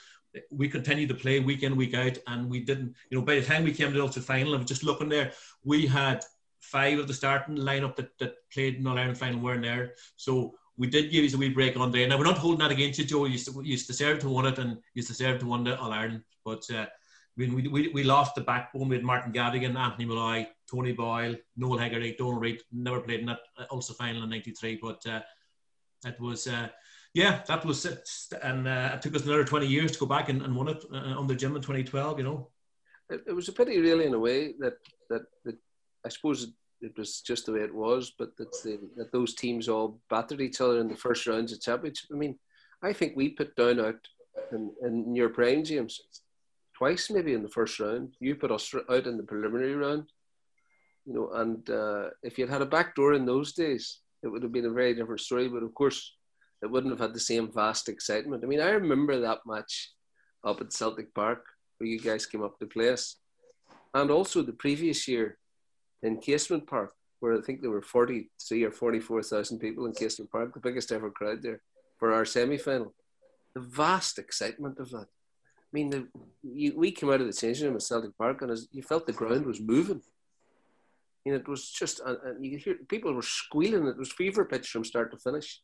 we 0.51 0.69
continued 0.69 1.09
to 1.11 1.15
play 1.15 1.41
week 1.41 1.63
in, 1.63 1.77
week 1.77 1.95
out, 1.95 2.19
and 2.27 2.51
we 2.51 2.61
didn't, 2.61 2.95
you 3.11 3.19
know, 3.19 3.25
by 3.25 3.37
the 3.37 3.47
time 3.47 3.65
we 3.65 3.73
came 3.73 3.93
to 3.93 4.09
the 4.09 4.21
final, 4.21 4.55
I 4.55 4.59
was 4.59 4.67
just 4.67 4.85
looking 4.85 5.09
there, 5.09 5.33
we 5.65 5.87
had 5.87 6.25
five 6.61 6.99
of 6.99 7.07
the 7.07 7.15
starting 7.15 7.57
lineup 7.57 7.97
that, 7.97 8.17
that 8.19 8.35
played 8.53 8.77
in 8.77 8.87
All 8.87 8.99
Ireland 8.99 9.19
final 9.19 9.41
weren't 9.41 9.63
there. 9.63 9.95
So 10.17 10.55
we 10.77 10.89
did 10.89 11.11
give 11.11 11.25
you 11.25 11.37
a 11.37 11.39
wee 11.39 11.51
break 11.51 11.77
on 11.77 11.93
there. 11.93 12.09
Now 12.09 12.19
we're 12.19 12.25
not 12.25 12.39
holding 12.39 12.61
that 12.61 12.73
against 12.73 12.99
you, 12.99 13.05
Joe. 13.05 13.27
You 13.27 13.33
used 13.33 13.47
to, 13.47 13.63
you 13.63 13.73
used 13.73 13.87
to 13.89 13.93
serve 13.93 14.19
to 14.21 14.29
win 14.29 14.47
it 14.47 14.59
and 14.59 14.71
you 14.71 14.79
used 14.95 15.09
to 15.09 15.15
serve 15.15 15.41
to 15.41 15.47
win 15.47 15.65
the 15.65 15.79
All 15.79 15.93
Ireland. 15.93 16.23
But 16.45 16.65
uh, 16.75 16.87
we, 17.37 17.49
we, 17.49 17.89
we 17.89 18.03
lost 18.03 18.35
the 18.35 18.41
backbone 18.41 18.89
with 18.89 19.03
Martin 19.03 19.33
Gavigan, 19.33 19.77
Anthony 19.77 20.07
Molloy, 20.07 20.47
Tony 20.71 20.93
Boyle, 20.93 21.37
Noel 21.57 21.79
Hegarty, 21.79 22.17
Donal 22.17 22.41
Reid. 22.41 22.63
Never 22.73 23.01
played 23.01 23.21
in 23.21 23.27
that 23.27 23.41
Ulster 23.71 23.95
final 23.95 24.23
in 24.23 24.31
'93, 24.31 24.79
but 24.83 25.05
uh, 25.07 25.21
it 26.05 26.19
was. 26.21 26.47
Uh, 26.47 26.69
yeah, 27.15 27.43
that 27.47 27.65
was 27.65 27.87
it. 27.87 28.09
And 28.43 28.67
uh, 28.67 28.91
it 28.95 29.03
took 29.03 29.15
us 29.15 29.25
another 29.25 29.45
20 29.45 29.67
years 29.67 29.93
to 29.93 30.01
go 30.01 30.07
back 30.07 30.29
and, 30.29 30.43
and 30.43 30.55
won 30.55 30.69
it 30.69 30.85
uh, 30.93 31.19
under 31.19 31.35
Jim 31.35 31.55
in 31.55 31.63
2012, 31.63 32.19
you 32.19 32.25
know. 32.25 32.49
It, 33.09 33.23
it, 33.29 33.33
was 33.33 33.49
a 33.49 33.53
pity, 33.53 33.79
really, 33.79 34.07
in 34.07 34.15
a 34.15 34.19
way, 34.19 34.55
that, 34.59 34.75
that, 35.11 35.23
that 35.45 35.57
I 36.05 36.09
suppose 36.09 36.49
it 36.81 36.99
was 36.99 37.21
just 37.21 37.47
the 37.47 37.53
way 37.53 37.61
it 37.61 37.75
was, 37.75 38.13
but 38.19 38.37
that, 38.37 38.51
the, 38.65 38.81
that 38.97 39.13
those 39.13 39.35
teams 39.35 39.69
all 39.69 40.01
battered 40.11 40.41
each 40.41 40.61
other 40.61 40.81
in 40.81 40.89
the 40.89 40.97
first 40.97 41.27
rounds 41.27 41.53
of 41.53 41.61
championship. 41.61 42.11
I 42.13 42.17
mean, 42.17 42.37
I 42.83 42.93
think 42.93 43.15
we 43.15 43.29
put 43.29 43.55
down 43.55 43.79
out 43.79 44.01
in, 44.51 44.73
in 44.83 45.15
your 45.15 45.29
prime, 45.29 45.63
James, 45.63 46.01
twice 46.77 47.11
maybe 47.11 47.33
in 47.33 47.43
the 47.43 47.49
first 47.49 47.79
round. 47.79 48.17
You 48.19 48.35
put 48.35 48.51
us 48.51 48.75
out 48.91 49.07
in 49.07 49.17
the 49.17 49.23
preliminary 49.23 49.77
round, 49.77 50.11
you 51.07 51.15
know, 51.15 51.31
and 51.35 51.71
uh, 51.71 52.11
if 52.25 52.39
you'd 52.39 52.51
had 52.51 52.63
a 52.63 52.67
back 52.67 52.97
door 52.97 53.15
in 53.15 53.25
those 53.25 53.53
days, 53.53 54.01
it 54.23 54.29
would 54.29 54.43
have 54.43 54.53
been 54.53 54.67
a 54.67 54.71
very 54.71 54.95
different 54.95 55.21
story. 55.21 55.49
But 55.49 55.63
of 55.63 55.73
course, 55.75 56.15
it 56.65 56.71
wouldn't 56.71 56.93
have 56.93 57.01
had 57.01 57.15
the 57.15 57.21
same 57.21 57.53
vast 57.53 57.89
excitement. 57.89 58.43
I 58.43 58.47
mean, 58.47 58.61
I 58.61 58.71
remember 58.71 59.21
that 59.21 59.41
match 59.47 59.91
up 60.43 60.61
at 60.61 60.73
Celtic 60.73 61.15
Park 61.15 61.45
where 61.79 61.89
you 61.89 62.01
guys 62.01 62.27
came 62.27 62.43
up 62.43 62.59
to 62.59 62.67
play 62.67 62.91
us, 62.91 63.17
and 63.93 64.11
also 64.11 64.43
the 64.43 64.53
previous 64.53 65.07
year 65.07 65.39
in 66.03 66.19
Casement 66.19 66.67
Park 66.67 66.93
where 67.21 67.39
I 67.39 67.41
think 67.41 67.63
there 67.63 67.71
were 67.71 67.81
43 67.81 68.65
or 68.65 68.71
44,000 68.71 69.59
people 69.59 69.87
in 69.87 69.93
Casement 69.93 70.31
Park, 70.31 70.53
the 70.53 70.61
biggest 70.61 70.93
ever 70.93 71.11
crowd 71.11 71.43
there 71.43 71.63
for 71.99 72.13
our 72.13 72.27
semi 72.27 72.59
final. 72.59 72.95
The 73.55 73.63
vast 73.63 74.19
excitement 74.19 74.79
of 74.79 74.91
that. 74.91 75.07
I 75.07 75.73
mean, 75.73 75.91
the, 75.91 76.09
you, 76.43 76.75
we 76.77 76.93
came 76.93 77.11
out 77.11 77.23
of 77.23 77.27
the 77.27 77.33
changing 77.33 77.67
room 77.67 77.77
at 77.77 77.83
Celtic 77.83 78.17
Park 78.19 78.43
and 78.43 78.51
as, 78.51 78.69
you 78.73 78.83
felt 78.83 79.07
the 79.07 79.13
ground 79.13 79.47
was 79.47 79.61
moving. 79.61 80.03
You 81.25 81.35
it 81.35 81.49
was 81.49 81.71
just, 81.71 82.01
and 82.01 82.45
you 82.45 82.51
could 82.51 82.61
hear 82.61 82.75
people 82.89 83.15
were 83.15 83.23
squealing. 83.23 83.87
It 83.87 83.97
was 83.97 84.13
fever 84.13 84.45
pitch 84.45 84.69
from 84.69 84.85
start 84.85 85.11
to 85.13 85.17
finish 85.17 85.61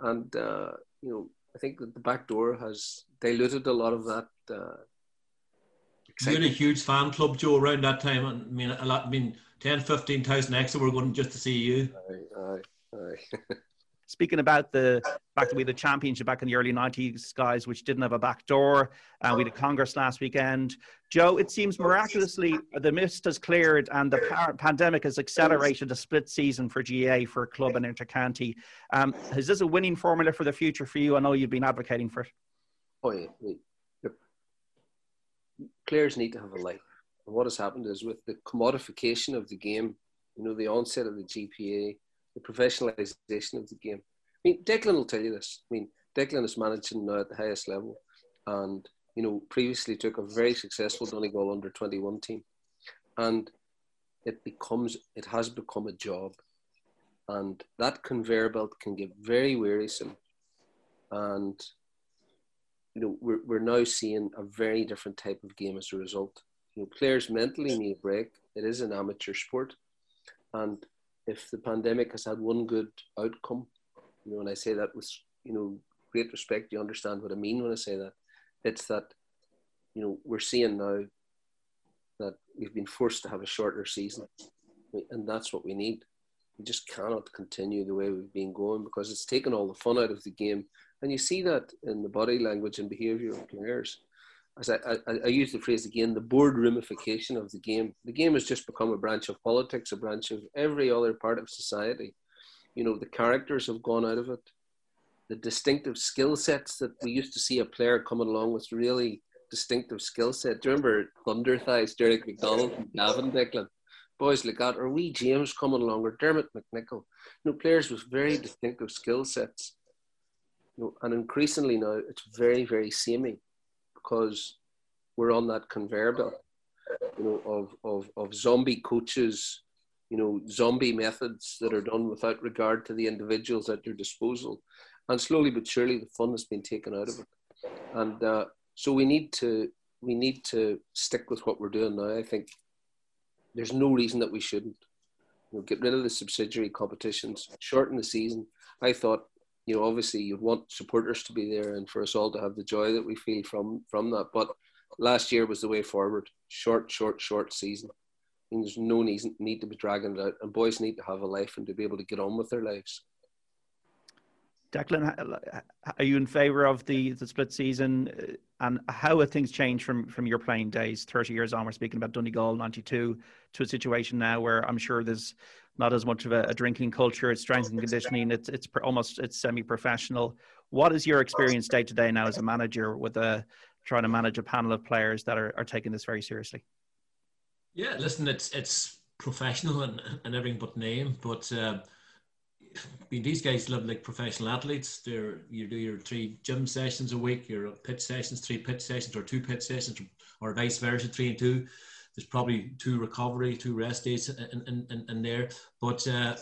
and 0.00 0.34
uh, 0.36 0.72
you 1.02 1.10
know 1.10 1.30
I 1.54 1.58
think 1.58 1.78
that 1.78 1.94
the 1.94 2.00
back 2.00 2.28
door 2.28 2.56
has 2.56 3.04
diluted 3.20 3.66
a 3.66 3.72
lot 3.72 3.92
of 3.92 4.04
that. 4.04 4.28
Uh, 4.50 4.76
you 6.22 6.32
had 6.32 6.42
a 6.42 6.48
huge 6.48 6.82
fan 6.82 7.10
club, 7.10 7.36
Joe, 7.38 7.56
around 7.56 7.84
that 7.84 8.00
time. 8.00 8.24
I 8.24 8.32
mean, 8.52 8.70
a 8.70 8.84
lot. 8.84 9.06
I 9.06 9.10
mean, 9.10 9.36
10, 9.60 9.80
15,000 9.80 10.54
extra 10.54 10.80
were 10.80 10.90
going 10.90 11.12
just 11.12 11.32
to 11.32 11.38
see 11.38 11.58
you. 11.58 11.88
Aye, 12.10 12.40
aye, 12.40 12.96
aye. 12.96 13.54
Speaking 14.08 14.38
about 14.38 14.70
the 14.70 15.02
back 15.34 15.50
to 15.50 15.56
be 15.56 15.64
the 15.64 15.74
championship 15.74 16.26
back 16.26 16.40
in 16.40 16.46
the 16.46 16.54
early 16.54 16.72
90s, 16.72 17.34
guys, 17.34 17.66
which 17.66 17.82
didn't 17.82 18.02
have 18.02 18.12
a 18.12 18.18
back 18.18 18.46
door. 18.46 18.90
Uh, 19.20 19.34
we 19.36 19.42
had 19.42 19.52
a 19.52 19.56
Congress 19.56 19.96
last 19.96 20.20
weekend. 20.20 20.76
Joe, 21.10 21.38
it 21.38 21.50
seems 21.50 21.80
miraculously 21.80 22.56
the 22.80 22.92
mist 22.92 23.24
has 23.24 23.36
cleared 23.36 23.88
and 23.92 24.12
the 24.12 24.54
pandemic 24.58 25.02
has 25.02 25.18
accelerated 25.18 25.90
a 25.90 25.96
split 25.96 26.28
season 26.28 26.68
for 26.68 26.84
GAA, 26.84 27.26
for 27.28 27.42
a 27.42 27.46
club 27.48 27.74
and 27.74 27.84
intercounty. 27.84 28.54
Um, 28.92 29.12
is 29.36 29.48
this 29.48 29.60
a 29.60 29.66
winning 29.66 29.96
formula 29.96 30.32
for 30.32 30.44
the 30.44 30.52
future 30.52 30.86
for 30.86 30.98
you? 30.98 31.16
I 31.16 31.20
know 31.20 31.32
you've 31.32 31.50
been 31.50 31.64
advocating 31.64 32.08
for 32.08 32.20
it. 32.20 32.28
Oh, 33.02 33.10
yeah. 33.10 33.50
Players 35.88 36.16
need 36.16 36.32
to 36.32 36.40
have 36.40 36.52
a 36.52 36.60
life. 36.60 36.80
And 37.26 37.34
what 37.34 37.46
has 37.46 37.56
happened 37.56 37.86
is 37.86 38.04
with 38.04 38.24
the 38.26 38.34
commodification 38.46 39.34
of 39.34 39.48
the 39.48 39.56
game, 39.56 39.96
you 40.36 40.44
know, 40.44 40.54
the 40.54 40.68
onset 40.68 41.06
of 41.06 41.16
the 41.16 41.24
GPA, 41.24 41.96
the 42.36 42.42
professionalisation 42.42 43.54
of 43.54 43.68
the 43.68 43.78
game. 43.82 44.00
I 44.04 44.40
mean, 44.44 44.62
Declan 44.62 44.94
will 44.94 45.06
tell 45.06 45.20
you 45.20 45.32
this. 45.32 45.62
I 45.68 45.74
mean, 45.74 45.88
Declan 46.14 46.44
is 46.44 46.58
managing 46.58 47.04
now 47.06 47.20
at 47.20 47.28
the 47.28 47.36
highest 47.36 47.66
level, 47.66 47.96
and 48.46 48.88
you 49.16 49.22
know, 49.22 49.42
previously 49.48 49.96
took 49.96 50.18
a 50.18 50.22
very 50.22 50.54
successful 50.54 51.06
Donegal 51.06 51.50
under 51.50 51.70
twenty 51.70 51.98
one 51.98 52.20
team, 52.20 52.44
and 53.16 53.50
it 54.24 54.44
becomes 54.44 54.96
it 55.16 55.24
has 55.24 55.48
become 55.48 55.88
a 55.88 55.92
job, 55.92 56.32
and 57.28 57.64
that 57.78 58.02
conveyor 58.02 58.50
belt 58.50 58.78
can 58.80 58.94
get 58.94 59.10
very 59.20 59.56
wearisome, 59.56 60.16
and 61.10 61.58
you 62.94 63.02
know, 63.02 63.16
we're 63.20 63.40
we're 63.46 63.58
now 63.58 63.82
seeing 63.84 64.30
a 64.36 64.42
very 64.42 64.84
different 64.84 65.16
type 65.16 65.42
of 65.42 65.56
game 65.56 65.78
as 65.78 65.88
a 65.92 65.96
result. 65.96 66.42
You 66.74 66.82
know, 66.82 66.88
players 66.98 67.30
mentally 67.30 67.76
need 67.76 67.92
a 67.92 68.00
break. 68.00 68.28
It 68.54 68.64
is 68.64 68.82
an 68.82 68.92
amateur 68.92 69.32
sport, 69.32 69.74
and 70.52 70.84
if 71.26 71.50
the 71.50 71.58
pandemic 71.58 72.12
has 72.12 72.24
had 72.24 72.38
one 72.38 72.66
good 72.66 72.88
outcome, 73.18 73.66
you 74.24 74.34
know, 74.34 74.40
and 74.40 74.48
I 74.48 74.54
say 74.54 74.74
that 74.74 74.94
with 74.94 75.10
you 75.44 75.52
know 75.52 75.78
great 76.12 76.30
respect, 76.32 76.72
you 76.72 76.80
understand 76.80 77.22
what 77.22 77.32
I 77.32 77.34
mean 77.34 77.62
when 77.62 77.72
I 77.72 77.76
say 77.76 77.96
that. 77.96 78.12
It's 78.64 78.86
that 78.86 79.04
you 79.94 80.02
know 80.02 80.18
we're 80.24 80.40
seeing 80.40 80.78
now 80.78 81.00
that 82.18 82.34
we've 82.58 82.74
been 82.74 82.86
forced 82.86 83.22
to 83.22 83.28
have 83.28 83.42
a 83.42 83.46
shorter 83.46 83.84
season, 83.84 84.26
and 85.10 85.28
that's 85.28 85.52
what 85.52 85.64
we 85.64 85.74
need. 85.74 86.04
We 86.58 86.64
just 86.64 86.88
cannot 86.88 87.32
continue 87.32 87.84
the 87.84 87.94
way 87.94 88.10
we've 88.10 88.32
been 88.32 88.52
going 88.52 88.82
because 88.82 89.10
it's 89.10 89.26
taken 89.26 89.52
all 89.52 89.68
the 89.68 89.74
fun 89.74 89.98
out 89.98 90.10
of 90.10 90.22
the 90.24 90.30
game, 90.30 90.64
and 91.02 91.12
you 91.12 91.18
see 91.18 91.42
that 91.42 91.72
in 91.82 92.02
the 92.02 92.08
body 92.08 92.38
language 92.38 92.78
and 92.78 92.88
behaviour 92.88 93.30
of 93.30 93.48
players 93.48 94.00
as 94.58 94.70
I, 94.70 94.76
I, 95.06 95.18
I, 95.24 95.28
use 95.28 95.52
the 95.52 95.58
phrase 95.58 95.84
again, 95.84 96.14
the 96.14 96.20
board 96.20 96.56
boardroomification 96.56 97.36
of 97.36 97.50
the 97.50 97.58
game. 97.58 97.94
The 98.04 98.12
game 98.12 98.34
has 98.34 98.44
just 98.44 98.66
become 98.66 98.90
a 98.90 98.96
branch 98.96 99.28
of 99.28 99.42
politics, 99.42 99.92
a 99.92 99.96
branch 99.96 100.30
of 100.30 100.40
every 100.54 100.90
other 100.90 101.12
part 101.12 101.38
of 101.38 101.50
society. 101.50 102.14
You 102.74 102.84
know, 102.84 102.98
the 102.98 103.06
characters 103.06 103.66
have 103.66 103.82
gone 103.82 104.06
out 104.06 104.18
of 104.18 104.30
it. 104.30 104.40
The 105.28 105.36
distinctive 105.36 105.98
skill 105.98 106.36
sets 106.36 106.78
that 106.78 106.92
we 107.02 107.10
used 107.10 107.32
to 107.34 107.40
see 107.40 107.58
a 107.58 107.64
player 107.64 107.98
coming 107.98 108.28
along 108.28 108.52
with 108.52 108.72
really 108.72 109.22
distinctive 109.50 110.00
skill 110.00 110.32
set. 110.32 110.62
Do 110.62 110.70
you 110.70 110.76
remember 110.76 111.10
Thunder 111.24 111.58
Thighs, 111.58 111.94
Derek 111.94 112.26
McDonald 112.26 112.74
from 112.74 112.88
Gavin 112.94 113.32
Declan? 113.32 113.66
Boys 114.18 114.46
like 114.46 114.58
that, 114.58 114.76
or 114.76 114.88
Wee 114.88 115.12
James 115.12 115.52
coming 115.52 115.82
along, 115.82 116.02
or 116.02 116.16
Dermot 116.18 116.46
McNicholl. 116.56 117.04
You 117.44 117.52
know, 117.52 117.52
players 117.52 117.90
with 117.90 118.10
very 118.10 118.38
distinctive 118.38 118.90
skill 118.90 119.26
sets. 119.26 119.74
You 120.78 120.84
know, 120.84 120.94
and 121.02 121.12
increasingly 121.12 121.76
now 121.76 122.00
it's 122.08 122.22
very, 122.34 122.64
very 122.64 122.90
samey 122.90 123.38
because 124.06 124.56
we're 125.16 125.32
on 125.32 125.46
that 125.48 125.68
conveyor 125.68 126.12
belt, 126.12 126.34
you 127.18 127.24
know, 127.24 127.42
of, 127.44 127.74
of, 127.84 128.10
of 128.16 128.34
zombie 128.34 128.80
coaches, 128.84 129.62
you 130.10 130.16
know, 130.16 130.40
zombie 130.48 130.92
methods 130.92 131.56
that 131.60 131.74
are 131.74 131.80
done 131.80 132.08
without 132.08 132.40
regard 132.42 132.86
to 132.86 132.94
the 132.94 133.06
individuals 133.06 133.68
at 133.68 133.84
your 133.84 133.94
disposal. 133.94 134.60
And 135.08 135.20
slowly 135.20 135.50
but 135.50 135.66
surely 135.66 135.98
the 135.98 136.06
fun 136.16 136.32
has 136.32 136.44
been 136.44 136.62
taken 136.62 136.94
out 136.94 137.08
of 137.08 137.20
it. 137.20 137.26
And 137.94 138.22
uh, 138.22 138.44
so 138.74 138.92
we 138.92 139.04
need 139.04 139.32
to 139.34 139.70
we 140.02 140.14
need 140.14 140.44
to 140.44 140.78
stick 140.92 141.30
with 141.30 141.44
what 141.46 141.58
we're 141.58 141.70
doing 141.70 141.96
now. 141.96 142.16
I 142.16 142.22
think 142.22 142.48
there's 143.54 143.72
no 143.72 143.92
reason 143.92 144.20
that 144.20 144.30
we 144.30 144.40
shouldn't. 144.40 144.76
You 145.50 145.58
know, 145.58 145.62
get 145.62 145.80
rid 145.80 145.94
of 145.94 146.02
the 146.02 146.10
subsidiary 146.10 146.68
competitions, 146.68 147.48
shorten 147.60 147.96
the 147.96 148.04
season. 148.04 148.46
I 148.82 148.92
thought, 148.92 149.24
you 149.66 149.74
know, 149.74 149.84
obviously 149.84 150.22
you'd 150.22 150.40
want 150.40 150.70
supporters 150.70 151.22
to 151.24 151.32
be 151.32 151.50
there 151.50 151.74
and 151.74 151.88
for 151.88 152.02
us 152.02 152.14
all 152.14 152.30
to 152.32 152.40
have 152.40 152.54
the 152.54 152.64
joy 152.64 152.92
that 152.92 153.04
we 153.04 153.16
feel 153.16 153.42
from 153.42 153.84
from 153.88 154.10
that. 154.10 154.26
But 154.32 154.48
last 154.98 155.32
year 155.32 155.44
was 155.46 155.60
the 155.60 155.68
way 155.68 155.82
forward. 155.82 156.28
Short, 156.48 156.90
short, 156.90 157.20
short 157.20 157.52
season. 157.52 157.90
Mean, 158.50 158.62
there's 158.62 158.78
no 158.78 159.02
need, 159.02 159.22
need 159.40 159.60
to 159.60 159.66
be 159.66 159.76
dragging 159.76 160.16
it 160.16 160.22
out, 160.22 160.34
and 160.40 160.52
boys 160.52 160.80
need 160.80 160.96
to 160.96 161.02
have 161.02 161.20
a 161.20 161.26
life 161.26 161.56
and 161.56 161.66
to 161.66 161.74
be 161.74 161.82
able 161.82 161.96
to 161.96 162.04
get 162.04 162.20
on 162.20 162.36
with 162.36 162.48
their 162.48 162.62
lives. 162.62 163.02
Declan, 164.72 165.62
are 165.98 166.04
you 166.04 166.16
in 166.16 166.26
favour 166.26 166.64
of 166.64 166.84
the, 166.84 167.12
the 167.12 167.26
split 167.26 167.52
season? 167.52 168.08
Uh, 168.08 168.32
and 168.60 168.80
how 168.88 169.20
have 169.20 169.30
things 169.30 169.50
changed 169.50 169.84
from, 169.84 170.06
from 170.06 170.26
your 170.26 170.38
playing 170.38 170.70
days 170.70 171.04
30 171.04 171.34
years 171.34 171.52
on? 171.52 171.64
We're 171.64 171.72
speaking 171.72 171.98
about 171.98 172.12
Donegal 172.12 172.56
92 172.56 173.18
to 173.54 173.62
a 173.62 173.66
situation 173.66 174.18
now 174.18 174.40
where 174.40 174.66
I'm 174.68 174.78
sure 174.78 175.02
there's 175.02 175.34
not 175.78 175.92
as 175.92 176.06
much 176.06 176.24
of 176.24 176.32
a, 176.32 176.42
a 176.42 176.54
drinking 176.54 176.90
culture, 176.90 177.30
it's 177.30 177.40
strength 177.40 177.70
and 177.70 177.78
conditioning, 177.78 178.30
it's, 178.30 178.48
it's 178.48 178.68
almost 178.82 179.18
it's 179.18 179.40
semi 179.40 179.62
professional. 179.62 180.36
What 180.70 180.92
is 180.92 181.06
your 181.06 181.20
experience 181.20 181.68
day 181.68 181.84
to 181.84 181.94
day 181.94 182.10
now 182.10 182.26
as 182.26 182.38
a 182.38 182.42
manager 182.42 182.96
with 182.96 183.16
a, 183.16 183.44
trying 183.84 184.02
to 184.02 184.08
manage 184.08 184.38
a 184.38 184.42
panel 184.42 184.72
of 184.72 184.84
players 184.84 185.24
that 185.24 185.38
are, 185.38 185.54
are 185.56 185.64
taking 185.64 185.92
this 185.92 186.04
very 186.04 186.22
seriously? 186.22 186.64
Yeah, 187.74 187.96
listen, 187.98 188.26
it's 188.26 188.50
it's 188.50 188.98
professional 189.18 189.82
and, 189.82 190.02
and 190.24 190.34
everything 190.34 190.58
but 190.58 190.76
name, 190.76 191.16
but 191.22 191.50
uh, 191.52 191.78
I 192.76 193.06
mean, 193.10 193.22
these 193.22 193.42
guys 193.42 193.68
live 193.68 193.86
like 193.86 194.02
professional 194.02 194.48
athletes. 194.48 195.00
They're 195.04 195.42
you 195.50 195.66
do 195.66 195.76
your 195.76 195.98
three 195.98 196.38
gym 196.42 196.66
sessions 196.66 197.12
a 197.12 197.18
week, 197.18 197.48
your 197.48 197.70
pitch 197.70 198.00
sessions, 198.00 198.40
three 198.40 198.58
pitch 198.58 198.82
sessions, 198.82 199.16
or 199.16 199.22
two 199.22 199.40
pitch 199.40 199.62
sessions, 199.62 200.00
or 200.40 200.52
vice 200.52 200.78
versa, 200.78 201.08
three 201.08 201.30
and 201.30 201.38
two. 201.38 201.66
There's 202.16 202.26
probably 202.26 202.72
two 202.78 202.98
recovery, 202.98 203.56
two 203.56 203.74
rest 203.74 204.04
days 204.04 204.28
in, 204.28 204.62
in, 204.66 204.86
in, 204.90 205.04
in 205.08 205.22
there. 205.22 205.50
But 205.80 206.06
uh, 206.08 206.36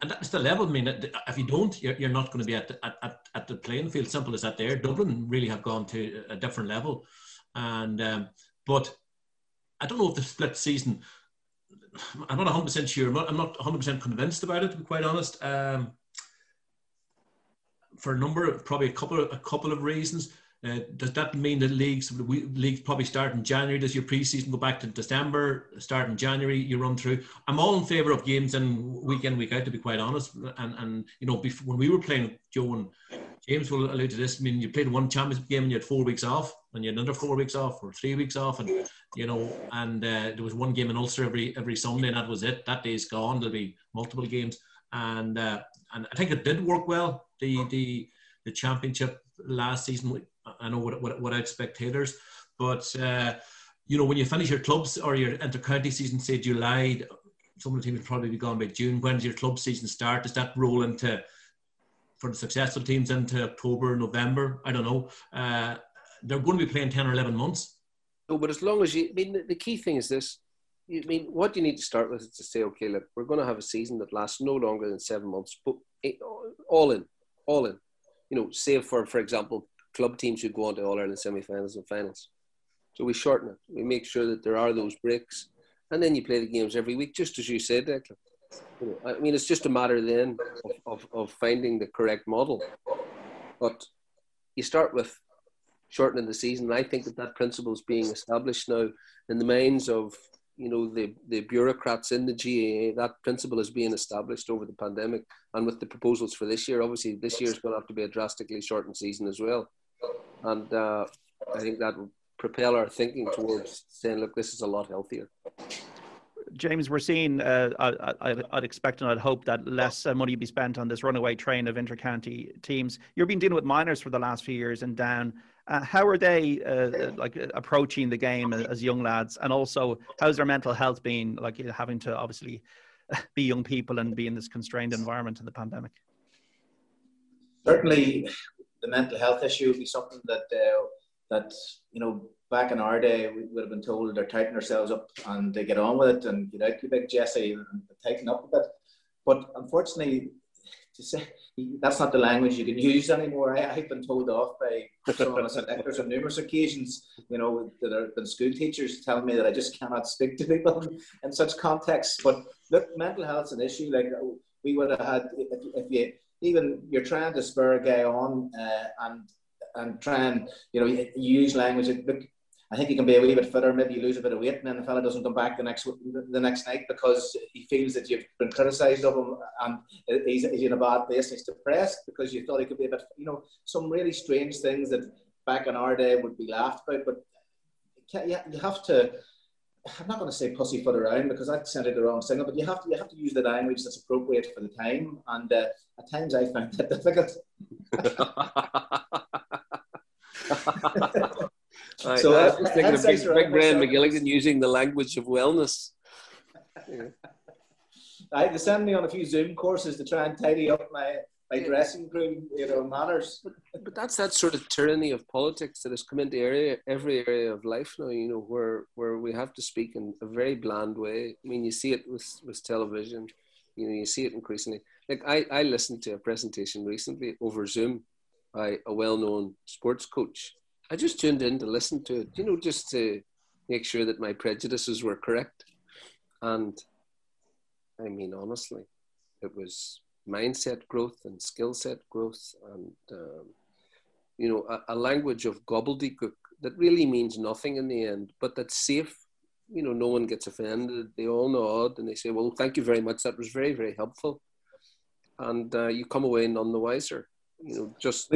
and 0.00 0.10
that's 0.10 0.30
the 0.30 0.38
level. 0.38 0.66
I 0.66 0.70
mean, 0.70 0.88
if 0.88 1.36
you 1.36 1.46
don't, 1.46 1.80
you're, 1.82 1.94
you're 1.94 2.08
not 2.08 2.32
going 2.32 2.40
to 2.40 2.46
be 2.46 2.54
at 2.54 2.68
the, 2.68 2.78
at, 2.82 3.28
at 3.34 3.46
the 3.46 3.56
playing 3.56 3.90
field. 3.90 4.08
Simple 4.08 4.34
as 4.34 4.40
that. 4.42 4.56
There, 4.56 4.76
Dublin 4.76 5.28
really 5.28 5.48
have 5.48 5.62
gone 5.62 5.84
to 5.86 6.24
a 6.30 6.36
different 6.36 6.70
level, 6.70 7.04
and 7.54 8.00
um, 8.00 8.28
but 8.66 8.94
I 9.80 9.86
don't 9.86 9.98
know 9.98 10.08
if 10.08 10.14
the 10.14 10.22
split 10.22 10.56
season 10.56 11.02
I'm 12.28 12.36
not 12.36 12.46
100 12.46 12.62
percent 12.62 12.88
sure. 12.88 13.08
I'm 13.08 13.14
not, 13.14 13.28
I'm 13.28 13.36
not 13.36 13.58
100 13.58 13.78
percent 13.78 14.02
convinced 14.02 14.42
about 14.42 14.64
it. 14.64 14.70
To 14.72 14.76
be 14.76 14.84
quite 14.84 15.04
honest, 15.04 15.42
um, 15.42 15.92
for 17.98 18.14
a 18.14 18.18
number, 18.18 18.48
of, 18.48 18.64
probably 18.64 18.88
a 18.88 18.92
couple, 18.92 19.20
a 19.20 19.38
couple 19.38 19.72
of 19.72 19.82
reasons. 19.82 20.32
Uh, 20.62 20.80
does 20.96 21.12
that 21.14 21.34
mean 21.34 21.58
that 21.58 21.70
leagues 21.70 22.12
leagues 22.12 22.80
probably 22.80 23.04
start 23.04 23.32
in 23.32 23.42
January? 23.42 23.78
Does 23.78 23.94
your 23.94 24.04
preseason 24.04 24.50
go 24.50 24.58
back 24.58 24.78
to 24.80 24.86
December? 24.86 25.70
Start 25.78 26.10
in 26.10 26.18
January, 26.18 26.58
you 26.58 26.76
run 26.76 26.98
through. 26.98 27.24
I'm 27.48 27.58
all 27.58 27.78
in 27.78 27.84
favour 27.84 28.10
of 28.10 28.26
games 28.26 28.54
in 28.54 28.92
week 29.02 29.24
in 29.24 29.38
week 29.38 29.54
out. 29.54 29.64
To 29.64 29.70
be 29.70 29.78
quite 29.78 30.00
honest, 30.00 30.34
and 30.34 30.74
and 30.78 31.04
you 31.18 31.26
know, 31.26 31.38
before, 31.38 31.66
when 31.66 31.78
we 31.78 31.88
were 31.88 31.98
playing, 31.98 32.38
Joe 32.52 32.74
and 32.74 32.88
James 33.48 33.70
will 33.70 33.90
allude 33.90 34.10
to 34.10 34.16
this. 34.16 34.38
I 34.38 34.42
mean, 34.42 34.60
you 34.60 34.68
played 34.68 34.88
one 34.88 35.08
championship 35.08 35.48
game 35.48 35.62
and 35.62 35.72
you 35.72 35.78
had 35.78 35.84
four 35.84 36.04
weeks 36.04 36.24
off, 36.24 36.54
and 36.74 36.84
you 36.84 36.90
had 36.90 36.98
another 36.98 37.14
four 37.14 37.36
weeks 37.36 37.54
off 37.54 37.82
or 37.82 37.90
three 37.94 38.14
weeks 38.14 38.36
off, 38.36 38.60
and 38.60 38.68
you 39.16 39.26
know, 39.26 39.50
and 39.72 40.04
uh, 40.04 40.32
there 40.34 40.44
was 40.44 40.54
one 40.54 40.74
game 40.74 40.90
in 40.90 40.96
Ulster 40.96 41.24
every 41.24 41.56
every 41.56 41.74
Sunday, 41.74 42.08
and 42.08 42.16
that 42.18 42.28
was 42.28 42.42
it. 42.42 42.66
That 42.66 42.82
day's 42.82 43.06
gone. 43.06 43.40
There'll 43.40 43.52
be 43.52 43.76
multiple 43.94 44.26
games, 44.26 44.58
and 44.92 45.38
uh, 45.38 45.62
and 45.94 46.06
I 46.12 46.16
think 46.16 46.32
it 46.32 46.44
did 46.44 46.62
work 46.62 46.86
well. 46.86 47.28
The 47.40 47.64
the 47.70 48.10
the 48.44 48.52
championship 48.52 49.22
last 49.46 49.86
season 49.86 50.22
I 50.60 50.68
know 50.68 50.78
what, 50.78 51.20
without 51.20 51.48
spectators, 51.48 52.14
but 52.58 52.94
uh, 53.00 53.34
you 53.86 53.98
know 53.98 54.04
when 54.04 54.18
you 54.18 54.24
finish 54.24 54.50
your 54.50 54.60
clubs 54.60 54.98
or 54.98 55.14
your 55.14 55.32
inter-county 55.32 55.90
season, 55.90 56.18
say 56.18 56.38
July, 56.38 57.02
some 57.58 57.74
of 57.74 57.80
the 57.80 57.84
teams 57.84 58.00
will 58.00 58.06
probably 58.06 58.30
be 58.30 58.36
gone 58.36 58.58
by 58.58 58.66
June. 58.66 59.00
When 59.00 59.14
does 59.14 59.24
your 59.24 59.34
club 59.34 59.58
season 59.58 59.88
start? 59.88 60.22
Does 60.22 60.34
that 60.34 60.52
roll 60.56 60.82
into 60.82 61.22
for 62.18 62.30
the 62.30 62.36
successful 62.36 62.82
teams 62.82 63.10
into 63.10 63.44
October, 63.44 63.96
November? 63.96 64.60
I 64.64 64.72
don't 64.72 64.84
know. 64.84 65.08
Uh, 65.32 65.76
they're 66.22 66.38
going 66.38 66.58
to 66.58 66.66
be 66.66 66.72
playing 66.72 66.90
ten 66.90 67.06
or 67.06 67.12
eleven 67.12 67.34
months. 67.34 67.76
No, 68.28 68.38
but 68.38 68.50
as 68.50 68.62
long 68.62 68.82
as 68.82 68.94
you, 68.94 69.08
I 69.10 69.12
mean, 69.14 69.44
the, 69.48 69.54
key 69.56 69.76
thing 69.76 69.96
is 69.96 70.08
this. 70.08 70.38
I 70.88 71.02
mean, 71.06 71.24
what 71.32 71.56
you 71.56 71.62
need 71.62 71.76
to 71.76 71.82
start 71.82 72.10
with 72.10 72.22
is 72.22 72.30
to 72.30 72.44
say, 72.44 72.62
okay, 72.62 72.88
look, 72.88 73.04
we're 73.16 73.24
going 73.24 73.40
to 73.40 73.46
have 73.46 73.58
a 73.58 73.62
season 73.62 73.98
that 73.98 74.12
lasts 74.12 74.40
no 74.40 74.54
longer 74.54 74.88
than 74.88 75.00
seven 75.00 75.28
months, 75.28 75.60
but 75.64 75.74
all 76.68 76.92
in, 76.92 77.04
all 77.46 77.66
in. 77.66 77.76
You 78.30 78.36
know, 78.36 78.50
save 78.52 78.84
for, 78.84 79.04
for 79.06 79.18
example, 79.18 79.66
club 79.94 80.18
teams 80.18 80.42
who 80.42 80.48
go 80.50 80.66
on 80.66 80.76
to 80.76 80.84
All 80.84 80.98
Ireland 80.98 81.18
semi-finals 81.18 81.76
and 81.76 81.86
finals. 81.88 82.28
So 82.94 83.04
we 83.04 83.12
shorten 83.12 83.50
it. 83.50 83.56
We 83.68 83.82
make 83.82 84.04
sure 84.04 84.26
that 84.26 84.42
there 84.42 84.56
are 84.56 84.72
those 84.72 84.94
breaks, 84.96 85.48
and 85.90 86.02
then 86.02 86.14
you 86.14 86.24
play 86.24 86.40
the 86.40 86.46
games 86.46 86.76
every 86.76 86.96
week, 86.96 87.14
just 87.14 87.38
as 87.38 87.48
you 87.48 87.58
said, 87.58 87.86
Declan. 87.86 88.16
You 88.80 88.86
know, 88.88 89.10
I 89.10 89.18
mean, 89.18 89.34
it's 89.34 89.46
just 89.46 89.66
a 89.66 89.68
matter 89.68 90.00
then 90.00 90.36
of, 90.64 90.72
of, 90.86 91.08
of 91.12 91.32
finding 91.32 91.78
the 91.78 91.86
correct 91.86 92.26
model. 92.26 92.62
But 93.60 93.84
you 94.56 94.62
start 94.62 94.92
with 94.92 95.16
shortening 95.88 96.26
the 96.26 96.34
season. 96.34 96.66
And 96.66 96.74
I 96.74 96.82
think 96.82 97.04
that 97.04 97.16
that 97.16 97.36
principle 97.36 97.72
is 97.72 97.82
being 97.82 98.06
established 98.06 98.68
now 98.68 98.88
in 99.28 99.38
the 99.38 99.44
minds 99.44 99.88
of 99.88 100.14
you 100.56 100.68
know 100.68 100.92
the 100.92 101.14
the 101.28 101.40
bureaucrats 101.40 102.12
in 102.12 102.26
the 102.26 102.34
GAA. 102.34 103.00
That 103.00 103.14
principle 103.22 103.60
is 103.60 103.70
being 103.70 103.92
established 103.92 104.50
over 104.50 104.66
the 104.66 104.74
pandemic, 104.74 105.22
and 105.54 105.64
with 105.64 105.80
the 105.80 105.86
proposals 105.86 106.34
for 106.34 106.46
this 106.46 106.68
year, 106.68 106.82
obviously 106.82 107.16
this 107.16 107.40
year 107.40 107.50
is 107.50 107.58
going 107.58 107.72
to 107.72 107.78
have 107.78 107.86
to 107.88 107.94
be 107.94 108.02
a 108.02 108.08
drastically 108.08 108.60
shortened 108.60 108.96
season 108.96 109.26
as 109.26 109.40
well 109.40 109.70
and 110.44 110.72
uh, 110.72 111.06
I 111.54 111.58
think 111.58 111.78
that 111.78 111.96
will 111.96 112.10
propel 112.38 112.74
our 112.74 112.88
thinking 112.88 113.28
towards 113.32 113.84
saying, 113.88 114.18
look, 114.18 114.34
this 114.34 114.54
is 114.54 114.62
a 114.62 114.66
lot 114.66 114.88
healthier. 114.88 115.28
James, 116.54 116.90
we're 116.90 116.98
seeing, 116.98 117.40
uh, 117.40 117.70
I, 117.78 118.34
would 118.34 118.64
expect 118.64 119.02
and 119.02 119.10
I'd 119.10 119.18
hope 119.18 119.44
that 119.44 119.66
less 119.66 120.06
uh, 120.06 120.14
money 120.14 120.34
be 120.34 120.46
spent 120.46 120.78
on 120.78 120.88
this 120.88 121.02
runaway 121.02 121.34
train 121.34 121.68
of 121.68 121.76
intercounty 121.76 122.60
teams. 122.62 122.98
You've 123.14 123.28
been 123.28 123.38
dealing 123.38 123.54
with 123.54 123.64
minors 123.64 124.00
for 124.00 124.10
the 124.10 124.18
last 124.18 124.44
few 124.44 124.54
years 124.54 124.82
and 124.82 124.96
down. 124.96 125.32
Uh, 125.68 125.84
how 125.84 126.06
are 126.06 126.18
they 126.18 126.60
uh, 126.64 127.12
like 127.12 127.36
approaching 127.54 128.10
the 128.10 128.16
game 128.16 128.52
as 128.52 128.82
young 128.82 129.02
lads? 129.02 129.38
And 129.40 129.52
also, 129.52 129.98
how's 130.18 130.36
their 130.36 130.46
mental 130.46 130.72
health 130.72 131.02
been, 131.02 131.36
like 131.36 131.58
having 131.68 131.98
to 132.00 132.16
obviously 132.16 132.62
be 133.34 133.42
young 133.42 133.62
people 133.62 133.98
and 134.00 134.16
be 134.16 134.26
in 134.26 134.34
this 134.34 134.48
constrained 134.48 134.92
environment 134.92 135.38
in 135.38 135.44
the 135.44 135.52
pandemic? 135.52 135.92
Certainly, 137.64 138.28
the 138.82 138.88
mental 138.88 139.18
health 139.18 139.42
issue 139.42 139.68
would 139.68 139.78
be 139.78 139.86
something 139.86 140.20
that 140.24 140.44
uh, 140.52 140.86
that 141.30 141.52
you 141.92 142.00
know 142.00 142.28
back 142.50 142.72
in 142.72 142.80
our 142.80 143.00
day 143.00 143.28
we 143.28 143.44
would 143.52 143.62
have 143.62 143.70
been 143.70 143.82
told 143.82 144.14
to 144.14 144.24
tighten 144.24 144.54
ourselves 144.54 144.90
up 144.90 145.08
and 145.26 145.54
to 145.54 145.64
get 145.64 145.78
on 145.78 145.98
with 145.98 146.16
it 146.16 146.24
and 146.24 146.50
get 146.50 146.62
out 146.62 146.80
to 146.80 146.88
big 146.88 147.08
Jesse 147.08 147.52
and 147.52 147.64
tighten 148.04 148.28
up 148.28 148.44
a 148.44 148.56
bit. 148.56 148.66
But 149.24 149.50
unfortunately, 149.54 150.30
to 150.96 151.02
say 151.02 151.28
that's 151.80 152.00
not 152.00 152.12
the 152.12 152.18
language 152.18 152.54
you 152.54 152.64
can 152.64 152.78
use 152.78 153.10
anymore. 153.10 153.56
I, 153.56 153.60
have 153.60 153.88
been 153.88 154.06
told 154.06 154.28
off 154.30 154.56
by 154.60 155.12
some 155.12 155.36
of 155.36 155.44
us 155.44 155.56
electors 155.56 156.00
on 156.00 156.08
numerous 156.08 156.38
occasions. 156.38 157.06
You 157.28 157.38
know 157.38 157.72
that 157.80 157.92
have 157.92 158.14
been 158.14 158.26
school 158.26 158.52
teachers 158.52 159.02
telling 159.02 159.26
me 159.26 159.36
that 159.36 159.46
I 159.46 159.52
just 159.52 159.78
cannot 159.78 160.08
speak 160.08 160.36
to 160.38 160.44
people 160.44 160.86
in 161.24 161.32
such 161.32 161.56
contexts. 161.58 162.20
But 162.22 162.42
look, 162.70 162.86
mental 162.96 163.24
health's 163.24 163.52
an 163.52 163.60
issue. 163.60 163.90
Like 163.92 164.06
we 164.64 164.76
would 164.76 164.90
have 164.90 165.00
had 165.00 165.28
if, 165.36 165.48
if 165.74 165.86
you 165.90 166.12
even 166.42 166.82
you're 166.88 167.04
trying 167.04 167.32
to 167.34 167.42
spur 167.42 167.74
a 167.74 167.84
guy 167.84 168.04
on 168.04 168.50
uh, 168.58 168.84
and 169.00 169.28
and 169.76 170.00
try 170.00 170.16
and 170.16 170.48
you 170.72 170.80
know 170.80 171.06
use 171.16 171.54
language. 171.54 171.88
Look, 172.06 172.22
I 172.72 172.76
think 172.76 172.88
he 172.88 172.94
can 172.94 173.06
be 173.06 173.16
a 173.16 173.20
wee 173.20 173.34
bit 173.34 173.52
fitter. 173.52 173.72
Maybe 173.72 173.94
you 173.94 174.02
lose 174.02 174.16
a 174.16 174.22
bit 174.22 174.32
of 174.32 174.38
weight, 174.38 174.58
and 174.58 174.66
then 174.66 174.76
the 174.76 174.84
fella 174.84 175.02
doesn't 175.02 175.24
come 175.24 175.34
back 175.34 175.56
the 175.56 175.62
next 175.62 175.88
the 176.30 176.40
next 176.40 176.66
night 176.66 176.84
because 176.88 177.36
he 177.52 177.66
feels 177.68 177.94
that 177.94 178.08
you've 178.08 178.24
been 178.38 178.50
criticised 178.52 179.04
of 179.04 179.16
him 179.16 179.36
and 179.60 179.78
he's, 180.26 180.48
he's 180.48 180.62
in 180.62 180.72
a 180.72 180.76
bad 180.76 181.06
place. 181.06 181.30
He's 181.30 181.42
depressed 181.42 181.98
because 182.06 182.32
you 182.32 182.46
thought 182.46 182.60
he 182.60 182.66
could 182.66 182.78
be 182.78 182.86
a 182.86 182.90
bit, 182.90 183.02
you 183.16 183.24
know, 183.24 183.42
some 183.64 183.90
really 183.90 184.12
strange 184.12 184.58
things 184.58 184.90
that 184.90 185.10
back 185.46 185.66
in 185.66 185.74
our 185.76 185.96
day 185.96 186.16
would 186.16 186.38
be 186.38 186.46
laughed 186.46 186.84
about. 186.88 187.04
But 187.04 188.26
you 188.26 188.58
have 188.60 188.82
to 188.84 189.12
I'm 189.86 190.06
not 190.06 190.18
going 190.18 190.30
to 190.30 190.36
say 190.36 190.50
pussyfoot 190.50 190.94
around 190.94 191.28
because 191.28 191.48
that 191.48 191.66
sounded 191.66 191.96
the 191.96 192.02
wrong 192.02 192.20
signal, 192.20 192.44
but 192.44 192.56
you 192.56 192.66
have 192.66 192.82
to 192.82 192.90
you 192.90 192.98
have 192.98 193.08
to 193.08 193.16
use 193.16 193.32
the 193.32 193.42
language 193.42 193.82
that's 193.82 193.96
appropriate 193.96 194.48
for 194.54 194.60
the 194.60 194.68
time, 194.68 195.18
and 195.26 195.50
uh, 195.52 195.66
at 195.98 196.10
times 196.10 196.34
I 196.34 196.52
find 196.52 196.72
that 196.74 196.90
difficult. 196.90 197.36
Right, 202.04 202.18
so 202.18 202.34
uh, 202.34 202.54
I 202.56 202.60
was 202.60 202.70
thinking 202.70 202.94
of 202.94 203.02
Big, 203.02 203.18
Big 203.34 203.50
Brian 203.50 203.78
McGilligan 203.78 204.24
using 204.24 204.58
the 204.58 204.68
language 204.68 205.16
of 205.16 205.26
wellness. 205.26 205.90
Yeah. 206.90 207.08
I 208.32 208.42
had 208.44 208.52
to 208.52 208.58
send 208.58 208.86
me 208.86 208.94
on 208.94 209.04
a 209.04 209.08
few 209.08 209.24
Zoom 209.26 209.54
courses 209.54 209.96
to 209.96 210.04
try 210.04 210.24
and 210.24 210.38
tidy 210.38 210.70
up 210.70 210.88
my, 210.92 211.16
my 211.50 211.58
dressing 211.60 212.08
room, 212.10 212.48
you 212.56 212.66
know, 212.66 212.84
manners. 212.84 213.40
But, 213.42 213.54
but 213.84 213.94
that's 213.94 214.16
that 214.16 214.32
sort 214.32 214.54
of 214.54 214.68
tyranny 214.68 215.10
of 215.10 215.26
politics 215.28 215.82
that 215.82 215.90
has 215.90 216.02
come 216.02 216.20
into 216.20 216.38
area, 216.38 216.76
every 216.86 217.26
area 217.26 217.52
of 217.52 217.64
life 217.64 217.96
now, 217.98 218.08
you 218.08 218.28
know, 218.28 218.38
where, 218.40 218.84
where 218.94 219.18
we 219.18 219.32
have 219.32 219.52
to 219.54 219.62
speak 219.62 219.96
in 219.96 220.14
a 220.22 220.26
very 220.26 220.54
bland 220.54 220.96
way. 220.96 221.36
I 221.44 221.48
mean, 221.48 221.64
you 221.64 221.72
see 221.72 221.92
it 221.92 222.04
with, 222.06 222.26
with 222.44 222.62
television, 222.62 223.26
you 223.74 223.88
know, 223.88 223.94
you 223.94 224.06
see 224.06 224.26
it 224.26 224.32
increasingly. 224.32 224.80
Like 225.08 225.22
I, 225.26 225.44
I 225.50 225.62
listened 225.64 226.02
to 226.02 226.12
a 226.12 226.18
presentation 226.18 226.84
recently 226.84 227.34
over 227.40 227.66
Zoom 227.66 228.02
by 228.54 228.78
a 228.86 228.92
well-known 228.92 229.54
sports 229.64 230.06
coach. 230.06 230.54
I 230.90 230.96
just 230.96 231.20
tuned 231.20 231.42
in 231.42 231.58
to 231.58 231.66
listen 231.66 232.02
to 232.04 232.20
it, 232.20 232.28
you 232.34 232.44
know, 232.44 232.56
just 232.56 232.90
to 232.90 233.22
make 233.68 233.84
sure 233.84 234.04
that 234.04 234.20
my 234.20 234.32
prejudices 234.32 235.02
were 235.02 235.16
correct. 235.16 235.64
And 236.42 236.76
I 238.00 238.08
mean, 238.08 238.34
honestly, 238.34 238.82
it 239.42 239.54
was 239.54 240.00
mindset 240.28 240.86
growth 240.88 241.18
and 241.24 241.40
skill 241.40 241.74
set 241.74 241.98
growth 242.10 242.54
and, 242.72 242.92
um, 243.12 243.46
you 244.38 244.48
know, 244.48 244.64
a, 244.68 244.94
a, 244.94 244.96
language 244.96 245.44
of 245.44 245.64
gobbledygook 245.66 246.32
that 246.62 246.76
really 246.76 247.06
means 247.06 247.38
nothing 247.38 247.76
in 247.76 247.88
the 247.88 248.04
end, 248.04 248.32
but 248.40 248.54
that's 248.54 248.86
safe. 248.86 249.14
You 249.72 249.82
know, 249.82 249.92
no 249.92 250.08
one 250.08 250.26
gets 250.26 250.46
offended. 250.46 251.06
They 251.16 251.28
all 251.28 251.48
nod 251.48 251.98
and 251.98 252.08
they 252.08 252.14
say, 252.14 252.30
well, 252.30 252.52
thank 252.56 252.76
you 252.76 252.82
very 252.82 253.00
much. 253.00 253.22
That 253.22 253.38
was 253.38 253.48
very, 253.48 253.72
very 253.72 253.94
helpful. 253.96 254.40
And 255.38 255.74
uh, 255.74 255.88
you 255.88 256.04
come 256.04 256.24
away 256.24 256.46
none 256.48 256.72
the 256.72 256.78
wiser. 256.78 257.28
You 257.62 257.74
know, 257.74 257.94
just 258.00 258.32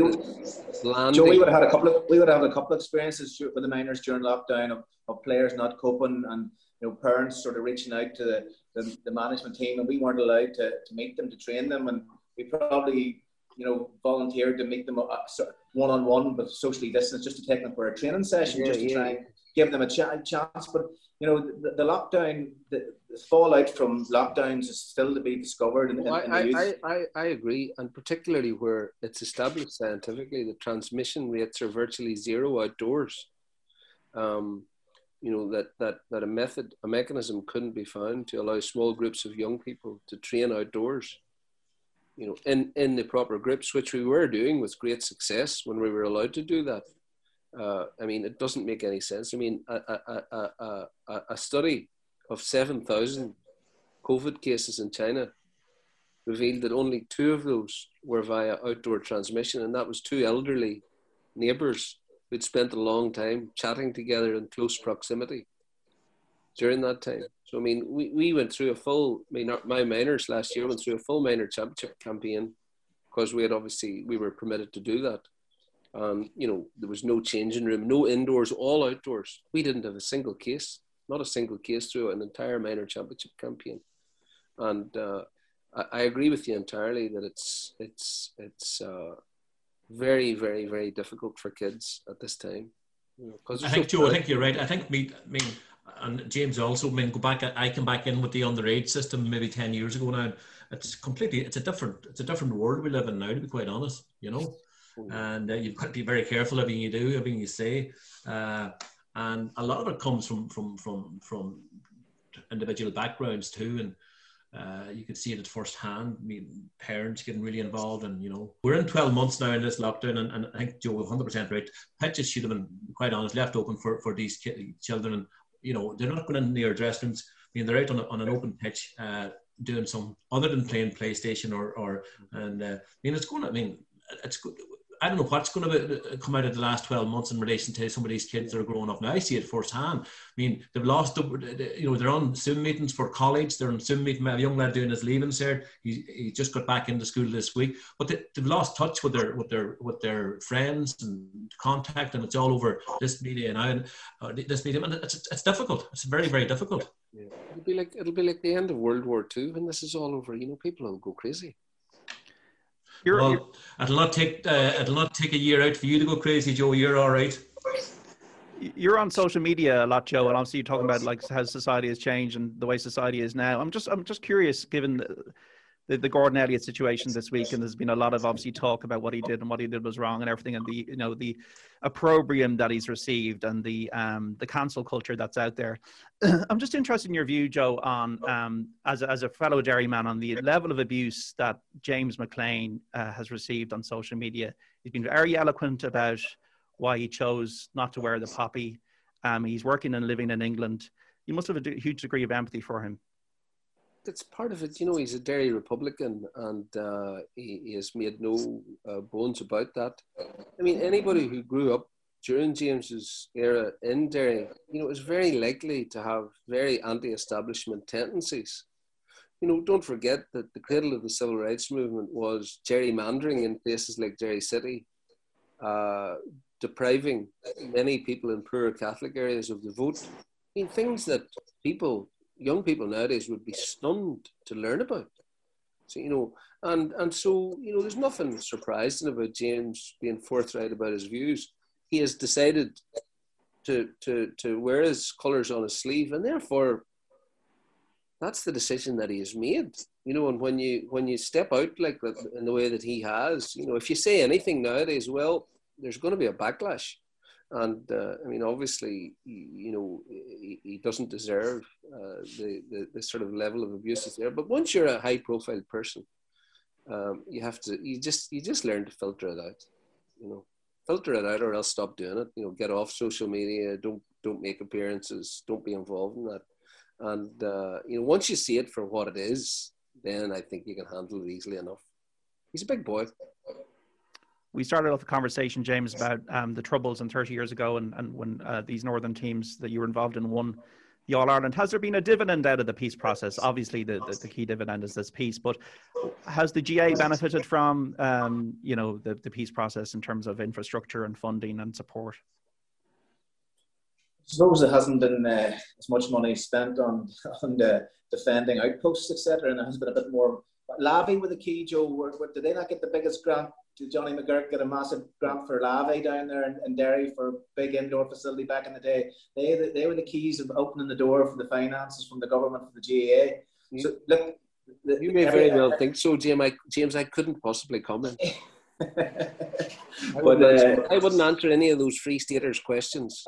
landing. 0.84 1.14
Joe, 1.14 1.24
we 1.24 1.38
would 1.38 1.48
have 1.48 1.62
had 1.62 1.68
a 1.68 1.70
couple 1.70 1.88
of 1.88 2.04
we 2.10 2.18
would 2.18 2.28
have 2.28 2.42
had 2.42 2.50
a 2.50 2.54
couple 2.54 2.74
of 2.74 2.80
experiences 2.80 3.40
with 3.40 3.62
the 3.62 3.68
minors 3.68 4.02
during 4.02 4.22
lockdown 4.22 4.70
of, 4.70 4.84
of 5.08 5.22
players 5.22 5.54
not 5.54 5.78
coping 5.78 6.24
and 6.28 6.50
you 6.80 6.88
know 6.88 6.94
parents 6.94 7.42
sort 7.42 7.56
of 7.56 7.62
reaching 7.62 7.94
out 7.94 8.14
to 8.16 8.24
the 8.24 8.46
the, 8.74 8.96
the 9.04 9.10
management 9.10 9.54
team, 9.54 9.78
and 9.78 9.88
we 9.88 9.98
weren't 9.98 10.20
allowed 10.20 10.54
to, 10.54 10.72
to 10.86 10.94
meet 10.94 11.16
them 11.16 11.30
to 11.30 11.36
train 11.36 11.68
them, 11.68 11.88
and 11.88 12.02
we 12.36 12.44
probably 12.44 13.22
you 13.56 13.64
know 13.64 13.90
volunteered 14.02 14.58
to 14.58 14.64
meet 14.64 14.86
them 14.86 14.98
one 15.74 15.90
on 15.90 16.04
one, 16.04 16.34
but 16.34 16.50
socially 16.50 16.90
distanced, 16.90 17.24
just 17.24 17.36
to 17.36 17.46
take 17.46 17.62
them 17.62 17.74
for 17.74 17.88
a 17.88 17.96
training 17.96 18.24
session, 18.24 18.60
yeah, 18.60 18.66
just 18.66 18.80
to 18.80 18.88
yeah. 18.88 18.94
try 18.94 19.08
and 19.10 19.26
give 19.54 19.70
them 19.70 19.82
a 19.82 19.88
ch- 19.88 20.24
chance. 20.24 20.68
But 20.72 20.86
you 21.20 21.26
know, 21.26 21.40
the, 21.40 21.74
the 21.76 21.84
lockdown, 21.84 22.50
the, 22.70 22.92
the, 23.08 23.18
fallout 23.30 23.70
from 23.70 24.04
lockdowns 24.06 24.62
is 24.62 24.80
still 24.80 25.14
to 25.14 25.20
be 25.20 25.36
discovered. 25.36 25.90
In, 25.90 26.02
well, 26.02 26.16
in, 26.16 26.48
in 26.48 26.54
I, 26.56 26.74
I, 26.84 26.94
I, 26.94 27.04
I 27.14 27.24
agree, 27.26 27.72
and 27.78 27.92
particularly 27.92 28.52
where 28.52 28.92
it's 29.02 29.22
established 29.22 29.72
scientifically, 29.72 30.44
the 30.44 30.54
transmission 30.54 31.30
rates 31.30 31.62
are 31.62 31.68
virtually 31.68 32.16
zero 32.16 32.62
outdoors. 32.62 33.28
Um, 34.14 34.64
you 35.24 35.30
know 35.30 35.50
that 35.50 35.68
that 35.78 35.96
that 36.10 36.22
a 36.22 36.26
method 36.26 36.74
a 36.84 36.88
mechanism 36.88 37.42
couldn't 37.46 37.74
be 37.74 37.86
found 37.98 38.28
to 38.28 38.36
allow 38.36 38.60
small 38.60 38.92
groups 38.92 39.24
of 39.24 39.34
young 39.34 39.58
people 39.58 39.98
to 40.06 40.18
train 40.18 40.52
outdoors 40.52 41.16
you 42.18 42.26
know 42.26 42.36
in 42.44 42.70
in 42.76 42.94
the 42.94 43.04
proper 43.04 43.38
groups 43.38 43.72
which 43.72 43.94
we 43.94 44.04
were 44.04 44.28
doing 44.28 44.60
with 44.60 44.78
great 44.78 45.02
success 45.02 45.62
when 45.64 45.80
we 45.80 45.90
were 45.90 46.02
allowed 46.02 46.34
to 46.34 46.42
do 46.42 46.62
that. 46.70 46.84
Uh, 47.58 47.84
i 48.02 48.04
mean 48.04 48.22
it 48.24 48.38
doesn't 48.38 48.66
make 48.66 48.84
any 48.84 49.00
sense. 49.00 49.32
I 49.32 49.38
mean 49.38 49.64
a, 49.68 49.76
a, 49.94 50.22
a, 50.40 50.86
a, 51.08 51.20
a 51.30 51.36
study 51.36 51.88
of 52.28 52.42
7000 52.42 53.34
covid 54.04 54.42
cases 54.42 54.78
in 54.78 54.90
china 54.90 55.28
revealed 56.26 56.62
that 56.62 56.72
only 56.80 57.06
two 57.08 57.32
of 57.32 57.44
those 57.44 57.88
were 58.02 58.22
via 58.22 58.56
outdoor 58.66 58.98
transmission 58.98 59.62
and 59.62 59.74
that 59.74 59.88
was 59.88 60.00
two 60.00 60.24
elderly 60.32 60.82
neighbors 61.34 61.98
we'd 62.34 62.42
spent 62.42 62.72
a 62.72 62.80
long 62.80 63.12
time 63.12 63.48
chatting 63.54 63.92
together 63.92 64.34
in 64.34 64.48
close 64.48 64.76
proximity 64.76 65.46
during 66.58 66.80
that 66.80 67.00
time. 67.00 67.22
So 67.44 67.58
I 67.58 67.60
mean, 67.60 67.86
we, 67.88 68.10
we 68.12 68.32
went 68.32 68.52
through 68.52 68.72
a 68.72 68.74
full. 68.74 69.20
I 69.28 69.30
mean, 69.30 69.50
my 69.64 69.84
minors 69.84 70.28
last 70.28 70.56
year 70.56 70.66
went 70.66 70.80
through 70.80 70.96
a 70.96 71.06
full 71.06 71.22
minor 71.22 71.46
championship 71.46 71.96
campaign 72.00 72.54
because 73.08 73.32
we 73.32 73.42
had 73.44 73.52
obviously 73.52 74.02
we 74.08 74.16
were 74.16 74.32
permitted 74.32 74.72
to 74.72 74.80
do 74.80 75.00
that. 75.02 75.20
Um, 75.94 76.30
you 76.34 76.48
know, 76.48 76.66
there 76.76 76.88
was 76.88 77.04
no 77.04 77.20
changing 77.20 77.66
room, 77.66 77.86
no 77.86 78.08
indoors, 78.08 78.50
all 78.50 78.82
outdoors. 78.82 79.42
We 79.52 79.62
didn't 79.62 79.84
have 79.84 79.94
a 79.94 80.10
single 80.12 80.34
case, 80.34 80.80
not 81.08 81.20
a 81.20 81.32
single 81.36 81.58
case 81.58 81.92
through 81.92 82.10
an 82.10 82.20
entire 82.20 82.58
minor 82.58 82.84
championship 82.84 83.30
campaign. 83.40 83.78
And 84.58 84.90
uh, 84.96 85.22
I, 85.72 85.84
I, 85.98 86.00
agree 86.10 86.30
with 86.30 86.48
you 86.48 86.56
entirely 86.56 87.06
that 87.14 87.22
it's 87.22 87.74
it's 87.78 88.32
it's 88.38 88.80
uh, 88.80 89.14
very, 89.90 90.34
very, 90.34 90.66
very 90.66 90.90
difficult 90.90 91.38
for 91.38 91.50
kids 91.50 92.02
at 92.08 92.20
this 92.20 92.36
time. 92.36 92.70
You 93.18 93.28
know, 93.28 93.56
I 93.62 93.68
think, 93.68 93.90
so 93.90 93.98
Joe, 93.98 94.06
I 94.08 94.10
think 94.10 94.28
you're 94.28 94.40
right. 94.40 94.58
I 94.58 94.66
think 94.66 94.90
me, 94.90 95.10
I 95.14 95.30
mean, 95.30 95.44
and 96.00 96.28
James 96.30 96.58
also, 96.58 96.88
I 96.88 96.92
mean, 96.92 97.10
go 97.10 97.20
back, 97.20 97.42
I 97.42 97.68
came 97.68 97.84
back 97.84 98.06
in 98.06 98.20
with 98.20 98.32
the 98.32 98.40
underage 98.40 98.88
system 98.88 99.28
maybe 99.28 99.48
10 99.48 99.72
years 99.74 99.96
ago 99.96 100.10
now. 100.10 100.32
It's 100.70 100.94
completely, 100.96 101.40
it's 101.42 101.56
a 101.56 101.60
different, 101.60 102.06
it's 102.08 102.20
a 102.20 102.24
different 102.24 102.54
world 102.54 102.82
we 102.82 102.90
live 102.90 103.08
in 103.08 103.18
now, 103.18 103.28
to 103.28 103.40
be 103.40 103.46
quite 103.46 103.68
honest, 103.68 104.04
you 104.20 104.30
know. 104.30 104.54
And 105.10 105.50
uh, 105.50 105.54
you've 105.54 105.76
got 105.76 105.86
to 105.86 105.92
be 105.92 106.02
very 106.02 106.24
careful 106.24 106.60
everything 106.60 106.80
you 106.80 106.90
do, 106.90 107.16
everything 107.16 107.40
you 107.40 107.46
say. 107.46 107.92
Uh, 108.26 108.70
and 109.14 109.50
a 109.56 109.64
lot 109.64 109.80
of 109.80 109.88
it 109.88 110.00
comes 110.00 110.26
from, 110.26 110.48
from, 110.48 110.76
from, 110.78 111.20
from 111.22 111.62
individual 112.50 112.90
backgrounds 112.90 113.50
too. 113.50 113.78
And, 113.80 113.94
uh, 114.56 114.90
you 114.92 115.04
could 115.04 115.16
see 115.16 115.32
it 115.32 115.38
at 115.38 115.46
first 115.46 115.76
hand. 115.76 116.16
Parents 116.80 117.22
getting 117.22 117.42
really 117.42 117.60
involved, 117.60 118.04
and 118.04 118.22
you 118.22 118.30
know, 118.30 118.54
we're 118.62 118.74
in 118.74 118.86
12 118.86 119.12
months 119.12 119.40
now 119.40 119.52
in 119.52 119.62
this 119.62 119.80
lockdown, 119.80 120.18
and, 120.18 120.30
and 120.30 120.46
I 120.54 120.58
think 120.58 120.80
Joe, 120.80 120.94
100% 120.94 121.50
right. 121.50 121.68
Pitches 122.00 122.30
should 122.30 122.44
have 122.44 122.50
been, 122.50 122.68
quite 122.94 123.12
honest, 123.12 123.34
left 123.34 123.56
open 123.56 123.76
for, 123.76 124.00
for 124.00 124.14
these 124.14 124.38
children, 124.80 125.14
and 125.14 125.26
you 125.62 125.74
know, 125.74 125.94
they're 125.94 126.12
not 126.12 126.26
going 126.26 126.42
in 126.42 126.52
near 126.52 126.74
dressing 126.74 127.08
rooms. 127.08 127.24
I 127.28 127.58
mean, 127.58 127.66
they're 127.66 127.78
out 127.78 127.90
on, 127.90 128.00
a, 128.00 128.08
on 128.08 128.20
an 128.20 128.28
open 128.28 128.52
pitch 128.52 128.94
uh, 128.98 129.28
doing 129.62 129.86
some 129.86 130.16
other 130.32 130.48
than 130.48 130.66
playing 130.66 130.90
PlayStation 130.90 131.56
or, 131.56 131.72
or 131.78 132.04
and 132.32 132.62
uh, 132.62 132.76
I 132.76 132.78
mean, 133.02 133.14
it's 133.14 133.26
going. 133.26 133.44
I 133.44 133.50
mean, 133.50 133.78
it's 134.22 134.36
good. 134.36 134.54
I 135.04 135.08
don't 135.08 135.18
know 135.18 135.24
what's 135.24 135.52
going 135.52 135.70
to 135.70 136.16
come 136.16 136.34
out 136.34 136.46
of 136.46 136.54
the 136.54 136.62
last 136.62 136.86
12 136.86 137.06
months 137.06 137.30
in 137.30 137.38
relation 137.38 137.74
to 137.74 137.90
some 137.90 138.04
of 138.04 138.08
these 138.08 138.24
kids 138.24 138.52
that 138.52 138.58
are 138.58 138.64
growing 138.64 138.88
up 138.88 139.02
now. 139.02 139.12
I 139.12 139.18
see 139.18 139.36
it 139.36 139.44
firsthand. 139.44 140.00
I 140.00 140.06
mean, 140.38 140.64
they've 140.72 140.82
lost, 140.82 141.18
you 141.18 141.90
know, 141.90 141.94
they're 141.94 142.08
on 142.08 142.34
Zoom 142.34 142.62
meetings 142.62 142.90
for 142.90 143.10
college. 143.10 143.58
They're 143.58 143.68
on 143.68 143.80
Zoom 143.80 144.02
meeting. 144.02 144.26
A 144.26 144.38
young 144.38 144.56
lad 144.56 144.72
doing 144.72 144.88
his 144.88 145.04
leaving 145.04 145.28
cert. 145.28 145.64
He, 145.82 146.06
he 146.08 146.32
just 146.32 146.54
got 146.54 146.66
back 146.66 146.88
into 146.88 147.04
school 147.04 147.26
this 147.26 147.54
week, 147.54 147.76
but 147.98 148.08
they, 148.08 148.22
have 148.34 148.46
lost 148.46 148.78
touch 148.78 149.02
with 149.02 149.12
their 149.12 149.36
with 149.36 149.50
their 149.50 149.76
with 149.78 150.00
their 150.00 150.40
friends 150.40 150.96
and 151.02 151.28
contact, 151.58 152.14
and 152.14 152.24
it's 152.24 152.34
all 152.34 152.54
over 152.54 152.80
this 152.98 153.20
media 153.20 153.54
and 153.54 153.84
uh, 154.22 154.32
this 154.48 154.64
media, 154.64 154.82
and 154.82 154.94
it's, 154.94 155.16
it's 155.30 155.42
difficult. 155.42 155.86
It's 155.92 156.04
very 156.04 156.28
very 156.28 156.46
difficult. 156.46 156.90
Yeah. 157.12 157.26
It'll 157.50 157.62
be 157.62 157.74
like 157.74 157.94
it'll 157.94 158.12
be 158.12 158.22
like 158.22 158.40
the 158.40 158.54
end 158.54 158.70
of 158.70 158.78
World 158.78 159.04
War 159.04 159.28
II 159.36 159.52
when 159.52 159.66
this 159.66 159.82
is 159.82 159.94
all 159.94 160.14
over. 160.14 160.34
You 160.34 160.46
know, 160.46 160.56
people 160.56 160.90
will 160.90 160.98
go 160.98 161.12
crazy. 161.12 161.56
You're, 163.04 163.20
well, 163.20 163.30
you're, 163.32 163.46
it'll 163.80 163.96
not 163.96 164.12
take 164.12 164.46
uh, 164.46 164.72
it'll 164.80 164.94
not 164.94 165.14
take 165.14 165.32
a 165.32 165.38
year 165.38 165.62
out 165.62 165.76
for 165.76 165.86
you 165.86 165.98
to 165.98 166.04
go 166.04 166.16
crazy, 166.16 166.54
Joe. 166.54 166.72
You're 166.72 166.96
all 166.96 167.10
right. 167.10 167.38
You're 168.60 168.98
on 168.98 169.10
social 169.10 169.42
media 169.42 169.84
a 169.84 169.86
lot, 169.86 170.06
Joe, 170.06 170.28
and 170.28 170.36
obviously 170.36 170.58
you're 170.58 170.64
talking 170.64 170.86
about 170.86 171.02
like 171.02 171.26
how 171.28 171.44
society 171.44 171.88
has 171.88 171.98
changed 171.98 172.36
and 172.36 172.58
the 172.58 172.66
way 172.66 172.78
society 172.78 173.20
is 173.20 173.34
now. 173.34 173.60
I'm 173.60 173.70
just 173.70 173.88
I'm 173.88 174.04
just 174.04 174.22
curious, 174.22 174.64
given 174.64 174.96
the, 174.98 175.32
the, 175.88 175.98
the, 175.98 176.08
Gordon 176.08 176.38
Elliott 176.38 176.64
situation 176.64 177.12
this 177.12 177.30
week, 177.30 177.52
and 177.52 177.62
there's 177.62 177.74
been 177.74 177.90
a 177.90 177.96
lot 177.96 178.14
of 178.14 178.24
obviously 178.24 178.52
talk 178.52 178.84
about 178.84 179.02
what 179.02 179.12
he 179.12 179.20
did 179.20 179.40
and 179.40 179.50
what 179.50 179.60
he 179.60 179.66
did 179.66 179.84
was 179.84 179.98
wrong 179.98 180.22
and 180.22 180.30
everything, 180.30 180.56
and 180.56 180.64
the 180.66 180.86
you 180.88 180.96
know 180.96 181.14
the 181.14 181.36
opprobrium 181.82 182.56
that 182.56 182.70
he's 182.70 182.88
received 182.88 183.44
and 183.44 183.62
the 183.62 183.90
um, 183.92 184.36
the 184.38 184.46
cancel 184.46 184.82
culture 184.82 185.14
that's 185.14 185.36
out 185.36 185.56
there. 185.56 185.78
I'm 186.48 186.58
just 186.58 186.74
interested 186.74 187.10
in 187.10 187.14
your 187.14 187.26
view, 187.26 187.48
Joe, 187.48 187.78
on 187.82 188.18
um, 188.28 188.68
as 188.86 189.02
a, 189.02 189.10
as 189.10 189.22
a 189.22 189.28
fellow 189.28 189.60
Derry 189.60 189.86
man 189.86 190.06
on 190.06 190.18
the 190.18 190.36
level 190.36 190.70
of 190.70 190.78
abuse 190.78 191.34
that 191.38 191.58
James 191.82 192.18
McLean 192.18 192.80
uh, 192.94 193.12
has 193.12 193.30
received 193.30 193.72
on 193.72 193.82
social 193.82 194.16
media. 194.16 194.54
He's 194.82 194.92
been 194.92 195.04
very 195.04 195.36
eloquent 195.36 195.84
about 195.84 196.20
why 196.78 196.98
he 196.98 197.08
chose 197.08 197.68
not 197.74 197.92
to 197.92 198.00
wear 198.00 198.18
the 198.18 198.26
poppy. 198.26 198.80
Um, 199.22 199.44
he's 199.44 199.64
working 199.64 199.94
and 199.94 200.06
living 200.06 200.30
in 200.30 200.42
England. 200.42 200.88
You 201.26 201.34
must 201.34 201.48
have 201.48 201.56
a 201.56 201.80
huge 201.80 202.02
degree 202.02 202.22
of 202.22 202.32
empathy 202.32 202.60
for 202.60 202.82
him 202.82 202.98
that's 204.04 204.22
part 204.22 204.52
of 204.52 204.62
it. 204.62 204.80
You 204.80 204.86
know, 204.86 204.96
he's 204.96 205.14
a 205.14 205.20
Derry 205.20 205.50
Republican, 205.50 206.24
and 206.36 206.76
uh, 206.76 207.18
he, 207.34 207.60
he, 207.64 207.74
has 207.74 207.94
made 207.94 208.20
no 208.20 208.62
uh, 208.88 209.00
bones 209.00 209.40
about 209.40 209.74
that. 209.74 210.00
I 210.58 210.62
mean, 210.62 210.80
anybody 210.80 211.26
who 211.26 211.42
grew 211.42 211.74
up 211.74 211.88
during 212.24 212.54
James's 212.54 213.28
era 213.34 213.72
in 213.82 214.08
Derry, 214.08 214.48
you 214.70 214.82
know, 214.82 214.90
is 214.90 214.98
very 214.98 215.32
likely 215.32 215.84
to 215.86 216.02
have 216.02 216.28
very 216.48 216.82
anti-establishment 216.82 217.86
tendencies. 217.86 218.64
You 219.40 219.48
know, 219.48 219.60
don't 219.60 219.84
forget 219.84 220.24
that 220.32 220.52
the 220.54 220.60
cradle 220.60 220.94
of 220.94 221.02
the 221.02 221.10
civil 221.10 221.36
rights 221.36 221.70
movement 221.70 222.08
was 222.12 222.60
gerrymandering 222.66 223.44
in 223.44 223.58
places 223.58 223.98
like 223.98 224.16
Derry 224.16 224.40
City, 224.40 224.86
uh, 225.62 226.16
depriving 226.60 227.28
many 227.60 227.98
people 227.98 228.30
in 228.30 228.42
poorer 228.42 228.72
Catholic 228.72 229.16
areas 229.16 229.50
of 229.50 229.62
the 229.62 229.72
vote. 229.72 230.00
I 230.06 230.60
mean, 230.60 230.68
things 230.68 231.04
that 231.06 231.22
people 231.62 232.08
young 232.36 232.62
people 232.62 232.86
nowadays 232.86 233.28
would 233.28 233.44
be 233.44 233.52
stunned 233.52 234.28
to 234.46 234.54
learn 234.54 234.80
about. 234.80 235.10
So 235.86 236.00
you 236.00 236.10
know, 236.10 236.34
and 236.62 236.92
and 236.92 237.12
so 237.12 237.56
you 237.60 237.74
know, 237.74 237.80
there's 237.80 237.96
nothing 237.96 238.38
surprising 238.40 239.08
about 239.08 239.34
James 239.34 239.96
being 240.00 240.20
forthright 240.20 240.72
about 240.72 240.92
his 240.92 241.04
views. 241.04 241.52
He 241.90 241.98
has 241.98 242.14
decided 242.14 242.80
to 243.66 243.90
to 244.02 244.32
to 244.38 244.60
wear 244.60 244.82
his 244.82 245.12
colours 245.12 245.50
on 245.50 245.62
his 245.62 245.78
sleeve, 245.78 246.12
and 246.12 246.24
therefore 246.24 246.84
that's 248.20 248.44
the 248.44 248.52
decision 248.52 248.96
that 248.96 249.10
he 249.10 249.18
has 249.18 249.34
made. 249.34 249.74
You 250.04 250.14
know, 250.14 250.28
and 250.28 250.40
when 250.40 250.58
you 250.58 250.86
when 250.90 251.06
you 251.06 251.18
step 251.18 251.52
out 251.52 251.78
like 251.78 252.00
that 252.00 252.16
in 252.38 252.44
the 252.44 252.52
way 252.52 252.68
that 252.68 252.82
he 252.82 253.00
has, 253.02 253.54
you 253.54 253.66
know, 253.66 253.76
if 253.76 253.90
you 253.90 253.96
say 253.96 254.22
anything 254.22 254.62
nowadays, 254.62 255.08
well, 255.08 255.48
there's 255.78 255.98
going 255.98 256.12
to 256.12 256.18
be 256.18 256.26
a 256.26 256.32
backlash, 256.32 256.94
and 257.54 257.90
uh, 257.90 258.14
I 258.24 258.28
mean, 258.28 258.42
obviously, 258.42 259.14
you 259.24 259.72
know, 259.72 260.00
he, 260.08 260.60
he 260.62 260.78
doesn't 260.78 261.10
deserve 261.10 261.62
uh, 261.92 262.20
the, 262.38 262.62
the 262.70 262.88
the 262.94 263.02
sort 263.02 263.22
of 263.22 263.32
level 263.32 263.62
of 263.62 263.72
abuse 263.72 264.04
that's 264.04 264.16
there. 264.16 264.30
But 264.30 264.48
once 264.48 264.74
you're 264.74 264.86
a 264.86 265.00
high 265.00 265.18
profile 265.18 265.62
person, 265.70 266.04
um, 266.90 267.24
you 267.28 267.42
have 267.42 267.60
to 267.60 267.78
you 267.82 268.00
just 268.00 268.32
you 268.32 268.40
just 268.40 268.64
learn 268.64 268.84
to 268.84 268.92
filter 268.92 269.28
it 269.28 269.38
out. 269.38 269.60
You 270.20 270.28
know, 270.28 270.44
filter 270.86 271.14
it 271.14 271.24
out, 271.24 271.42
or 271.42 271.54
else 271.54 271.68
stop 271.68 271.96
doing 271.96 272.18
it. 272.18 272.28
You 272.36 272.44
know, 272.44 272.50
get 272.50 272.70
off 272.70 272.90
social 272.90 273.28
media. 273.28 273.76
Don't 273.76 274.02
don't 274.22 274.42
make 274.42 274.60
appearances. 274.60 275.42
Don't 275.46 275.64
be 275.64 275.74
involved 275.74 276.16
in 276.16 276.24
that 276.26 276.42
and 277.00 277.42
uh, 277.42 277.78
you 277.86 277.98
know, 277.98 278.04
once 278.04 278.30
you 278.30 278.36
see 278.36 278.58
it 278.58 278.70
for 278.70 278.84
what 278.86 279.08
it 279.08 279.16
is, 279.16 279.72
then 280.02 280.32
I 280.32 280.40
think 280.40 280.64
you 280.66 280.74
can 280.74 280.86
handle 280.86 281.22
it 281.22 281.28
easily 281.28 281.56
enough. 281.56 281.82
He's 282.52 282.62
a 282.62 282.66
big 282.66 282.84
boy. 282.84 283.06
We 284.54 284.62
started 284.62 284.92
off 284.92 285.00
the 285.00 285.06
conversation, 285.06 285.64
James, 285.64 285.94
about 285.94 286.20
um, 286.28 286.54
the 286.54 286.62
troubles 286.62 287.00
and 287.00 287.10
30 287.10 287.34
years 287.34 287.50
ago, 287.50 287.76
and, 287.76 287.92
and 287.96 288.14
when 288.14 288.40
uh, 288.46 288.62
these 288.64 288.84
northern 288.84 289.12
teams 289.12 289.58
that 289.58 289.70
you 289.70 289.80
were 289.80 289.84
involved 289.84 290.16
in 290.16 290.30
won 290.30 290.56
the 291.08 291.14
All 291.14 291.28
Ireland. 291.28 291.56
Has 291.56 291.72
there 291.72 291.80
been 291.80 291.96
a 291.96 292.00
dividend 292.00 292.46
out 292.46 292.60
of 292.60 292.66
the 292.66 292.72
peace 292.72 292.94
process? 292.94 293.36
Obviously, 293.40 293.82
the, 293.82 293.98
the, 294.06 294.16
the 294.22 294.28
key 294.28 294.46
dividend 294.46 294.84
is 294.84 294.94
this 294.94 295.10
peace, 295.10 295.40
but 295.40 295.58
has 296.26 296.52
the 296.52 296.62
GA 296.62 296.94
benefited 296.94 297.44
from 297.44 297.96
um, 297.98 298.54
you 298.62 298.76
know 298.76 298.98
the, 298.98 299.16
the 299.16 299.30
peace 299.30 299.50
process 299.50 299.94
in 299.94 300.00
terms 300.00 300.28
of 300.28 300.40
infrastructure 300.40 301.04
and 301.04 301.18
funding 301.18 301.58
and 301.58 301.74
support? 301.74 302.14
I 304.20 304.26
suppose 304.26 304.60
there 304.60 304.70
hasn't 304.70 305.00
been 305.00 305.26
uh, 305.26 305.58
as 305.78 305.88
much 305.90 306.10
money 306.10 306.36
spent 306.36 306.78
on 306.78 307.08
on 307.42 307.56
the 307.56 307.88
defending 308.10 308.60
outposts, 308.60 309.10
etc., 309.10 309.50
and 309.50 309.58
there 309.58 309.66
has 309.66 309.78
been 309.78 309.88
a 309.88 309.94
bit 309.94 310.10
more. 310.12 310.42
Lavey 310.80 311.20
with 311.20 311.30
the 311.30 311.36
key, 311.36 311.64
Joe. 311.64 311.86
Were, 311.86 312.16
were, 312.18 312.30
did 312.32 312.44
they 312.44 312.54
not 312.54 312.68
get 312.68 312.80
the 312.80 312.86
biggest 312.86 313.22
grant? 313.24 313.50
Did 313.76 313.90
Johnny 313.90 314.12
McGurk 314.12 314.52
get 314.52 314.60
a 314.60 314.64
massive 314.64 315.02
grant 315.18 315.48
for 315.48 315.60
Lavey 315.60 316.02
down 316.02 316.28
there 316.28 316.44
in, 316.44 316.60
in 316.64 316.76
Derry 316.76 317.10
for 317.16 317.28
a 317.28 317.32
big 317.56 317.74
indoor 317.74 318.08
facility 318.08 318.44
back 318.44 318.68
in 318.68 318.72
the 318.72 318.80
day? 318.80 319.10
They 319.36 319.70
they 319.74 319.86
were 319.86 319.96
the 319.96 320.02
keys 320.02 320.38
of 320.38 320.52
opening 320.54 320.86
the 320.86 320.94
door 320.94 321.26
for 321.26 321.36
the 321.36 321.48
finances 321.48 322.06
from 322.06 322.20
the 322.20 322.28
government 322.28 322.64
for 322.64 322.80
the 322.80 322.80
GAA. 322.80 323.80
So 323.80 323.96
look, 324.06 324.36
the, 324.84 324.98
you 325.00 325.12
may 325.12 325.24
very 325.24 325.50
well 325.50 325.76
think 325.76 325.96
so, 325.96 326.16
James. 326.16 326.40
I, 326.40 326.52
James, 326.70 326.94
I 326.94 327.04
couldn't 327.04 327.42
possibly 327.42 327.80
comment. 327.80 328.16
I, 328.80 330.22
wouldn't 330.22 330.44
uh, 330.44 330.82
I 330.90 330.98
wouldn't 330.98 331.20
answer 331.20 331.50
any 331.50 331.70
of 331.70 331.78
those 331.78 331.96
free 331.96 332.18
staters 332.18 332.60
questions 332.60 333.24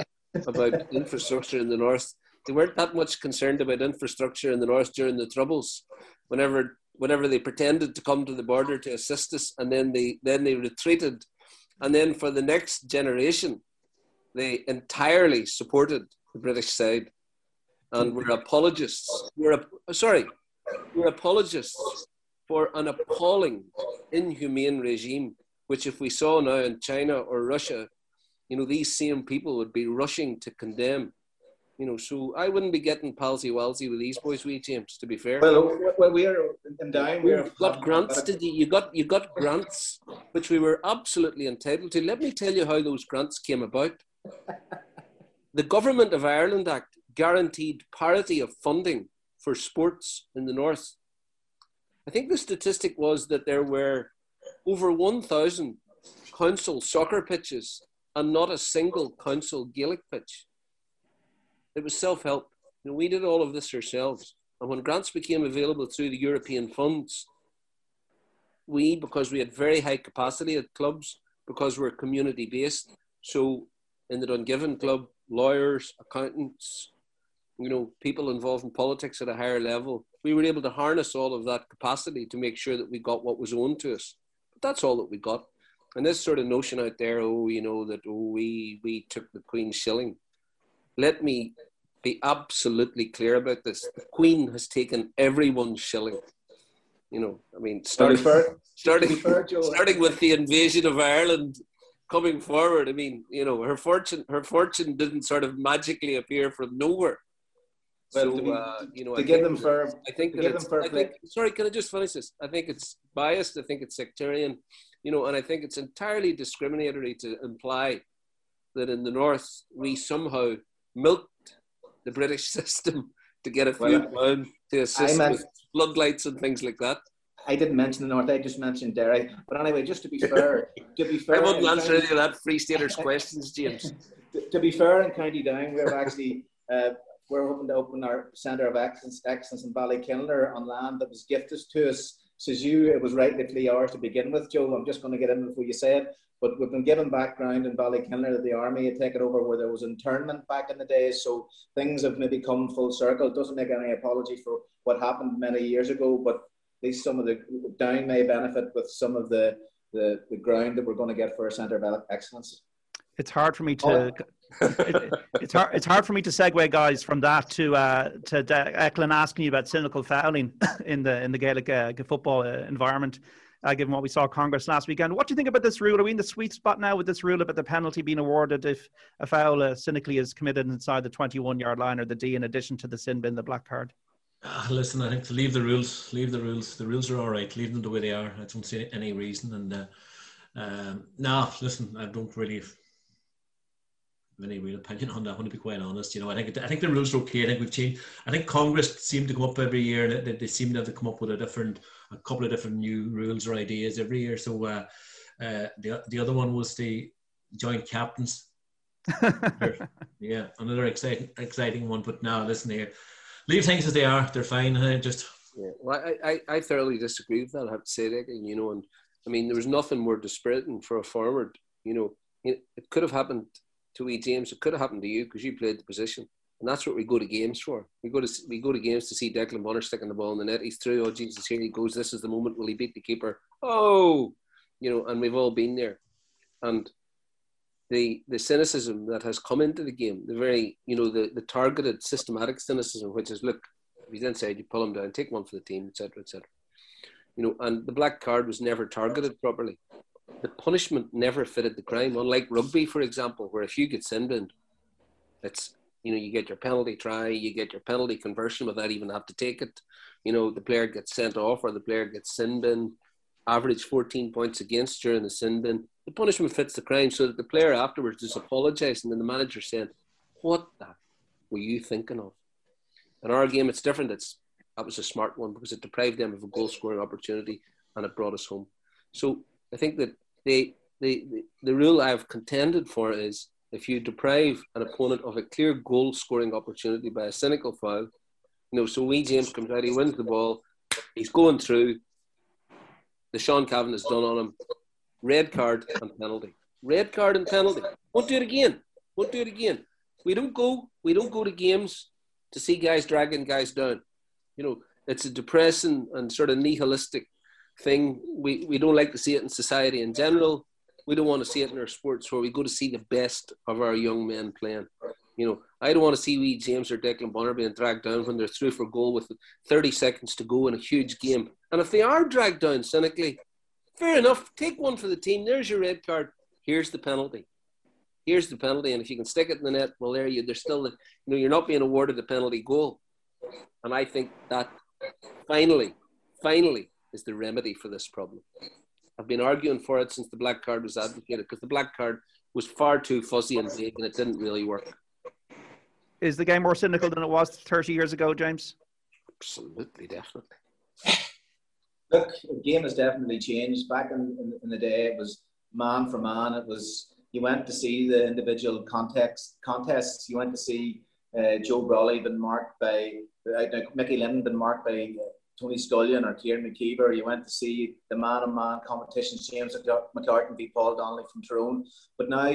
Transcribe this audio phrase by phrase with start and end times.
[0.46, 2.12] about infrastructure in the north.
[2.46, 5.84] They weren't that much concerned about infrastructure in the north during the troubles.
[6.28, 10.18] Whenever whenever they pretended to come to the border to assist us, and then they
[10.22, 11.24] then they retreated,
[11.80, 13.60] and then for the next generation,
[14.34, 16.02] they entirely supported
[16.34, 17.10] the British side,
[17.92, 19.30] and were apologists.
[19.36, 20.26] We're sorry,
[20.94, 22.06] we're apologists
[22.48, 23.64] for an appalling,
[24.12, 25.34] inhumane regime,
[25.66, 27.88] which if we saw now in China or Russia,
[28.48, 31.12] you know, these same people would be rushing to condemn.
[31.78, 34.96] You know, so I wouldn't be getting palsy walsy with these boys, Wee James.
[34.98, 35.40] To be fair.
[35.40, 36.36] Well, well, we are
[36.80, 37.22] in dying.
[37.22, 38.22] We have got grants.
[38.22, 38.52] Did you?
[38.52, 40.00] You got you got grants,
[40.32, 42.02] which we were absolutely entitled to.
[42.02, 43.92] Let me tell you how those grants came about.
[45.52, 49.08] the Government of Ireland Act guaranteed parity of funding
[49.38, 50.96] for sports in the north.
[52.08, 54.10] I think the statistic was that there were
[54.64, 55.76] over 1,000
[56.36, 57.82] council soccer pitches
[58.14, 60.45] and not a single council Gaelic pitch.
[61.76, 62.50] It was self help.
[62.82, 64.34] You know, we did all of this ourselves.
[64.60, 67.26] And when grants became available through the European funds,
[68.66, 73.66] we, because we had very high capacity at clubs, because we're community based, so
[74.10, 76.92] in the Dungiven Club, lawyers, accountants,
[77.58, 81.14] you know, people involved in politics at a higher level, we were able to harness
[81.14, 84.16] all of that capacity to make sure that we got what was owed to us.
[84.54, 85.44] But that's all that we got.
[85.94, 89.30] And this sort of notion out there, oh, you know, that oh, we we took
[89.32, 90.16] the Queen's shilling.
[90.98, 91.52] Let me
[92.08, 93.80] be absolutely clear about this.
[93.96, 96.18] The Queen has taken everyone's shilling.
[97.10, 101.52] You know, I mean, starting fair, starting, fair, starting with the invasion of Ireland
[102.10, 102.88] coming forward.
[102.88, 107.18] I mean, you know, her fortune her fortune didn't sort of magically appear from nowhere.
[108.14, 110.66] Well, so, be, uh, you know, to I give them fair, I think that it's,
[110.72, 112.32] I think, sorry, can I just finish this?
[112.40, 113.58] I think it's biased.
[113.58, 114.52] I think it's sectarian
[115.06, 118.00] you know, and I think it's entirely discriminatory to imply
[118.74, 120.56] that in the North we somehow
[120.96, 121.30] milked
[122.06, 123.10] the British system
[123.44, 126.98] to get a few well, pound to assist meant, with floodlights and things like that.
[127.46, 128.30] I didn't mention the North.
[128.30, 129.30] I just mentioned Derry.
[129.46, 132.42] But anyway, just to be fair, to be fair, I wouldn't answer any of that
[132.42, 133.92] Free Staters questions, James.
[134.32, 136.90] to, to, be fair, in County Down, we're actually uh,
[137.28, 141.26] we're hoping to open our centre of excellence, excellence in Ballykinler on land that was
[141.28, 144.74] gifted to us says you, it was rightly ours to begin with, Joe.
[144.74, 146.14] I'm just going to get in before you say it.
[146.40, 149.72] But we've been given background in Ballykinler that the army had taken over where there
[149.72, 151.10] was internment back in the day.
[151.10, 153.28] So things have maybe come full circle.
[153.28, 157.18] It doesn't make any apology for what happened many years ago, but at least some
[157.18, 157.40] of the
[157.78, 159.56] down may benefit with some of the,
[159.92, 162.62] the, the ground that we're going to get for a centre of excellence.
[163.18, 164.24] It's hard for me to oh
[164.60, 165.74] it, it's hard.
[165.74, 169.50] It's hard for me to segue, guys, from that to uh, to Declan asking you
[169.50, 170.52] about cynical fouling
[170.86, 173.18] in the in the Gaelic uh, football uh, environment.
[173.66, 176.00] Uh, given what we saw Congress last weekend, what do you think about this rule?
[176.00, 178.64] Are we in the sweet spot now with this rule about the penalty being awarded
[178.64, 178.88] if
[179.18, 182.76] a foul uh, cynically is committed inside the 21-yard line or the D, in addition
[182.76, 183.92] to the sin bin, the black card?
[184.44, 186.76] Uh, listen, I think to leave the rules, leave the rules.
[186.76, 187.56] The rules are all right.
[187.56, 188.30] Leave them the way they are.
[188.40, 189.52] I don't see any reason.
[189.52, 189.86] And uh,
[190.54, 192.62] um, no, listen, I don't really
[194.42, 195.30] any real opinion on that.
[195.30, 196.14] I want to be quite honest.
[196.14, 197.44] You know, I think I think the rules are okay.
[197.44, 198.00] I think we've changed.
[198.26, 200.86] I think Congress seem to come up every year, and they, they seem to have
[200.86, 201.80] to come up with a different,
[202.12, 204.36] a couple of different new rules or ideas every year.
[204.36, 204.84] So uh,
[205.40, 207.10] uh, the the other one was the
[207.56, 208.48] joint captains.
[210.20, 212.02] yeah, another exciting exciting one.
[212.02, 212.92] But now listen here,
[213.48, 214.28] leave things as they are.
[214.32, 214.76] They're fine.
[214.76, 215.26] I just
[215.56, 215.70] yeah.
[215.80, 217.68] Well, I, I, I thoroughly disagree with that.
[217.68, 218.84] I have to say that, and you know, and
[219.26, 221.56] I mean, there was nothing more dispiriting for a forward.
[221.84, 222.14] You know,
[222.44, 223.46] it, it could have happened
[223.96, 224.52] to E James.
[224.52, 226.28] It could have happened to you because you played the position,
[226.60, 227.86] and that's what we go to games for.
[228.02, 230.38] We go to we go to games to see Declan Bonner sticking the ball in
[230.38, 230.62] the net.
[230.62, 231.04] He's through.
[231.06, 231.94] Oh Jesus, here he goes.
[231.94, 232.58] This is the moment.
[232.58, 233.40] Will he beat the keeper?
[233.62, 234.34] Oh,
[234.80, 235.98] you know, and we've all been there,
[236.62, 236.90] and
[237.90, 241.42] the the cynicism that has come into the game, the very you know the the
[241.42, 243.60] targeted systematic cynicism, which is look,
[244.06, 246.46] if he's inside, you pull him down, take one for the team, etc., etc.
[247.36, 249.78] You know, and the black card was never targeted properly.
[250.42, 254.28] The punishment never fitted the crime, unlike rugby, for example, where if you get sin
[254.28, 254.52] binned,
[255.42, 259.08] it's you know you get your penalty try, you get your penalty conversion without even
[259.08, 259.80] have to take it.
[260.24, 262.92] You know, the player gets sent off or the player gets sin binned
[263.46, 265.84] average 14 points against during the sin bin.
[266.04, 269.60] The punishment fits the crime so that the player afterwards is apologising and the manager
[269.60, 269.88] saying,
[270.42, 270.88] What the
[271.50, 272.32] were you thinking of?
[273.22, 274.10] In our game, it's different.
[274.10, 274.38] It's
[274.76, 277.62] that was a smart one because it deprived them of a goal scoring opportunity
[277.94, 278.66] and it brought us home.
[279.12, 279.40] So
[279.72, 280.14] I think that
[280.44, 285.36] they, they, the, the rule I've contended for is if you deprive an opponent of
[285.36, 288.08] a clear goal scoring opportunity by a cynical foul,
[288.72, 290.62] you know, so Wee James comes out, he wins the ball,
[291.14, 291.98] he's going through,
[293.32, 294.54] the Sean Cavanagh's done on him.
[295.20, 296.54] Red card and penalty.
[296.82, 297.82] Red card and penalty.
[298.12, 298.80] Won't do it again.
[299.16, 299.84] Won't do it again.
[300.24, 300.88] We don't go.
[301.02, 302.08] We don't go to games
[302.52, 304.02] to see guys dragging guys down.
[304.56, 307.28] You know, it's a depressing and sort of nihilistic
[307.80, 308.20] thing.
[308.28, 310.66] We we don't like to see it in society in general.
[311.06, 313.04] We don't want to see it in our sports where we go to see the
[313.10, 314.88] best of our young men playing.
[315.36, 318.24] You know, I don't want to see Wee James or Declan Bonner being dragged down
[318.24, 319.30] when they're through for goal with
[319.68, 321.50] 30 seconds to go in a huge game.
[321.70, 323.38] And if they are dragged down cynically,
[323.98, 324.50] fair enough.
[324.56, 325.44] Take one for the team.
[325.44, 326.30] There's your red card.
[326.62, 327.46] Here's the penalty.
[328.24, 328.92] Here's the penalty.
[328.92, 330.44] And if you can stick it in the net, well, there you.
[330.44, 330.96] There's still, the, you
[331.28, 332.98] know, you're not being awarded the penalty goal.
[333.84, 334.70] And I think that
[335.46, 335.94] finally,
[336.42, 338.40] finally, is the remedy for this problem.
[339.18, 342.20] I've been arguing for it since the black card was advocated because the black card
[342.54, 344.86] was far too fuzzy and vague, and it didn't really work.
[346.20, 348.76] Is the game more cynical than it was 30 years ago, James?
[349.38, 350.56] Absolutely, definitely.
[352.12, 353.88] Look, the game has definitely changed.
[353.88, 355.42] Back in, in, in, the day, it was
[355.74, 356.52] man for man.
[356.52, 360.28] It was you went to see the individual context contests.
[360.28, 361.02] You went to see
[361.36, 363.12] uh, Joe Brolly been marked by
[363.58, 363.64] uh,
[363.94, 365.26] Mickey Linden been marked by uh,
[365.60, 367.16] Tony Scullion or Kieran McKeever.
[367.16, 371.42] You went to see the man on man competitions, James McCartan v Paul Donnelly from
[371.42, 371.84] Tyrone.
[372.18, 372.52] But now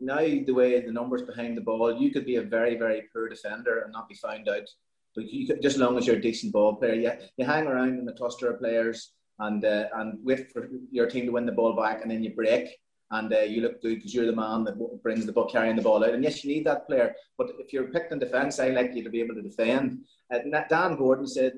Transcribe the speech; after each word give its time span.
now 0.00 0.18
the 0.18 0.52
way 0.52 0.80
the 0.80 0.92
numbers 0.92 1.22
behind 1.22 1.56
the 1.56 1.62
ball, 1.62 1.96
you 1.96 2.10
could 2.10 2.26
be 2.26 2.36
a 2.36 2.42
very, 2.42 2.76
very 2.76 3.04
poor 3.12 3.28
defender 3.28 3.80
and 3.80 3.92
not 3.92 4.08
be 4.08 4.16
found 4.16 4.48
out. 4.48 4.68
But 5.14 5.30
you 5.30 5.46
could, 5.46 5.62
just 5.62 5.76
as 5.76 5.80
long 5.80 5.96
as 5.96 6.06
you're 6.06 6.16
a 6.16 6.20
decent 6.20 6.52
ball 6.52 6.76
player, 6.76 6.94
you, 6.94 7.12
you 7.36 7.44
hang 7.44 7.66
around 7.66 7.98
in 7.98 8.04
the 8.04 8.12
cluster 8.12 8.50
of 8.50 8.58
players 8.58 9.12
and 9.38 9.64
uh, 9.64 9.86
and 9.94 10.18
wait 10.22 10.52
for 10.52 10.68
your 10.90 11.06
team 11.06 11.26
to 11.26 11.32
win 11.32 11.46
the 11.46 11.52
ball 11.52 11.76
back, 11.76 12.02
and 12.02 12.10
then 12.10 12.22
you 12.22 12.34
break 12.34 12.76
and 13.12 13.32
uh, 13.32 13.40
you 13.40 13.60
look 13.60 13.80
good 13.82 13.96
because 13.96 14.14
you're 14.14 14.26
the 14.26 14.34
man 14.34 14.64
that 14.64 15.02
brings 15.02 15.26
the 15.26 15.32
ball, 15.32 15.48
carrying 15.48 15.76
the 15.76 15.82
ball 15.82 16.02
out. 16.02 16.14
And 16.14 16.24
yes, 16.24 16.42
you 16.42 16.52
need 16.52 16.66
that 16.66 16.86
player. 16.86 17.14
But 17.36 17.50
if 17.58 17.72
you're 17.72 17.88
picked 17.88 18.10
in 18.10 18.18
defence, 18.18 18.58
I 18.58 18.70
like 18.70 18.94
you 18.94 19.04
to 19.04 19.10
be 19.10 19.20
able 19.20 19.34
to 19.34 19.42
defend. 19.42 20.00
Uh, 20.32 20.38
Dan 20.68 20.96
Gordon 20.96 21.26
said 21.26 21.52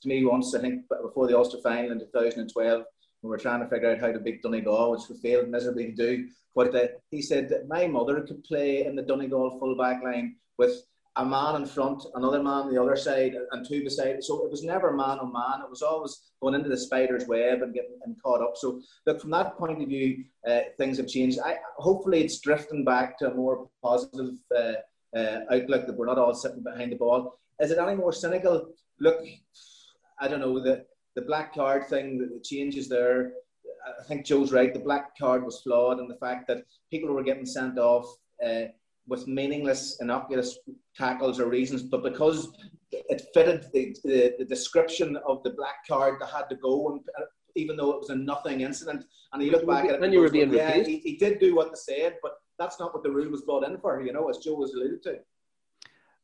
to 0.00 0.08
me 0.08 0.24
once, 0.24 0.54
I 0.54 0.60
think 0.60 0.84
before 1.02 1.26
the 1.26 1.36
Ulster 1.36 1.58
final 1.60 1.90
in 1.90 1.98
2012, 1.98 2.84
we 3.22 3.28
were 3.28 3.38
trying 3.38 3.60
to 3.60 3.68
figure 3.68 3.90
out 3.90 4.00
how 4.00 4.12
to 4.12 4.20
beat 4.20 4.42
Donegal, 4.42 4.92
which 4.92 5.08
we 5.10 5.16
failed 5.16 5.48
miserably 5.48 5.86
to 5.86 5.92
do. 5.92 6.28
But 6.54 6.74
uh, 6.74 6.86
he 7.10 7.20
said 7.20 7.48
that 7.48 7.68
my 7.68 7.88
mother 7.88 8.20
could 8.20 8.44
play 8.44 8.86
in 8.86 8.94
the 8.94 9.02
Donegal 9.02 9.58
full 9.58 9.76
back 9.76 10.04
line 10.04 10.36
with 10.56 10.82
a 11.16 11.24
man 11.24 11.56
in 11.56 11.66
front, 11.66 12.02
another 12.14 12.42
man 12.42 12.54
on 12.54 12.74
the 12.74 12.80
other 12.80 12.96
side, 12.96 13.34
and 13.50 13.66
two 13.66 13.84
beside. 13.84 14.22
So 14.24 14.44
it 14.44 14.50
was 14.50 14.64
never 14.64 14.92
man 14.92 15.18
on 15.18 15.32
man. 15.32 15.60
It 15.62 15.70
was 15.70 15.82
always 15.82 16.32
going 16.40 16.54
into 16.54 16.70
the 16.70 16.76
spider's 16.76 17.26
web 17.26 17.62
and 17.62 17.74
getting 17.74 17.98
and 18.04 18.16
caught 18.22 18.40
up. 18.40 18.54
So 18.56 18.80
look, 19.06 19.20
from 19.20 19.30
that 19.30 19.56
point 19.58 19.82
of 19.82 19.88
view, 19.88 20.24
uh, 20.48 20.60
things 20.78 20.96
have 20.96 21.08
changed. 21.08 21.38
I 21.44 21.56
hopefully 21.76 22.22
it's 22.22 22.40
drifting 22.40 22.84
back 22.84 23.18
to 23.18 23.30
a 23.30 23.34
more 23.34 23.68
positive 23.82 24.36
uh, 24.56 24.72
uh, 25.16 25.40
outlook 25.50 25.86
that 25.86 25.96
we're 25.96 26.06
not 26.06 26.18
all 26.18 26.34
sitting 26.34 26.62
behind 26.62 26.92
the 26.92 26.96
ball. 26.96 27.38
Is 27.60 27.70
it 27.70 27.78
any 27.78 27.94
more 27.94 28.12
cynical? 28.12 28.68
Look, 28.98 29.22
I 30.18 30.28
don't 30.28 30.40
know 30.40 30.62
the 30.62 30.86
the 31.14 31.22
black 31.22 31.54
card 31.54 31.88
thing, 31.88 32.18
the 32.18 32.40
changes 32.42 32.88
there. 32.88 33.32
I 34.00 34.04
think 34.04 34.24
Joe's 34.24 34.52
right. 34.52 34.72
The 34.72 34.80
black 34.80 35.18
card 35.18 35.44
was 35.44 35.60
flawed, 35.60 35.98
and 35.98 36.08
the 36.08 36.16
fact 36.16 36.46
that 36.48 36.64
people 36.90 37.12
were 37.12 37.22
getting 37.22 37.44
sent 37.44 37.78
off 37.78 38.06
uh, 38.44 38.66
with 39.06 39.26
meaningless, 39.26 39.98
innocuous 40.00 40.58
tackles 40.96 41.40
or 41.40 41.48
reasons, 41.48 41.82
but 41.82 42.02
because 42.02 42.52
it 42.92 43.22
fitted 43.34 43.66
the, 43.72 43.96
the, 44.04 44.34
the, 44.38 44.44
description 44.44 45.16
of 45.26 45.42
the 45.42 45.50
black 45.50 45.86
card, 45.88 46.20
they 46.20 46.26
had 46.26 46.48
to 46.50 46.56
go, 46.56 46.90
and 46.90 47.00
uh, 47.18 47.24
even 47.56 47.76
though 47.76 47.90
it 47.90 47.98
was 47.98 48.10
a 48.10 48.16
nothing 48.16 48.60
incident. 48.60 49.04
And 49.32 49.42
you 49.42 49.50
look 49.50 49.66
back 49.66 49.86
at 49.86 49.94
it, 49.94 50.02
and 50.02 50.12
you 50.12 50.20
were 50.20 50.30
being 50.30 50.52
yeah, 50.52 50.76
he, 50.82 50.98
he, 50.98 51.16
did 51.16 51.38
do 51.38 51.54
what 51.54 51.70
they 51.70 51.94
said, 51.94 52.16
but 52.22 52.32
that's 52.58 52.78
not 52.78 52.94
what 52.94 53.02
the 53.02 53.10
rule 53.10 53.30
was 53.30 53.42
brought 53.42 53.64
in 53.64 53.78
for. 53.78 54.02
You 54.02 54.12
know, 54.12 54.28
as 54.28 54.38
Joe 54.38 54.54
was 54.54 54.72
alluded 54.74 55.02
to. 55.04 55.18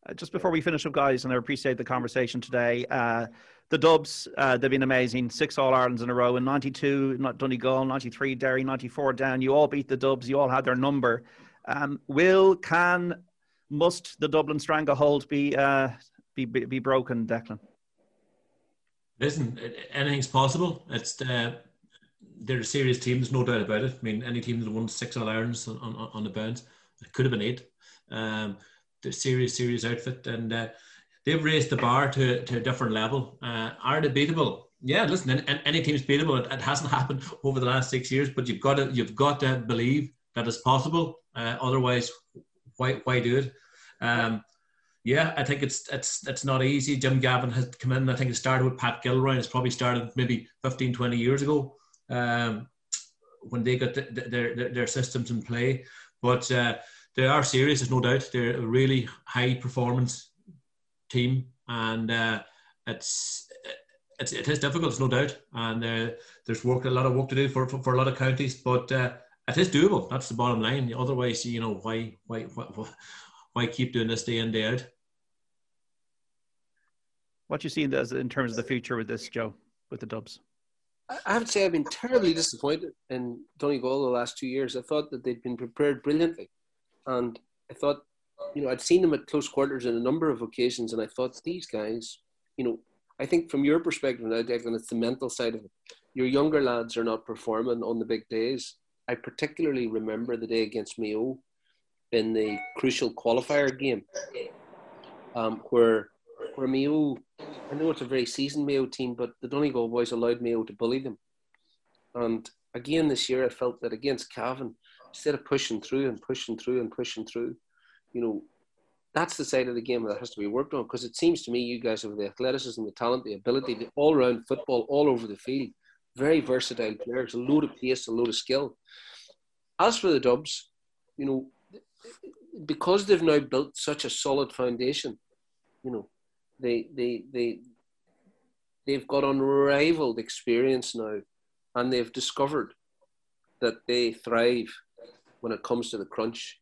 Uh, 0.09 0.15
just 0.15 0.33
before 0.33 0.51
we 0.51 0.61
finish 0.61 0.87
up, 0.87 0.93
guys, 0.93 1.25
and 1.25 1.33
I 1.33 1.37
appreciate 1.37 1.79
the 1.79 1.85
conversation 1.85 2.41
today. 2.41 2.85
Uh, 2.91 3.27
the 3.71 3.79
Dubs, 3.79 4.29
uh, 4.39 4.57
they've 4.57 4.71
been 4.71 4.83
amazing. 4.83 5.31
Six 5.31 5.59
All 5.59 5.75
Irelands 5.75 6.03
in 6.03 6.11
a 6.11 6.15
row. 6.15 6.37
In 6.37 6.45
92, 6.45 7.17
not 7.19 7.39
Donegal, 7.39 7.85
93, 7.85 8.35
Derry, 8.35 8.65
94 8.65 9.13
down. 9.15 9.43
You 9.43 9.55
all 9.55 9.67
beat 9.67 9.89
the 9.89 9.97
Dubs. 9.97 10.29
You 10.29 10.39
all 10.39 10.49
had 10.49 10.65
their 10.65 10.77
number. 10.77 11.25
Um, 11.69 12.01
will, 12.09 12.57
can, 12.57 13.23
must 13.69 14.19
the 14.21 14.29
Dublin 14.29 14.59
stranglehold 14.59 15.29
be, 15.29 15.55
uh, 15.55 15.91
be, 16.35 16.47
be, 16.47 16.65
be 16.65 16.79
broken, 16.79 17.27
Declan? 17.27 17.59
Listen, 19.21 19.61
anything's 19.93 20.27
possible. 20.27 20.87
It's 20.91 21.15
the, 21.15 21.59
they're 22.41 22.63
serious 22.63 22.99
teams, 22.99 23.31
no 23.31 23.45
doubt 23.45 23.61
about 23.61 23.85
it. 23.85 23.95
I 24.01 24.03
mean, 24.03 24.23
any 24.23 24.41
team 24.41 24.61
that 24.61 24.71
won 24.71 24.89
six 24.89 25.17
All 25.17 25.29
Irelands 25.29 25.69
on, 25.69 25.77
on, 25.79 26.11
on 26.15 26.25
the 26.25 26.31
bounce, 26.31 26.63
it 27.03 27.13
could 27.13 27.27
have 27.27 27.33
been 27.33 27.43
eight. 27.43 27.69
Um, 28.11 28.57
they're 29.03 29.13
serious, 29.13 29.57
serious 29.57 29.85
outfit. 29.85 30.27
And 30.27 30.53
uh, 30.53 30.69
they've 31.25 31.45
raised 31.45 31.69
the 31.69 31.77
bar 31.77 32.11
to, 32.13 32.45
to 32.45 32.57
a 32.57 32.61
different 32.61 32.95
level. 32.95 33.39
Uh, 33.43 33.73
are 33.83 34.01
they 34.01 34.09
beatable? 34.09 34.63
Yeah, 34.81 35.05
listen, 35.05 35.31
any, 35.31 35.61
any 35.67 35.83
team's 35.83 36.03
beatable. 36.03 36.41
It, 36.41 36.53
it, 36.53 36.63
hasn't 36.63 36.91
happened 36.99 37.23
over 37.45 37.61
the 37.61 37.67
last 37.67 37.91
six 37.91 38.11
years, 38.11 38.31
but 38.31 38.49
you've 38.49 38.61
got 38.61 38.77
to 38.77 38.91
you've 38.93 39.15
got 39.15 39.41
to 39.41 39.57
believe 39.57 40.13
that 40.35 40.47
it's 40.47 40.61
possible. 40.63 41.17
Uh, 41.35 41.57
otherwise, 41.61 42.11
why 42.77 43.01
why 43.05 43.21
do 43.21 43.39
it? 43.39 43.53
Um, 44.01 44.43
yeah, 45.05 45.33
I 45.37 45.45
think 45.45 45.63
it's 45.63 45.89
it's 45.93 46.27
it's 46.27 46.45
not 46.45 46.63
easy. 46.63 46.97
Jim 46.97 47.21
Gavin 47.21 47.51
has 47.51 47.69
come 47.81 47.93
in. 47.93 48.09
I 48.09 48.17
think 48.17 48.31
it 48.31 48.35
started 48.35 48.65
with 48.65 48.79
Pat 48.79 49.03
Gilroy. 49.03 49.37
It's 49.37 49.47
probably 49.47 49.71
started 49.71 50.11
maybe 50.17 50.49
15, 50.63 50.93
20 50.93 51.17
years 51.17 51.43
ago 51.43 51.77
um, 52.11 52.69
when 53.43 53.65
they 53.65 53.77
got 53.77 53.95
the, 53.95 54.03
the, 54.03 54.21
their, 54.29 54.69
their 54.71 54.87
systems 54.87 55.31
in 55.31 55.43
play. 55.43 55.85
But 56.21 56.51
uh, 56.51 56.77
they 57.15 57.27
are 57.27 57.43
serious. 57.43 57.81
There's 57.81 57.91
no 57.91 58.01
doubt. 58.01 58.29
They're 58.33 58.59
a 58.59 58.67
really 58.67 59.09
high 59.25 59.55
performance 59.55 60.31
team, 61.09 61.47
and 61.69 62.11
uh, 62.11 62.43
it's 62.87 63.49
it's, 64.19 64.33
it 64.33 64.49
is 64.49 64.59
difficult, 64.59 64.91
it's 64.93 65.01
no 65.01 65.09
doubt, 65.09 65.37
and 65.55 65.85
uh, 65.85 66.11
there's 66.45 66.65
work 66.65 66.85
a 66.85 66.91
lot 66.91 67.07
of 67.07 67.15
work 67.15 67.29
to 67.29 67.35
do 67.35 67.49
for, 67.49 67.69
for, 67.69 67.83
for 67.83 67.95
a 67.95 67.97
lot 67.97 68.09
of 68.09 68.19
counties, 68.19 68.57
but 68.57 68.91
uh, 68.91 69.13
it 69.49 69.57
is 69.57 69.69
doable. 69.69 70.09
That's 70.11 70.29
the 70.29 70.35
bottom 70.35 70.61
line. 70.61 70.93
Otherwise, 70.97 71.45
you 71.45 71.61
know, 71.61 71.75
why 71.75 72.17
why 72.27 72.43
why, 72.43 72.87
why 73.53 73.67
keep 73.67 73.93
doing 73.93 74.09
this 74.09 74.25
day 74.25 74.39
in 74.39 74.53
day 74.53 74.67
out? 74.67 74.87
What 77.49 77.65
you 77.65 77.71
see 77.71 77.85
as 77.85 78.13
in 78.13 78.29
terms 78.29 78.53
of 78.53 78.57
the 78.57 78.63
future 78.63 78.97
with 78.97 79.09
this, 79.09 79.29
Joe, 79.29 79.55
with 79.91 80.01
the 80.01 80.07
Dubs? 80.07 80.41
I 81.09 81.33
have 81.33 81.47
to 81.47 81.51
say 81.51 81.65
I've 81.65 81.73
been 81.73 81.85
terribly 81.85 82.35
disappointed 82.35 82.93
in 83.09 83.41
Donegal 83.57 84.05
the 84.05 84.11
last 84.11 84.37
two 84.37 84.47
years. 84.47 84.77
I 84.77 84.83
thought 84.83 85.11
that 85.11 85.25
they'd 85.25 85.43
been 85.43 85.57
prepared 85.57 86.03
brilliantly, 86.03 86.51
and 87.07 87.39
I 87.71 87.75
thought, 87.75 88.05
you 88.55 88.61
know, 88.61 88.69
I'd 88.69 88.83
seen 88.83 89.01
them 89.01 89.15
at 89.15 89.27
close 89.27 89.49
quarters 89.49 89.87
on 89.87 89.95
a 89.95 90.01
number 90.01 90.29
of 90.29 90.43
occasions, 90.43 90.93
and 90.93 91.01
I 91.01 91.07
thought 91.07 91.41
these 91.43 91.67
guys, 91.67 92.19
you 92.59 92.65
know, 92.65 92.79
I 93.19 93.25
think 93.25 93.51
from 93.51 93.65
your 93.65 93.81
perspective 93.81 94.27
now, 94.27 94.43
Declan, 94.43 94.77
it's 94.77 94.91
the 94.91 94.97
mental 94.97 95.31
side 95.31 95.55
of 95.55 95.65
it. 95.65 95.71
Your 96.13 96.27
younger 96.27 96.61
lads 96.61 96.99
are 96.99 97.05
not 97.05 97.25
performing 97.25 97.83
on 97.83 97.99
the 97.99 98.05
big 98.05 98.29
days. 98.29 98.77
I 99.09 99.15
particularly 99.15 99.87
remember 99.87 100.37
the 100.37 100.47
day 100.47 100.63
against 100.63 100.99
Mayo 100.99 101.39
in 102.13 102.33
the 102.33 102.59
crucial 102.77 103.13
qualifier 103.13 103.77
game, 103.77 104.05
um, 105.35 105.63
where 105.71 106.11
where 106.55 106.69
Mayo, 106.69 107.17
I 107.71 107.75
know 107.75 107.91
it's 107.91 108.01
a 108.01 108.07
very 108.07 108.27
seasoned 108.27 108.67
Mayo 108.67 108.87
team, 108.87 109.15
but 109.15 109.33
the 109.41 109.49
Donegal 109.49 109.89
boys 109.89 110.13
allowed 110.13 110.43
Mayo 110.43 110.63
to 110.65 110.73
bully 110.73 110.99
them. 110.99 111.19
And 112.15 112.49
again 112.75 113.09
this 113.09 113.29
year, 113.29 113.45
I 113.45 113.49
felt 113.49 113.81
that 113.81 113.93
against 113.93 114.35
Cavan, 114.35 114.75
instead 115.09 115.35
of 115.35 115.45
pushing 115.45 115.81
through 115.81 116.09
and 116.09 116.21
pushing 116.21 116.59
through 116.59 116.81
and 116.81 116.91
pushing 116.91 117.25
through, 117.25 117.57
you 118.13 118.21
know, 118.21 118.43
that's 119.15 119.37
the 119.37 119.45
side 119.45 119.69
of 119.69 119.75
the 119.75 119.81
game 119.81 120.05
that 120.05 120.19
has 120.19 120.31
to 120.31 120.41
be 120.41 120.47
worked 120.47 120.75
on 120.75 120.83
because 120.83 121.05
it 121.05 121.17
seems 121.17 121.43
to 121.43 121.51
me 121.51 121.61
you 121.61 121.81
guys 121.81 122.03
have 122.03 122.17
the 122.17 122.27
athleticism, 122.27 122.85
the 122.85 122.91
talent, 122.93 123.25
the 123.25 123.35
ability, 123.35 123.75
the 123.75 123.89
all 123.97 124.15
round 124.15 124.47
football 124.47 124.87
all 124.89 125.09
over 125.09 125.27
the 125.27 125.37
field. 125.37 125.71
Very 126.19 126.41
versatile 126.41 126.97
players, 127.05 127.35
a 127.35 127.39
load 127.39 127.65
of 127.65 127.77
pace, 127.81 128.09
a 128.09 128.13
load 128.13 128.29
of 128.29 128.35
skill. 128.35 128.77
As 129.79 129.97
for 129.99 130.11
the 130.11 130.19
Dubs, 130.19 130.71
you 131.17 131.27
know, 131.27 131.47
because 132.67 133.07
they've 133.07 133.23
now 133.23 133.39
built 133.39 133.77
such 133.77 134.05
a 134.05 134.11
solid 134.11 134.53
foundation, 134.53 135.17
you 135.85 135.93
know, 135.93 136.09
they 136.59 136.89
they 136.93 137.23
they 137.33 137.61
they've 138.85 139.07
got 139.07 139.23
unrivaled 139.23 140.19
experience 140.19 140.97
now, 140.97 141.21
and 141.77 141.93
they've 141.93 142.13
discovered 142.13 142.75
that 143.61 143.87
they 143.87 144.13
thrive 144.13 144.71
when 145.41 145.53
it 145.53 145.63
comes 145.63 145.91
to 145.91 145.99
the 145.99 146.05
crunch. 146.15 146.61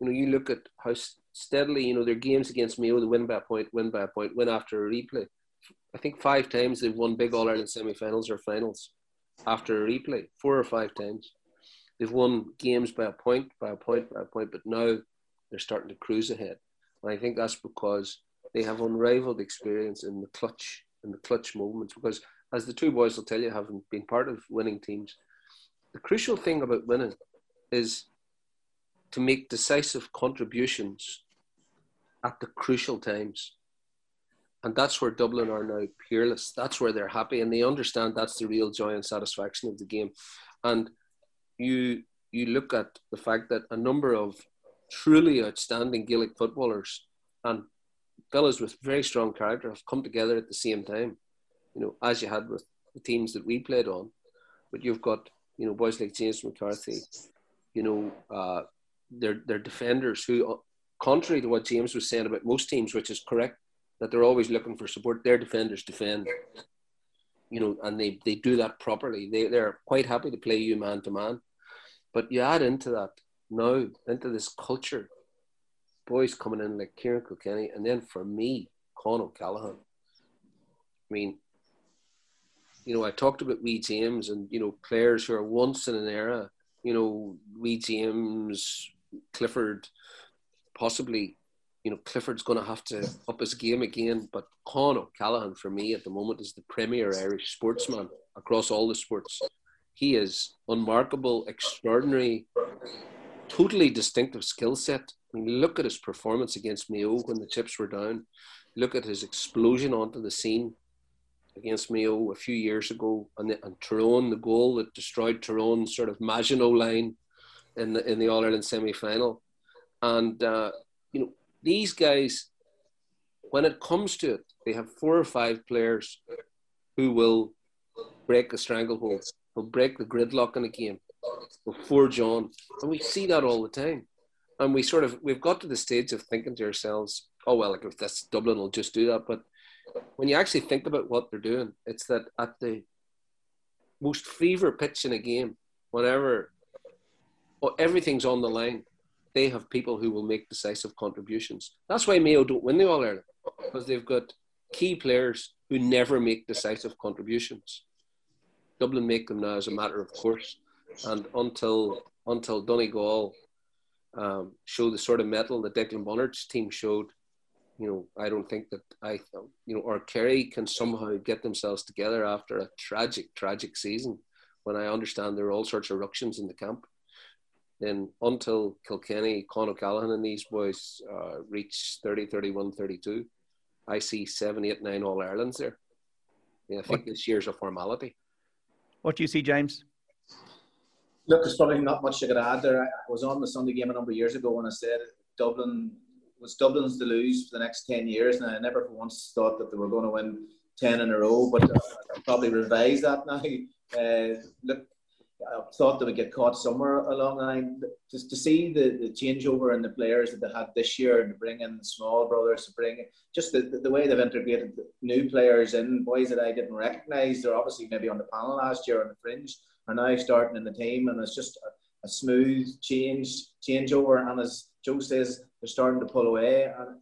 You 0.00 0.06
know, 0.06 0.12
you 0.12 0.28
look 0.28 0.48
at 0.48 0.62
how 0.78 0.94
steadily, 1.32 1.84
you 1.86 1.94
know, 1.94 2.04
their 2.04 2.14
games 2.14 2.48
against 2.48 2.78
Mayo, 2.78 2.98
they 3.00 3.06
win 3.06 3.26
by 3.26 3.36
a 3.36 3.40
point, 3.42 3.68
win 3.72 3.90
by 3.90 4.02
a 4.02 4.08
point, 4.08 4.34
win 4.34 4.48
after 4.48 4.86
a 4.86 4.90
replay. 4.90 5.26
I 5.94 5.98
think 5.98 6.22
five 6.22 6.48
times 6.48 6.80
they've 6.80 6.94
won 7.02 7.16
big 7.16 7.34
All 7.34 7.48
Ireland 7.48 7.70
semi 7.70 7.94
finals 7.94 8.30
or 8.30 8.38
finals 8.38 8.90
after 9.46 9.84
a 9.84 9.88
replay, 9.88 10.28
four 10.38 10.58
or 10.58 10.64
five 10.64 10.94
times. 10.94 11.32
They've 11.98 12.10
won 12.10 12.52
games 12.58 12.92
by 12.92 13.04
a 13.04 13.12
point, 13.12 13.52
by 13.60 13.70
a 13.70 13.76
point, 13.76 14.12
by 14.12 14.22
a 14.22 14.24
point, 14.24 14.50
but 14.52 14.62
now 14.64 14.98
they're 15.50 15.58
starting 15.58 15.88
to 15.90 15.94
cruise 15.94 16.30
ahead. 16.30 16.56
And 17.02 17.12
I 17.12 17.16
think 17.16 17.36
that's 17.36 17.56
because 17.56 18.18
they 18.52 18.62
have 18.62 18.80
unrivaled 18.80 19.40
experience 19.40 20.04
in 20.04 20.20
the 20.20 20.26
clutch, 20.28 20.84
in 21.04 21.10
the 21.10 21.18
clutch 21.18 21.54
moments. 21.54 21.94
Because 21.94 22.20
as 22.52 22.66
the 22.66 22.72
two 22.72 22.90
boys 22.90 23.16
will 23.16 23.24
tell 23.24 23.40
you, 23.40 23.50
having 23.50 23.82
been 23.90 24.06
part 24.06 24.28
of 24.28 24.42
winning 24.50 24.80
teams, 24.80 25.16
the 25.92 26.00
crucial 26.00 26.36
thing 26.36 26.62
about 26.62 26.86
winning 26.86 27.14
is 27.70 28.04
to 29.12 29.20
make 29.20 29.48
decisive 29.48 30.12
contributions 30.12 31.22
at 32.24 32.40
the 32.40 32.46
crucial 32.46 32.98
times. 32.98 33.52
And 34.64 34.74
that's 34.74 35.00
where 35.00 35.10
Dublin 35.10 35.50
are 35.50 35.62
now 35.62 35.86
peerless. 36.08 36.52
That's 36.56 36.80
where 36.80 36.90
they're 36.90 37.08
happy 37.08 37.42
and 37.42 37.52
they 37.52 37.62
understand 37.62 38.14
that's 38.14 38.38
the 38.38 38.46
real 38.46 38.70
joy 38.70 38.94
and 38.94 39.04
satisfaction 39.04 39.68
of 39.68 39.78
the 39.78 39.84
game. 39.84 40.10
And 40.64 40.90
you 41.58 42.02
you 42.32 42.46
look 42.46 42.74
at 42.74 42.98
the 43.12 43.16
fact 43.16 43.50
that 43.50 43.62
a 43.70 43.76
number 43.76 44.14
of 44.14 44.34
truly 44.90 45.44
outstanding 45.44 46.06
Gaelic 46.06 46.36
footballers 46.36 47.06
and 47.44 47.62
fellows 48.32 48.60
with 48.60 48.76
very 48.82 49.04
strong 49.04 49.32
character 49.32 49.68
have 49.68 49.86
come 49.86 50.02
together 50.02 50.36
at 50.36 50.48
the 50.48 50.54
same 50.54 50.82
time. 50.82 51.18
You 51.74 51.82
know, 51.82 51.96
as 52.02 52.22
you 52.22 52.28
had 52.28 52.48
with 52.48 52.64
the 52.94 53.00
teams 53.00 53.34
that 53.34 53.46
we 53.46 53.58
played 53.58 53.86
on, 53.86 54.10
but 54.72 54.82
you've 54.82 55.02
got 55.02 55.28
you 55.58 55.66
know 55.66 55.74
boys 55.74 56.00
like 56.00 56.14
James 56.14 56.42
McCarthy, 56.42 57.00
you 57.74 57.82
know, 57.82 58.12
uh, 58.34 58.62
they're 59.10 59.42
they're 59.46 59.58
defenders 59.58 60.24
who, 60.24 60.60
contrary 61.00 61.42
to 61.42 61.48
what 61.48 61.66
James 61.66 61.94
was 61.94 62.08
saying 62.08 62.26
about 62.26 62.44
most 62.44 62.68
teams, 62.68 62.94
which 62.94 63.10
is 63.10 63.22
correct, 63.28 63.58
that 64.00 64.10
they're 64.10 64.24
always 64.24 64.50
looking 64.50 64.76
for 64.76 64.86
support. 64.86 65.22
Their 65.24 65.38
defenders 65.38 65.82
defend, 65.82 66.26
you 67.50 67.60
know, 67.60 67.76
and 67.82 67.98
they 67.98 68.18
they 68.24 68.34
do 68.36 68.56
that 68.56 68.80
properly. 68.80 69.28
They 69.30 69.48
they're 69.48 69.78
quite 69.84 70.06
happy 70.06 70.30
to 70.30 70.36
play 70.36 70.56
you 70.56 70.76
man 70.76 71.02
to 71.02 71.10
man, 71.10 71.40
but 72.12 72.30
you 72.30 72.40
add 72.40 72.62
into 72.62 72.90
that 72.90 73.10
now 73.50 73.86
into 74.06 74.28
this 74.28 74.48
culture, 74.48 75.08
boys 76.06 76.34
coming 76.34 76.60
in 76.60 76.78
like 76.78 76.96
Kieran 76.96 77.22
Kilkenny, 77.26 77.70
and 77.74 77.84
then 77.84 78.02
for 78.02 78.24
me, 78.24 78.68
Con 78.96 79.20
O'Callaghan. 79.20 79.76
I 79.76 81.14
mean, 81.14 81.38
you 82.84 82.94
know, 82.94 83.04
I 83.04 83.10
talked 83.10 83.42
about 83.42 83.62
Wee 83.62 83.78
James 83.78 84.28
and 84.28 84.48
you 84.50 84.60
know 84.60 84.76
players 84.86 85.24
who 85.24 85.34
are 85.34 85.42
once 85.42 85.88
in 85.88 85.94
an 85.94 86.08
era. 86.08 86.50
You 86.82 86.92
know, 86.92 87.36
Wee 87.58 87.78
James, 87.78 88.90
Clifford, 89.32 89.88
possibly, 90.76 91.36
you 91.84 91.90
know, 91.90 91.98
Clifford's 92.04 92.42
going 92.42 92.58
to 92.58 92.64
have 92.64 92.82
to 92.84 93.06
up 93.28 93.40
his 93.40 93.54
game 93.54 93.82
again. 93.82 94.28
But 94.32 94.46
Con 94.66 94.96
O'Callaghan, 94.96 95.54
for 95.54 95.70
me 95.70 95.92
at 95.92 96.02
the 96.02 96.10
moment, 96.10 96.40
is 96.40 96.54
the 96.54 96.64
premier 96.68 97.12
Irish 97.16 97.52
sportsman 97.52 98.08
across 98.36 98.70
all 98.70 98.88
the 98.88 98.94
sports. 98.94 99.40
He 99.92 100.16
is 100.16 100.54
unmarkable, 100.66 101.44
extraordinary, 101.46 102.46
totally 103.48 103.90
distinctive 103.90 104.44
skill 104.44 104.74
set. 104.74 105.02
I 105.02 105.38
mean, 105.38 105.60
look 105.60 105.78
at 105.78 105.84
his 105.84 105.98
performance 105.98 106.56
against 106.56 106.90
Mayo 106.90 107.18
when 107.20 107.38
the 107.38 107.46
chips 107.46 107.78
were 107.78 107.86
down. 107.86 108.26
Look 108.76 108.94
at 108.94 109.04
his 109.04 109.22
explosion 109.22 109.92
onto 109.92 110.22
the 110.22 110.30
scene 110.30 110.74
against 111.56 111.90
Mayo 111.90 112.32
a 112.32 112.34
few 112.34 112.56
years 112.56 112.90
ago, 112.90 113.28
and, 113.38 113.50
the, 113.50 113.64
and 113.64 113.80
Tyrone, 113.80 114.30
the 114.30 114.36
goal 114.36 114.76
that 114.76 114.94
destroyed 114.94 115.42
Tyrone's 115.42 115.94
sort 115.94 116.08
of 116.08 116.20
Maginot 116.20 116.74
line 116.74 117.16
in 117.76 117.92
the 117.92 118.04
in 118.10 118.18
the 118.18 118.28
All 118.28 118.42
Ireland 118.42 118.64
semi 118.64 118.92
final. 118.92 119.42
And 120.02 120.42
uh, 120.42 120.72
these 121.64 121.92
guys, 121.92 122.50
when 123.50 123.64
it 123.64 123.80
comes 123.80 124.16
to 124.18 124.34
it, 124.34 124.44
they 124.64 124.72
have 124.72 124.92
four 125.00 125.18
or 125.18 125.24
five 125.24 125.66
players 125.66 126.20
who 126.96 127.12
will 127.12 127.52
break 128.26 128.50
the 128.50 128.58
stranglehold, 128.58 129.24
will 129.54 129.64
break 129.64 129.98
the 129.98 130.04
gridlock 130.04 130.56
in 130.56 130.64
a 130.64 130.68
game 130.68 131.00
before 131.64 132.08
John, 132.08 132.50
and 132.80 132.90
we 132.90 132.98
see 132.98 133.26
that 133.26 133.44
all 133.44 133.62
the 133.62 133.68
time. 133.68 134.06
And 134.60 134.72
we 134.72 134.82
sort 134.82 135.04
of 135.04 135.18
we've 135.22 135.40
got 135.40 135.60
to 135.62 135.66
the 135.66 135.76
stage 135.76 136.12
of 136.12 136.22
thinking 136.22 136.54
to 136.56 136.64
ourselves, 136.64 137.28
oh 137.46 137.56
well, 137.56 137.72
like 137.72 137.84
if 137.84 137.96
that's 137.98 138.22
Dublin, 138.22 138.58
will 138.58 138.70
just 138.70 138.94
do 138.94 139.06
that. 139.06 139.26
But 139.26 139.42
when 140.16 140.28
you 140.28 140.36
actually 140.36 140.60
think 140.60 140.86
about 140.86 141.10
what 141.10 141.30
they're 141.30 141.40
doing, 141.40 141.72
it's 141.86 142.06
that 142.06 142.26
at 142.38 142.60
the 142.60 142.84
most 144.00 144.26
fever 144.26 144.70
pitch 144.70 145.04
in 145.04 145.12
a 145.12 145.18
game, 145.18 145.56
whenever 145.90 146.52
well, 147.60 147.74
everything's 147.78 148.24
on 148.24 148.42
the 148.42 148.50
line. 148.50 148.84
They 149.34 149.48
have 149.48 149.68
people 149.70 149.98
who 149.98 150.10
will 150.10 150.22
make 150.22 150.48
decisive 150.48 150.94
contributions. 150.96 151.72
That's 151.88 152.06
why 152.06 152.18
Mayo 152.18 152.44
don't 152.44 152.62
win 152.62 152.78
the 152.78 152.88
All 152.88 153.02
Ireland 153.02 153.22
because 153.64 153.86
they've 153.86 154.04
got 154.04 154.32
key 154.72 154.94
players 154.94 155.54
who 155.68 155.78
never 155.78 156.20
make 156.20 156.46
decisive 156.46 156.96
contributions. 156.98 157.84
Dublin 158.80 159.06
make 159.06 159.28
them 159.28 159.40
now 159.40 159.56
as 159.56 159.68
a 159.68 159.70
matter 159.70 160.00
of 160.00 160.12
course, 160.12 160.58
and 161.06 161.26
until 161.34 162.02
until 162.26 162.62
Donegal 162.62 163.34
um, 164.16 164.52
show 164.64 164.90
the 164.90 164.98
sort 164.98 165.20
of 165.20 165.26
metal 165.26 165.60
that 165.62 165.74
Declan 165.74 166.04
Bonner's 166.04 166.46
team 166.46 166.70
showed, 166.70 167.06
you 167.78 167.86
know, 167.86 168.06
I 168.22 168.28
don't 168.28 168.48
think 168.48 168.70
that 168.70 168.82
I, 169.02 169.20
you 169.66 169.74
know, 169.74 169.80
or 169.80 170.00
Kerry 170.00 170.44
can 170.44 170.66
somehow 170.66 171.16
get 171.16 171.42
themselves 171.42 171.82
together 171.82 172.24
after 172.24 172.58
a 172.58 172.68
tragic, 172.78 173.34
tragic 173.34 173.76
season. 173.76 174.18
When 174.62 174.76
I 174.76 174.86
understand 174.86 175.36
there 175.36 175.46
are 175.46 175.52
all 175.52 175.64
sorts 175.64 175.90
of 175.90 175.98
ructions 175.98 176.38
in 176.38 176.46
the 176.46 176.54
camp, 176.54 176.86
then 177.84 178.08
until 178.22 178.76
Kilkenny, 178.86 179.44
Con 179.50 179.68
O'Callaghan 179.68 180.12
and 180.12 180.24
these 180.24 180.44
boys 180.44 181.02
uh, 181.12 181.42
reach 181.48 181.98
30, 182.02 182.26
31, 182.26 182.72
32, 182.72 183.26
I 183.86 183.98
see 183.98 184.24
seven, 184.24 184.64
eight, 184.64 184.82
nine 184.82 185.02
All 185.02 185.22
Irelands 185.22 185.58
there. 185.58 185.78
Yeah, 186.68 186.78
I 186.78 186.82
think 186.82 187.00
what, 187.00 187.06
this 187.06 187.28
year's 187.28 187.46
a 187.46 187.52
formality. 187.52 188.16
What 189.02 189.16
do 189.16 189.22
you 189.22 189.26
see, 189.26 189.42
James? 189.42 189.84
Look, 191.26 191.42
there's 191.42 191.56
probably 191.56 191.80
not 191.80 192.02
much 192.02 192.22
I 192.22 192.26
could 192.26 192.36
add 192.38 192.62
there. 192.62 192.82
I 192.82 192.88
was 193.08 193.22
on 193.22 193.40
the 193.40 193.46
Sunday 193.46 193.74
game 193.74 193.90
a 193.90 193.92
number 193.92 194.10
of 194.10 194.16
years 194.16 194.34
ago 194.34 194.50
when 194.52 194.66
I 194.66 194.70
said 194.70 195.00
Dublin 195.36 195.90
was 196.40 196.54
Dublin's 196.56 196.98
to 196.98 197.04
lose 197.04 197.48
for 197.48 197.58
the 197.58 197.64
next 197.64 197.84
10 197.84 198.08
years, 198.08 198.36
and 198.36 198.50
I 198.50 198.58
never 198.58 198.84
for 198.84 198.92
once 198.92 199.32
thought 199.34 199.58
that 199.58 199.70
they 199.70 199.76
were 199.76 199.88
going 199.88 200.04
to 200.04 200.10
win 200.10 200.46
10 200.78 201.00
in 201.00 201.10
a 201.10 201.18
row, 201.18 201.50
but 201.50 201.62
I'll 201.64 202.22
probably 202.24 202.50
revise 202.50 203.02
that 203.02 203.26
now. 203.26 203.42
Uh, 203.98 204.40
look, 204.62 204.86
I 205.42 205.60
thought 205.76 205.98
they 205.98 206.06
would 206.06 206.16
get 206.16 206.32
caught 206.32 206.56
somewhere 206.56 206.98
along 206.98 207.38
the 207.38 207.44
line. 207.44 207.80
Just 208.10 208.30
to 208.30 208.36
see 208.36 208.72
the, 208.72 208.98
the 209.00 209.10
changeover 209.10 209.74
in 209.74 209.82
the 209.82 209.90
players 209.90 210.30
that 210.30 210.40
they 210.40 210.52
had 210.56 210.68
this 210.74 210.98
year 210.98 211.22
and 211.22 211.32
to 211.32 211.38
bring 211.38 211.60
in 211.60 211.76
the 211.76 211.84
small 211.84 212.28
brothers, 212.28 212.66
to 212.66 212.72
bring 212.72 213.04
just 213.34 213.52
the, 213.52 213.62
the, 213.62 213.78
the 213.78 213.90
way 213.90 214.06
they've 214.06 214.18
integrated 214.18 214.72
new 215.02 215.28
players 215.28 215.74
in, 215.74 216.04
boys 216.04 216.28
that 216.28 216.38
I 216.38 216.52
didn't 216.52 216.74
recognise. 216.74 217.42
They're 217.42 217.56
obviously 217.56 217.88
maybe 217.90 218.08
on 218.08 218.18
the 218.18 218.28
panel 218.32 218.56
last 218.56 218.86
year 218.86 219.02
on 219.02 219.08
the 219.08 219.16
fringe, 219.20 219.56
are 219.88 219.94
now 219.94 220.16
starting 220.16 220.56
in 220.56 220.64
the 220.64 220.72
team, 220.72 221.08
and 221.08 221.20
it's 221.20 221.34
just 221.34 221.58
a, 221.58 222.06
a 222.06 222.08
smooth 222.08 222.68
change 222.80 223.28
changeover. 223.68 224.30
And 224.30 224.40
as 224.40 224.68
Joe 224.84 225.00
says, 225.00 225.42
they're 225.60 225.68
starting 225.68 226.00
to 226.00 226.06
pull 226.06 226.26
away. 226.26 226.64
And 226.64 226.96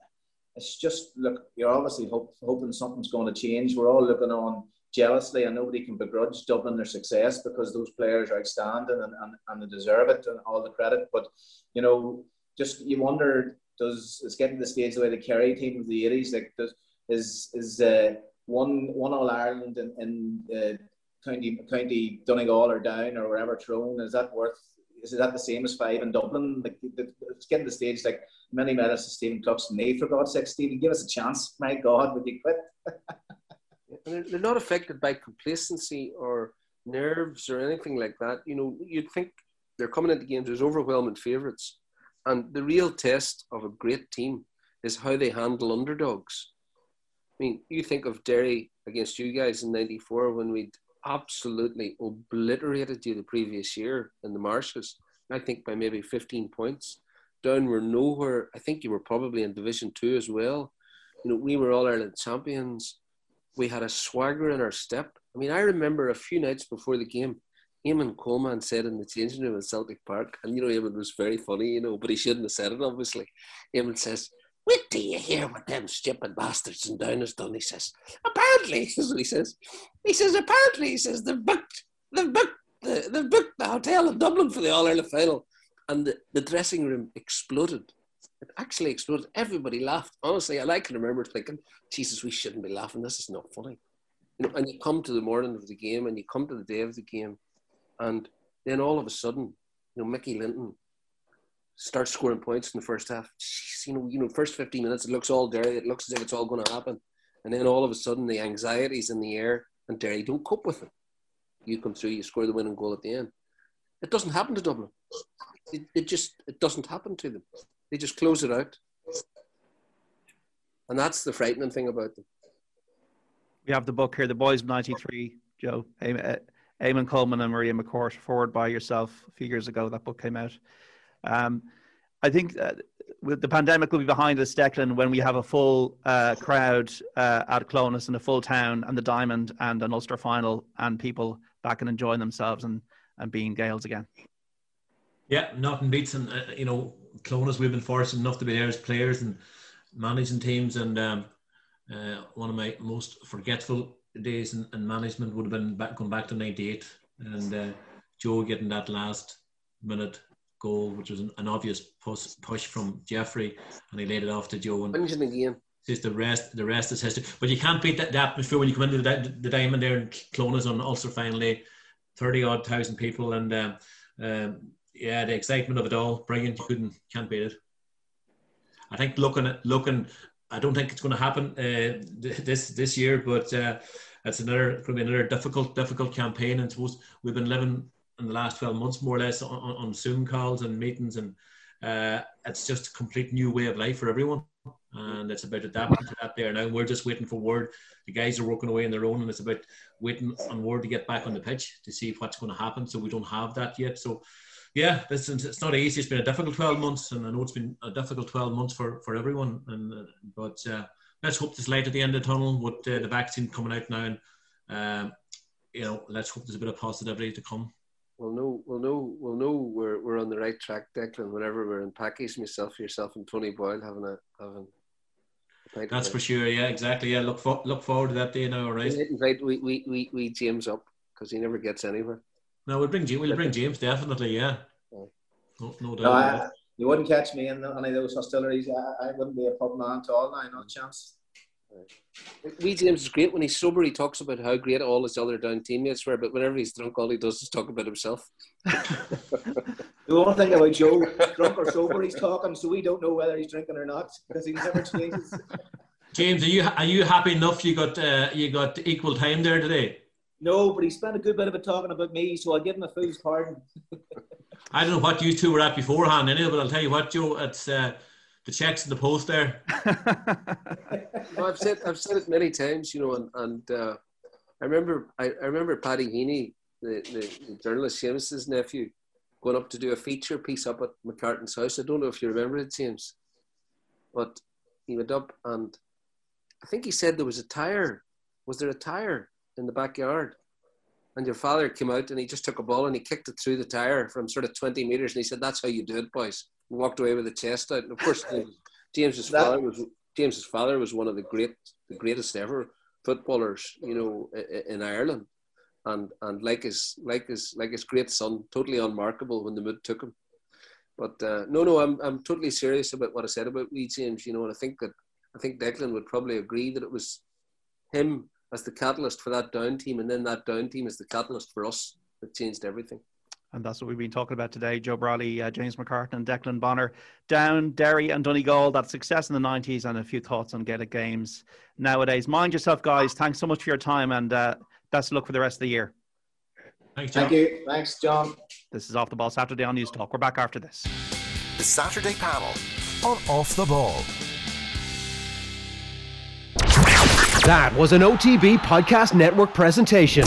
it's 0.57 0.79
just 0.79 1.11
look, 1.17 1.45
you're 1.57 1.71
obviously 1.71 2.09
hope, 2.09 2.35
hoping 2.43 2.73
something's 2.73 3.11
going 3.11 3.33
to 3.33 3.41
change. 3.41 3.77
We're 3.77 3.91
all 3.91 4.05
looking 4.05 4.31
on 4.31 4.65
jealously, 4.93 5.45
and 5.45 5.55
nobody 5.55 5.85
can 5.85 5.97
begrudge 5.97 6.45
Dublin 6.47 6.77
their 6.77 6.85
success 6.85 7.43
because 7.43 7.73
those 7.73 7.91
players 7.91 8.31
are 8.31 8.39
outstanding 8.39 9.01
and, 9.03 9.13
and, 9.23 9.35
and 9.49 9.63
they 9.63 9.67
deserve 9.67 10.09
it 10.09 10.27
and 10.27 10.39
all 10.47 10.63
the 10.63 10.71
credit. 10.71 11.09
But 11.13 11.27
you 11.75 11.83
know, 11.83 12.25
just 12.59 12.81
you 12.81 13.01
wonder, 13.01 13.59
does 13.79 14.23
it's 14.25 14.37
getting 14.37 14.57
to 14.57 14.61
the 14.61 14.67
stage 14.67 14.95
the 14.95 15.01
way 15.01 15.09
the 15.11 15.17
Kerry 15.17 15.55
team 15.55 15.81
of 15.81 15.89
the 15.89 16.07
eighties, 16.07 16.33
like 16.33 16.53
does 16.59 16.75
is 17.09 17.51
is 17.55 17.81
uh, 17.81 18.15
one 18.47 18.89
one 18.93 19.13
All 19.13 19.31
Ireland 19.31 19.79
in, 19.79 19.95
in 19.99 20.57
uh, 20.57 20.77
County 21.25 21.59
County 21.71 22.21
Donegal 22.27 22.71
or 22.71 22.81
down 22.81 23.17
or 23.17 23.29
wherever 23.29 23.57
Tyrone 23.57 24.01
is 24.01 24.13
that 24.13 24.33
worth? 24.33 24.59
Is 25.03 25.11
that 25.13 25.33
the 25.33 25.39
same 25.39 25.65
as 25.65 25.75
five 25.75 26.03
in 26.03 26.13
Dublin? 26.13 26.63
Like 26.63 26.79
it's 26.83 27.47
getting 27.47 27.67
to 27.67 27.71
the 27.71 27.77
stage 27.77 28.05
like 28.05 28.21
many 28.53 28.73
medals 28.75 29.05
to 29.05 29.11
Stephen 29.11 29.43
Cluxton. 29.43 29.73
Nay, 29.73 29.99
for 29.99 30.07
God's 30.07 30.33
sake, 30.33 30.47
Stephen, 30.47 30.79
give 30.79 30.93
us 30.93 31.05
a 31.05 31.09
chance. 31.09 31.57
My 31.59 31.75
God, 31.75 32.15
would 32.15 32.27
you 32.27 32.41
quit? 32.43 32.57
and 34.07 34.27
they're 34.27 34.41
not 34.41 34.57
affected 34.57 35.01
by 35.01 35.15
complacency 35.15 36.13
or 36.19 36.53
nerves 36.87 37.49
or 37.49 37.61
anything 37.61 37.97
like 37.97 38.17
that. 38.21 38.41
You 38.47 38.57
know, 38.57 38.77
you'd 38.85 39.11
think 39.11 39.31
they're 39.79 39.89
coming 39.89 40.11
into 40.11 40.27
games 40.27 40.49
as 40.49 40.63
overwhelming 40.63 41.17
favourites, 41.17 41.79
and 42.27 42.53
the 42.53 42.63
real 42.63 42.91
test 42.91 43.47
of 43.53 43.65
a 43.65 43.69
great 43.69 44.11
team 44.11 44.45
is 44.83 44.97
how 44.97 45.17
they 45.17 45.31
handle 45.31 45.73
underdogs. 45.73 46.53
I 47.41 47.45
mean, 47.45 47.61
you 47.69 47.83
think 47.83 48.05
of 48.05 48.23
Derry 48.25 48.71
against 48.87 49.19
you 49.19 49.33
guys 49.33 49.63
in 49.63 49.73
'94 49.73 50.35
when 50.35 50.51
we'd 50.51 50.75
absolutely 51.05 51.97
obliterated 52.01 53.05
you 53.05 53.15
the 53.15 53.23
previous 53.25 53.77
year 53.77 54.13
in 54.23 54.33
the 54.33 54.39
marshes. 54.39 54.97
I 55.31 55.39
think 55.39 55.65
by 55.65 55.75
maybe 55.75 56.03
15 56.03 56.51
points. 56.51 57.01
Down 57.43 57.65
were 57.65 57.81
nowhere. 57.81 58.51
I 58.55 58.59
think 58.59 58.85
you 58.85 58.91
were 58.91 59.01
probably 59.01 59.43
in 59.43 59.55
Division 59.55 59.91
Two 59.95 60.17
as 60.17 60.29
well. 60.29 60.73
You 61.25 61.33
know, 61.33 61.37
we 61.37 61.57
were 61.57 61.73
All 61.73 61.89
Ireland 61.89 62.15
champions 62.17 62.99
we 63.57 63.69
had 63.69 63.83
a 63.83 63.89
swagger 63.89 64.51
in 64.51 64.61
our 64.61 64.73
step. 64.73 65.13
I 65.35 65.39
mean, 65.39 65.51
I 65.51 65.61
remember 65.61 66.09
a 66.09 66.15
few 66.15 66.41
nights 66.41 66.65
before 66.65 66.97
the 66.97 67.05
game, 67.05 67.37
Eamon 67.87 68.17
Coleman 68.17 68.61
said 68.61 68.87
in 68.87 68.99
the 68.99 69.05
changing 69.05 69.43
room 69.43 69.57
at 69.57 69.65
Celtic 69.65 70.05
Park, 70.07 70.39
and 70.45 70.55
you 70.55 70.63
know, 70.63 70.69
Eamon 70.69 70.95
was 70.95 71.15
very 71.17 71.37
funny, 71.37 71.69
you 71.69 71.81
know, 71.81 71.99
but 71.99 72.11
he 72.11 72.17
shouldn't 72.17 72.45
have 72.45 72.53
said 72.53 72.73
it, 72.73 72.81
obviously. 72.81 73.27
Eamon 73.77 73.99
says, 73.99 74.31
Wait 74.65 74.81
till 74.91 75.03
you 75.03 75.19
hear 75.19 75.49
what 75.49 75.67
them 75.67 75.89
stupid 75.89 76.37
bastards 76.37 76.89
and 76.89 76.99
down 76.99 77.21
has 77.21 77.35
done. 77.35 77.53
He 77.53 77.61
says, 77.61 77.93
Apparently, 78.25 78.85
is 78.97 79.09
what 79.09 79.19
he 79.19 79.25
says. 79.25 79.57
He 80.05 80.13
says, 80.13 80.35
Apparently, 80.35 80.91
he 80.91 80.99
says, 80.99 81.25
they've 81.25 81.45
booked, 81.45 81.85
they've 82.15 82.33
booked, 82.33 82.55
the, 82.83 83.09
they've 83.11 83.31
booked 83.31 83.59
the 83.59 83.69
hotel 83.69 84.09
in 84.09 84.19
Dublin 84.19 84.51
for 84.51 84.61
the 84.61 84.71
All 84.71 84.87
Ireland 84.87 85.11
final. 85.11 85.47
And 85.89 86.07
the, 86.07 86.19
the 86.33 86.41
dressing 86.41 86.87
room 86.87 87.11
exploded. 87.17 87.93
It 88.43 88.51
actually 88.59 88.91
exploded. 88.91 89.27
Everybody 89.37 89.81
laughed. 89.81 90.17
Honestly, 90.23 90.59
and 90.59 90.71
I 90.71 90.81
can 90.81 90.97
remember 90.97 91.25
thinking, 91.25 91.59
Jesus, 91.93 92.25
we 92.25 92.31
shouldn't 92.33 92.65
be 92.65 92.73
laughing. 92.73 93.01
This 93.01 93.21
is 93.21 93.31
not 93.31 93.55
funny. 93.55 93.79
You 94.39 94.49
know, 94.49 94.55
and 94.57 94.69
you 94.69 94.81
come 94.81 95.03
to 95.05 95.13
the 95.13 95.21
morning 95.21 95.55
of 95.55 95.69
the 95.69 95.77
game 95.77 96.09
and 96.09 96.19
you 96.19 96.25
come 96.31 96.49
to 96.49 96.57
the 96.57 96.65
day 96.65 96.81
of 96.81 96.95
the 96.97 97.03
game, 97.03 97.39
and 98.01 98.29
then 98.67 98.81
all 98.81 98.99
of 98.99 99.07
a 99.07 99.11
sudden, 99.11 99.55
you 99.95 100.03
know, 100.03 100.05
Mickey 100.05 100.41
Linden 100.41 100.75
starts 101.77 102.11
scoring 102.11 102.41
points 102.41 102.75
in 102.75 102.81
the 102.81 102.87
first 102.87 103.09
half. 103.09 103.31
Jeez, 103.41 103.87
you 103.87 103.95
know, 103.95 104.09
you 104.11 104.19
know, 104.19 104.29
first 104.29 104.57
15 104.57 104.83
minutes, 104.83 105.05
it 105.05 105.13
looks 105.13 105.31
all 105.31 105.49
Derry. 105.49 105.77
It 105.77 105.87
looks 105.87 106.11
as 106.11 106.17
if 106.17 106.23
it's 106.23 106.33
all 106.33 106.47
going 106.47 106.65
to 106.65 106.73
happen. 106.73 107.01
And 107.45 107.55
then 107.55 107.67
all 107.67 107.85
of 107.85 107.91
a 107.93 107.95
sudden, 107.95 108.27
the 108.27 108.41
anxiety's 108.41 109.11
in 109.11 109.21
the 109.21 109.37
air, 109.37 109.67
and 109.89 109.99
Derry 109.99 110.23
don't 110.23 110.45
cope 110.45 110.67
with 110.67 110.83
it. 110.83 110.91
You 111.65 111.81
come 111.81 111.95
through, 111.95 112.11
you 112.11 112.25
score 112.25 112.47
the 112.47 112.53
winning 112.53 112.75
goal 112.75 112.93
at 112.93 113.03
the 113.03 113.15
end. 113.15 113.29
It 114.03 114.11
doesn't 114.11 114.31
happen 114.31 114.57
to 114.57 114.61
Dublin. 114.61 114.89
It, 115.73 115.83
it 115.95 116.09
just 116.09 116.35
it 116.49 116.59
doesn't 116.59 116.87
happen 116.87 117.17
to 117.19 117.31
them. 117.31 117.43
They 117.93 117.99
just 117.99 118.17
close 118.17 118.43
it 118.43 118.51
out. 118.51 118.79
And 120.89 120.99
that's 120.99 121.25
the 121.25 121.33
frightening 121.33 121.71
thing 121.71 121.89
about 121.89 122.15
them. 122.15 122.25
We 123.67 123.75
have 123.75 123.85
the 123.85 123.93
book 123.93 124.17
here, 124.17 124.27
The 124.27 124.35
Boys 124.35 124.63
of 124.63 124.67
93, 124.67 125.37
Joe. 125.61 125.85
Eamon 126.01 126.41
uh, 126.81 127.05
Coleman 127.05 127.43
and 127.43 127.53
Maria 127.53 127.75
McCourt, 127.75 128.15
forward 128.15 128.51
by 128.51 128.69
yourself 128.69 129.25
a 129.29 129.31
few 129.33 129.47
years 129.47 129.69
ago. 129.69 129.91
That 129.91 130.05
book 130.05 130.23
came 130.23 130.39
out. 130.39 130.53
Um, 131.23 131.65
I 132.23 132.31
think 132.31 132.59
uh, 132.59 132.73
the 133.21 133.47
pandemic 133.47 133.93
will 133.93 133.99
be 133.99 134.07
behind 134.07 134.41
us, 134.41 134.55
Declan, 134.55 134.97
when 134.97 135.11
we 135.11 135.19
have 135.19 135.37
a 135.37 135.43
full 135.43 135.99
uh, 136.07 136.35
crowd 136.37 136.91
uh, 137.17 137.45
at 137.47 137.69
Clones 137.69 138.07
and 138.07 138.17
a 138.17 138.21
full 138.21 138.41
town 138.41 138.85
and 138.89 138.97
the 138.97 139.03
Diamond 139.03 139.53
and 139.61 139.83
an 139.83 139.93
Ulster 139.93 140.17
final 140.17 140.65
and 140.79 140.99
people 140.99 141.39
back 141.63 141.83
and 141.83 141.91
enjoying 141.91 142.21
themselves 142.21 142.65
and, 142.65 142.81
and 143.19 143.31
being 143.31 143.53
Gaels 143.55 143.85
again. 143.85 144.07
Yeah, 145.29 145.51
nothing 145.59 145.91
beats, 145.91 146.15
and 146.15 146.31
uh, 146.31 146.53
you 146.57 146.65
know, 146.65 146.95
Clones, 147.25 147.59
we've 147.59 147.71
been 147.71 147.81
fortunate 147.81 148.21
enough 148.21 148.39
to 148.39 148.45
be 148.45 148.57
there 148.57 148.69
as 148.69 148.77
players 148.77 149.23
and 149.23 149.37
managing 149.95 150.41
teams. 150.41 150.77
And 150.77 150.99
um, 150.99 151.25
uh, 151.93 152.23
one 152.35 152.51
of 152.51 152.57
my 152.57 152.77
most 152.81 153.27
forgetful 153.27 153.97
days 154.21 154.55
in, 154.55 154.67
in, 154.73 154.87
management 154.87 155.35
would 155.35 155.47
have 155.47 155.53
been 155.53 155.75
back, 155.77 155.97
going 155.97 156.11
back 156.11 156.29
to 156.29 156.35
'98 156.35 156.87
and 157.21 157.55
uh, 157.55 157.69
Joe 158.19 158.43
getting 158.43 158.69
that 158.69 158.89
last 158.89 159.39
minute 159.83 160.21
goal, 160.61 160.91
which 160.91 161.11
was 161.11 161.21
an, 161.21 161.31
an 161.39 161.49
obvious 161.49 161.81
push, 161.81 162.29
push, 162.41 162.67
from 162.67 163.01
Geoffrey, 163.05 163.57
and 163.91 164.01
he 164.01 164.07
laid 164.07 164.23
it 164.23 164.31
off 164.31 164.49
to 164.49 164.59
Joe. 164.59 164.85
And 164.85 164.95
the 164.95 165.27
game. 165.27 165.57
Just 165.87 166.05
the 166.05 166.11
rest, 166.13 166.55
the 166.55 166.65
rest 166.65 166.93
is 166.93 167.01
history. 167.01 167.25
But 167.41 167.49
you 167.49 167.57
can't 167.57 167.83
beat 167.83 167.97
that, 167.99 168.13
the 168.13 168.19
atmosphere 168.19 168.59
when 168.59 168.69
you 168.69 168.75
come 168.75 168.85
into 168.85 168.99
the, 168.99 169.35
the 169.41 169.51
diamond 169.51 169.83
there 169.83 169.99
in 169.99 170.11
Clones 170.33 170.67
on 170.67 170.81
Ulster 170.81 171.09
finally, 171.09 171.65
thirty 172.17 172.45
odd 172.45 172.65
thousand 172.65 172.97
people, 172.97 173.33
and 173.33 173.53
um, 173.53 173.77
um, 174.23 174.61
yeah, 174.95 175.25
the 175.25 175.35
excitement 175.35 175.81
of 175.81 175.87
it 175.87 175.93
all, 175.93 176.25
brilliant. 176.27 176.59
You 176.59 176.65
couldn't 176.67 176.95
can't 177.13 177.31
beat 177.31 177.43
it. 177.43 177.55
I 178.91 178.97
think 178.97 179.19
looking 179.19 179.47
at 179.47 179.65
looking, 179.65 180.07
I 180.51 180.59
don't 180.59 180.75
think 180.75 180.93
it's 180.93 181.01
going 181.01 181.15
to 181.15 181.23
happen 181.23 181.51
uh, 181.59 182.05
this 182.19 182.69
this 182.69 182.99
year, 182.99 183.19
but 183.19 183.53
uh, 183.55 183.79
it's 184.25 184.41
another 184.41 184.73
going 184.73 184.85
to 184.85 184.93
be 184.95 185.03
another 185.03 185.27
difficult 185.27 185.75
difficult 185.75 186.15
campaign. 186.15 186.61
And 186.61 186.71
suppose 186.71 186.99
we've 187.23 187.35
been 187.35 187.49
living 187.49 187.91
in 188.21 188.27
the 188.27 188.35
last 188.35 188.59
twelve 188.59 188.77
months 188.77 189.03
more 189.03 189.17
or 189.17 189.21
less 189.21 189.43
on, 189.43 189.51
on 189.51 189.95
Zoom 189.95 190.27
calls 190.27 190.63
and 190.63 190.79
meetings, 190.79 191.17
and 191.17 191.35
uh, 191.83 192.21
it's 192.45 192.67
just 192.67 192.89
a 192.89 192.93
complete 192.93 193.33
new 193.33 193.51
way 193.51 193.67
of 193.67 193.79
life 193.79 193.99
for 193.99 194.09
everyone. 194.09 194.43
And 194.95 195.31
it's 195.33 195.45
about 195.45 195.65
adapting 195.65 196.07
to 196.07 196.15
that 196.21 196.37
there 196.37 196.53
now. 196.53 196.69
We're 196.69 196.85
just 196.85 197.07
waiting 197.07 197.27
for 197.27 197.41
word. 197.41 197.73
The 198.07 198.13
guys 198.13 198.39
are 198.39 198.45
working 198.45 198.69
away 198.69 198.85
on 198.85 198.91
their 198.91 199.07
own, 199.07 199.23
and 199.23 199.31
it's 199.31 199.41
about 199.41 199.65
waiting 200.01 200.37
on 200.51 200.63
word 200.63 200.83
to 200.83 200.89
get 200.89 201.07
back 201.07 201.27
on 201.27 201.33
the 201.33 201.41
pitch 201.41 201.81
to 201.85 201.91
see 201.91 202.15
what's 202.19 202.39
going 202.39 202.53
to 202.53 202.59
happen. 202.59 202.87
So 202.87 202.99
we 202.99 203.09
don't 203.09 203.27
have 203.27 203.55
that 203.55 203.79
yet. 203.79 203.99
So 203.99 204.23
yeah, 204.75 205.01
this 205.11 205.29
it's 205.29 205.61
not 205.61 205.75
easy. 205.75 206.01
It's 206.01 206.09
been 206.09 206.21
a 206.21 206.25
difficult 206.25 206.55
12 206.55 206.79
months, 206.79 207.13
and 207.13 207.27
I 207.27 207.31
know 207.31 207.43
it's 207.43 207.53
been 207.53 207.77
a 207.83 207.91
difficult 207.91 208.29
12 208.29 208.53
months 208.53 208.75
for, 208.75 209.01
for 209.05 209.17
everyone. 209.17 209.61
And 209.69 209.93
uh, 209.93 210.05
but 210.35 210.59
uh, 210.67 210.85
let's 211.23 211.37
hope 211.37 211.57
there's 211.57 211.69
light 211.69 211.87
at 211.87 211.93
the 211.93 212.01
end 212.01 212.15
of 212.15 212.23
the 212.23 212.27
tunnel 212.27 212.61
with 212.61 212.87
uh, 212.89 213.01
the 213.01 213.09
vaccine 213.09 213.49
coming 213.49 213.77
out 213.77 213.91
now, 213.91 214.05
and 214.05 214.19
um, 214.71 215.13
you 215.75 215.83
know, 215.83 216.05
let's 216.09 216.31
hope 216.31 216.47
there's 216.47 216.57
a 216.57 216.59
bit 216.59 216.69
of 216.69 216.79
positivity 216.79 217.33
to 217.33 217.43
come. 217.43 217.73
We'll 218.19 218.35
know, 218.35 218.63
we'll 218.67 218.79
know, 218.79 219.17
we'll 219.19 219.37
know 219.37 219.53
we're, 219.53 220.01
we're 220.01 220.21
on 220.21 220.29
the 220.29 220.39
right 220.39 220.59
track, 220.61 220.87
Declan. 220.97 221.33
Whenever 221.33 221.67
we're 221.67 221.83
in 221.83 221.91
Packies, 221.91 222.39
myself, 222.39 222.79
yourself, 222.79 223.17
and 223.17 223.27
Tony 223.27 223.51
Boyle 223.51 223.81
having 223.81 224.05
a 224.05 224.17
having. 224.39 224.69
That's 225.91 226.09
for 226.09 226.21
sure. 226.21 226.47
Yeah, 226.47 226.67
exactly. 226.67 227.13
Yeah, 227.13 227.21
look 227.21 227.39
for, 227.39 227.63
look 227.65 227.83
forward 227.83 228.09
to 228.09 228.15
that 228.15 228.33
day 228.33 228.47
now. 228.49 228.71
Right. 228.71 228.93
Invite 228.93 229.43
we 229.43 229.59
we 229.59 229.85
we, 229.89 230.11
Wee 230.13 230.31
James 230.31 230.69
up 230.69 230.85
because 231.15 231.31
he 231.31 231.39
never 231.39 231.59
gets 231.59 231.85
anywhere. 231.85 232.21
No, 232.67 232.79
we'll 232.79 232.89
bring 232.89 233.07
James. 233.07 233.21
we'll 233.21 233.37
bring 233.37 233.53
James 233.61 233.79
definitely. 233.79 234.37
Yeah, 234.37 234.57
no, 234.93 235.77
no 235.81 235.97
doubt. 235.97 236.03
No, 236.03 236.13
I, 236.13 236.49
you 236.77 236.89
wouldn't 236.89 237.09
catch 237.09 237.35
me 237.35 237.49
in 237.49 237.65
any 237.65 237.89
of 237.89 237.95
those 237.95 238.15
hostilities. 238.15 238.69
I, 238.69 239.09
I 239.09 239.13
wouldn't 239.17 239.37
be 239.37 239.47
a 239.47 239.53
pub 239.53 239.79
man 239.79 240.01
at 240.03 240.11
all. 240.11 240.33
Now, 240.33 240.49
no 240.51 240.65
chance. 240.65 241.17
Wee 242.61 242.75
James 242.75 243.03
is 243.03 243.09
great 243.09 243.33
when 243.33 243.43
he's 243.43 243.57
sober. 243.57 243.83
He 243.83 243.91
talks 243.91 244.21
about 244.21 244.39
how 244.39 244.57
great 244.57 244.83
all 244.83 245.03
his 245.03 245.17
other 245.17 245.39
down 245.39 245.63
teammates 245.63 246.05
were, 246.07 246.17
but 246.17 246.33
whenever 246.35 246.57
he's 246.57 246.73
drunk, 246.73 246.99
all 246.99 247.09
he 247.09 247.17
does 247.17 247.43
is 247.43 247.49
talk 247.49 247.69
about 247.69 247.87
himself. 247.87 248.29
the 248.65 249.85
one 250.07 250.35
thing 250.37 250.53
about 250.53 250.73
Joe, 250.73 251.05
drunk 251.35 251.57
or 251.57 251.71
sober, 251.71 252.03
he's 252.03 252.15
talking, 252.15 252.55
so 252.55 252.69
we 252.69 252.83
don't 252.83 253.01
know 253.01 253.15
whether 253.15 253.37
he's 253.37 253.51
drinking 253.51 253.77
or 253.77 253.87
not 253.87 254.11
because 254.29 254.45
he 254.45 254.53
never 254.53 254.83
changes. 254.83 255.35
James, 256.13 256.43
are 256.43 256.49
you 256.49 256.63
are 256.77 256.85
you 256.85 257.05
happy 257.05 257.33
enough? 257.33 257.65
You 257.65 257.75
got 257.75 257.99
uh, 257.99 258.29
you 258.35 258.51
got 258.51 258.79
equal 258.87 259.15
time 259.15 259.43
there 259.43 259.61
today. 259.61 260.02
No, 260.43 260.73
but 260.73 260.83
he 260.83 260.91
spent 260.91 261.15
a 261.15 261.21
good 261.21 261.37
bit 261.37 261.47
of 261.47 261.55
it 261.55 261.63
talking 261.63 261.93
about 261.93 262.13
me, 262.13 262.37
so 262.37 262.53
I'll 262.53 262.61
give 262.61 262.75
him 262.75 262.83
a 262.83 262.89
fool's 262.89 263.17
pardon. 263.19 263.57
I 264.73 264.83
don't 264.83 264.95
know 264.95 264.99
what 264.99 265.23
you 265.23 265.37
two 265.37 265.53
were 265.53 265.61
at 265.61 265.77
beforehand, 265.77 266.29
anyway, 266.29 266.51
but 266.51 266.59
I'll 266.59 266.69
tell 266.69 266.83
you 266.83 266.91
what, 266.91 267.11
Joe, 267.11 267.37
it's 267.39 267.69
uh, 267.69 267.93
the 268.45 268.51
checks 268.51 268.85
in 268.85 268.91
the 268.91 268.97
post 268.97 269.29
there. 269.29 269.63
well, 271.37 271.47
I've 271.47 271.59
said 271.59 271.79
I've 271.87 271.99
said 271.99 272.17
it 272.17 272.29
many 272.29 272.51
times, 272.51 272.93
you 272.93 273.01
know, 273.01 273.15
and, 273.15 273.31
and 273.35 273.71
uh, 273.71 273.95
I 274.61 274.65
remember 274.65 275.15
I, 275.17 275.27
I 275.27 275.47
remember 275.47 275.77
Paddy 275.77 276.09
Heaney 276.09 276.55
the, 276.83 277.01
the, 277.13 277.47
the 277.47 277.59
journalist 277.63 278.01
James's 278.01 278.49
nephew, 278.49 278.91
going 279.43 279.57
up 279.57 279.71
to 279.71 279.79
do 279.79 279.93
a 279.93 279.97
feature 279.97 280.39
piece 280.39 280.67
up 280.67 280.81
at 280.83 280.91
McCartan's 281.07 281.55
house. 281.55 281.79
I 281.79 281.83
don't 281.83 282.01
know 282.01 282.09
if 282.09 282.21
you 282.21 282.29
remember 282.29 282.59
it, 282.59 282.75
James, 282.75 283.15
but 284.13 284.41
he 284.87 284.97
went 284.97 285.13
up 285.13 285.33
and 285.45 285.77
I 286.63 286.67
think 286.67 286.85
he 286.85 286.91
said 286.91 287.17
there 287.17 287.25
was 287.25 287.39
a 287.39 287.47
tire. 287.47 288.03
Was 288.47 288.59
there 288.59 288.71
a 288.71 288.75
tire 288.75 289.31
in 289.59 289.67
the 289.67 289.73
backyard? 289.73 290.35
And 291.17 291.27
your 291.27 291.35
father 291.35 291.69
came 291.69 291.91
out 291.91 292.11
and 292.11 292.19
he 292.19 292.27
just 292.27 292.45
took 292.45 292.59
a 292.59 292.63
ball 292.63 292.87
and 292.87 292.95
he 292.95 293.01
kicked 293.01 293.29
it 293.29 293.39
through 293.39 293.59
the 293.59 293.65
tire 293.65 294.09
from 294.09 294.29
sort 294.29 294.45
of 294.45 294.59
20 294.59 294.85
meters. 294.87 295.13
And 295.13 295.21
he 295.21 295.29
said, 295.29 295.41
That's 295.41 295.61
how 295.61 295.69
you 295.69 295.85
do 295.85 295.99
it, 295.99 296.13
boys. 296.13 296.47
And 296.71 296.79
walked 296.79 297.01
away 297.01 297.15
with 297.15 297.27
the 297.27 297.33
chest 297.33 297.71
out. 297.71 297.83
And 297.83 297.93
of 297.93 297.99
course, 297.99 298.25
James's 298.95 299.29
that, 299.31 299.45
father 299.45 299.61
was 299.61 299.85
James's 300.17 300.45
father 300.45 300.79
was 300.79 300.95
one 300.95 301.09
of 301.09 301.17
the 301.17 301.23
great, 301.23 301.55
the 301.89 301.97
greatest 301.97 302.37
ever 302.37 302.71
footballers, 303.05 303.77
you 303.83 303.95
know, 303.95 304.31
in 304.69 304.83
Ireland, 304.83 305.27
and 305.87 306.11
and 306.23 306.43
like 306.43 306.63
his 306.63 306.95
like 307.03 307.27
his 307.29 307.55
like 307.57 307.73
his 307.73 307.85
great 307.85 308.11
son, 308.11 308.45
totally 308.53 308.79
unmarkable 308.79 309.45
when 309.45 309.55
the 309.55 309.63
mood 309.63 309.83
took 309.83 310.03
him. 310.03 310.15
But 310.99 311.23
uh, 311.23 311.47
no, 311.49 311.65
no, 311.65 311.81
I'm 311.81 311.99
I'm 312.03 312.23
totally 312.23 312.51
serious 312.51 312.93
about 312.93 313.15
what 313.15 313.25
I 313.25 313.29
said 313.29 313.47
about 313.47 313.73
Wee 313.73 313.89
James, 313.89 314.27
you 314.27 314.33
know, 314.33 314.45
and 314.45 314.53
I 314.53 314.59
think 314.59 314.79
that 314.81 314.93
I 315.35 315.39
think 315.39 315.61
Declan 315.61 315.93
would 315.93 316.07
probably 316.07 316.39
agree 316.39 316.73
that 316.75 316.83
it 316.83 316.93
was 316.93 317.21
him 317.93 318.29
as 318.53 318.63
the 318.63 318.71
catalyst 318.71 319.21
for 319.21 319.31
that 319.31 319.53
down 319.53 319.79
team, 319.79 319.99
and 319.99 320.11
then 320.11 320.23
that 320.25 320.45
down 320.47 320.69
team 320.69 320.87
is 320.87 320.97
the 320.97 321.07
catalyst 321.07 321.53
for 321.53 321.65
us 321.65 321.97
that 322.21 322.35
changed 322.35 322.65
everything. 322.65 323.01
And 323.55 323.63
that's 323.63 323.83
what 323.83 323.89
we've 323.89 323.99
been 323.99 324.11
talking 324.11 324.33
about 324.33 324.51
today. 324.51 324.81
Joe 324.81 324.97
Brolly, 324.97 325.43
uh, 325.43 325.51
James 325.51 325.77
McCartan, 325.77 326.15
and 326.15 326.27
Declan 326.27 326.59
Bonner. 326.59 326.93
Down, 327.29 327.71
Derry, 327.73 328.11
and 328.11 328.25
Donegal. 328.25 328.71
That 328.71 328.89
success 328.89 329.29
in 329.29 329.35
the 329.35 329.47
90s, 329.47 329.85
and 329.85 329.99
a 329.99 330.05
few 330.05 330.21
thoughts 330.21 330.55
on 330.55 330.65
Gaelic 330.65 330.91
games 330.91 331.45
nowadays. 331.77 332.27
Mind 332.27 332.53
yourself, 332.55 332.83
guys. 332.83 333.13
Thanks 333.13 333.39
so 333.39 333.47
much 333.47 333.63
for 333.63 333.71
your 333.71 333.77
time, 333.77 334.13
and 334.13 334.33
uh, 334.33 334.55
best 334.91 335.11
of 335.11 335.17
luck 335.17 335.27
for 335.27 335.33
the 335.33 335.41
rest 335.41 335.57
of 335.57 335.61
the 335.61 335.69
year. 335.69 335.93
Thanks, 336.97 337.13
John. 337.13 337.29
Thank 337.29 337.33
you. 337.33 337.65
Thanks, 337.67 338.01
John. 338.01 338.35
This 338.71 338.89
is 338.89 338.97
Off 338.97 339.11
the 339.11 339.17
Ball 339.17 339.31
Saturday 339.31 339.65
on 339.65 339.77
Newstalk. 339.77 340.13
We're 340.13 340.19
back 340.19 340.39
after 340.39 340.59
this. 340.59 340.87
The 341.59 341.65
Saturday 341.65 342.15
panel 342.15 342.53
on 343.05 343.19
Off 343.29 343.55
the 343.55 343.67
Ball. 343.67 344.03
That 347.45 347.75
was 347.75 347.93
an 347.93 348.03
OTB 348.03 348.59
Podcast 348.59 349.15
Network 349.15 349.53
presentation. 349.53 350.25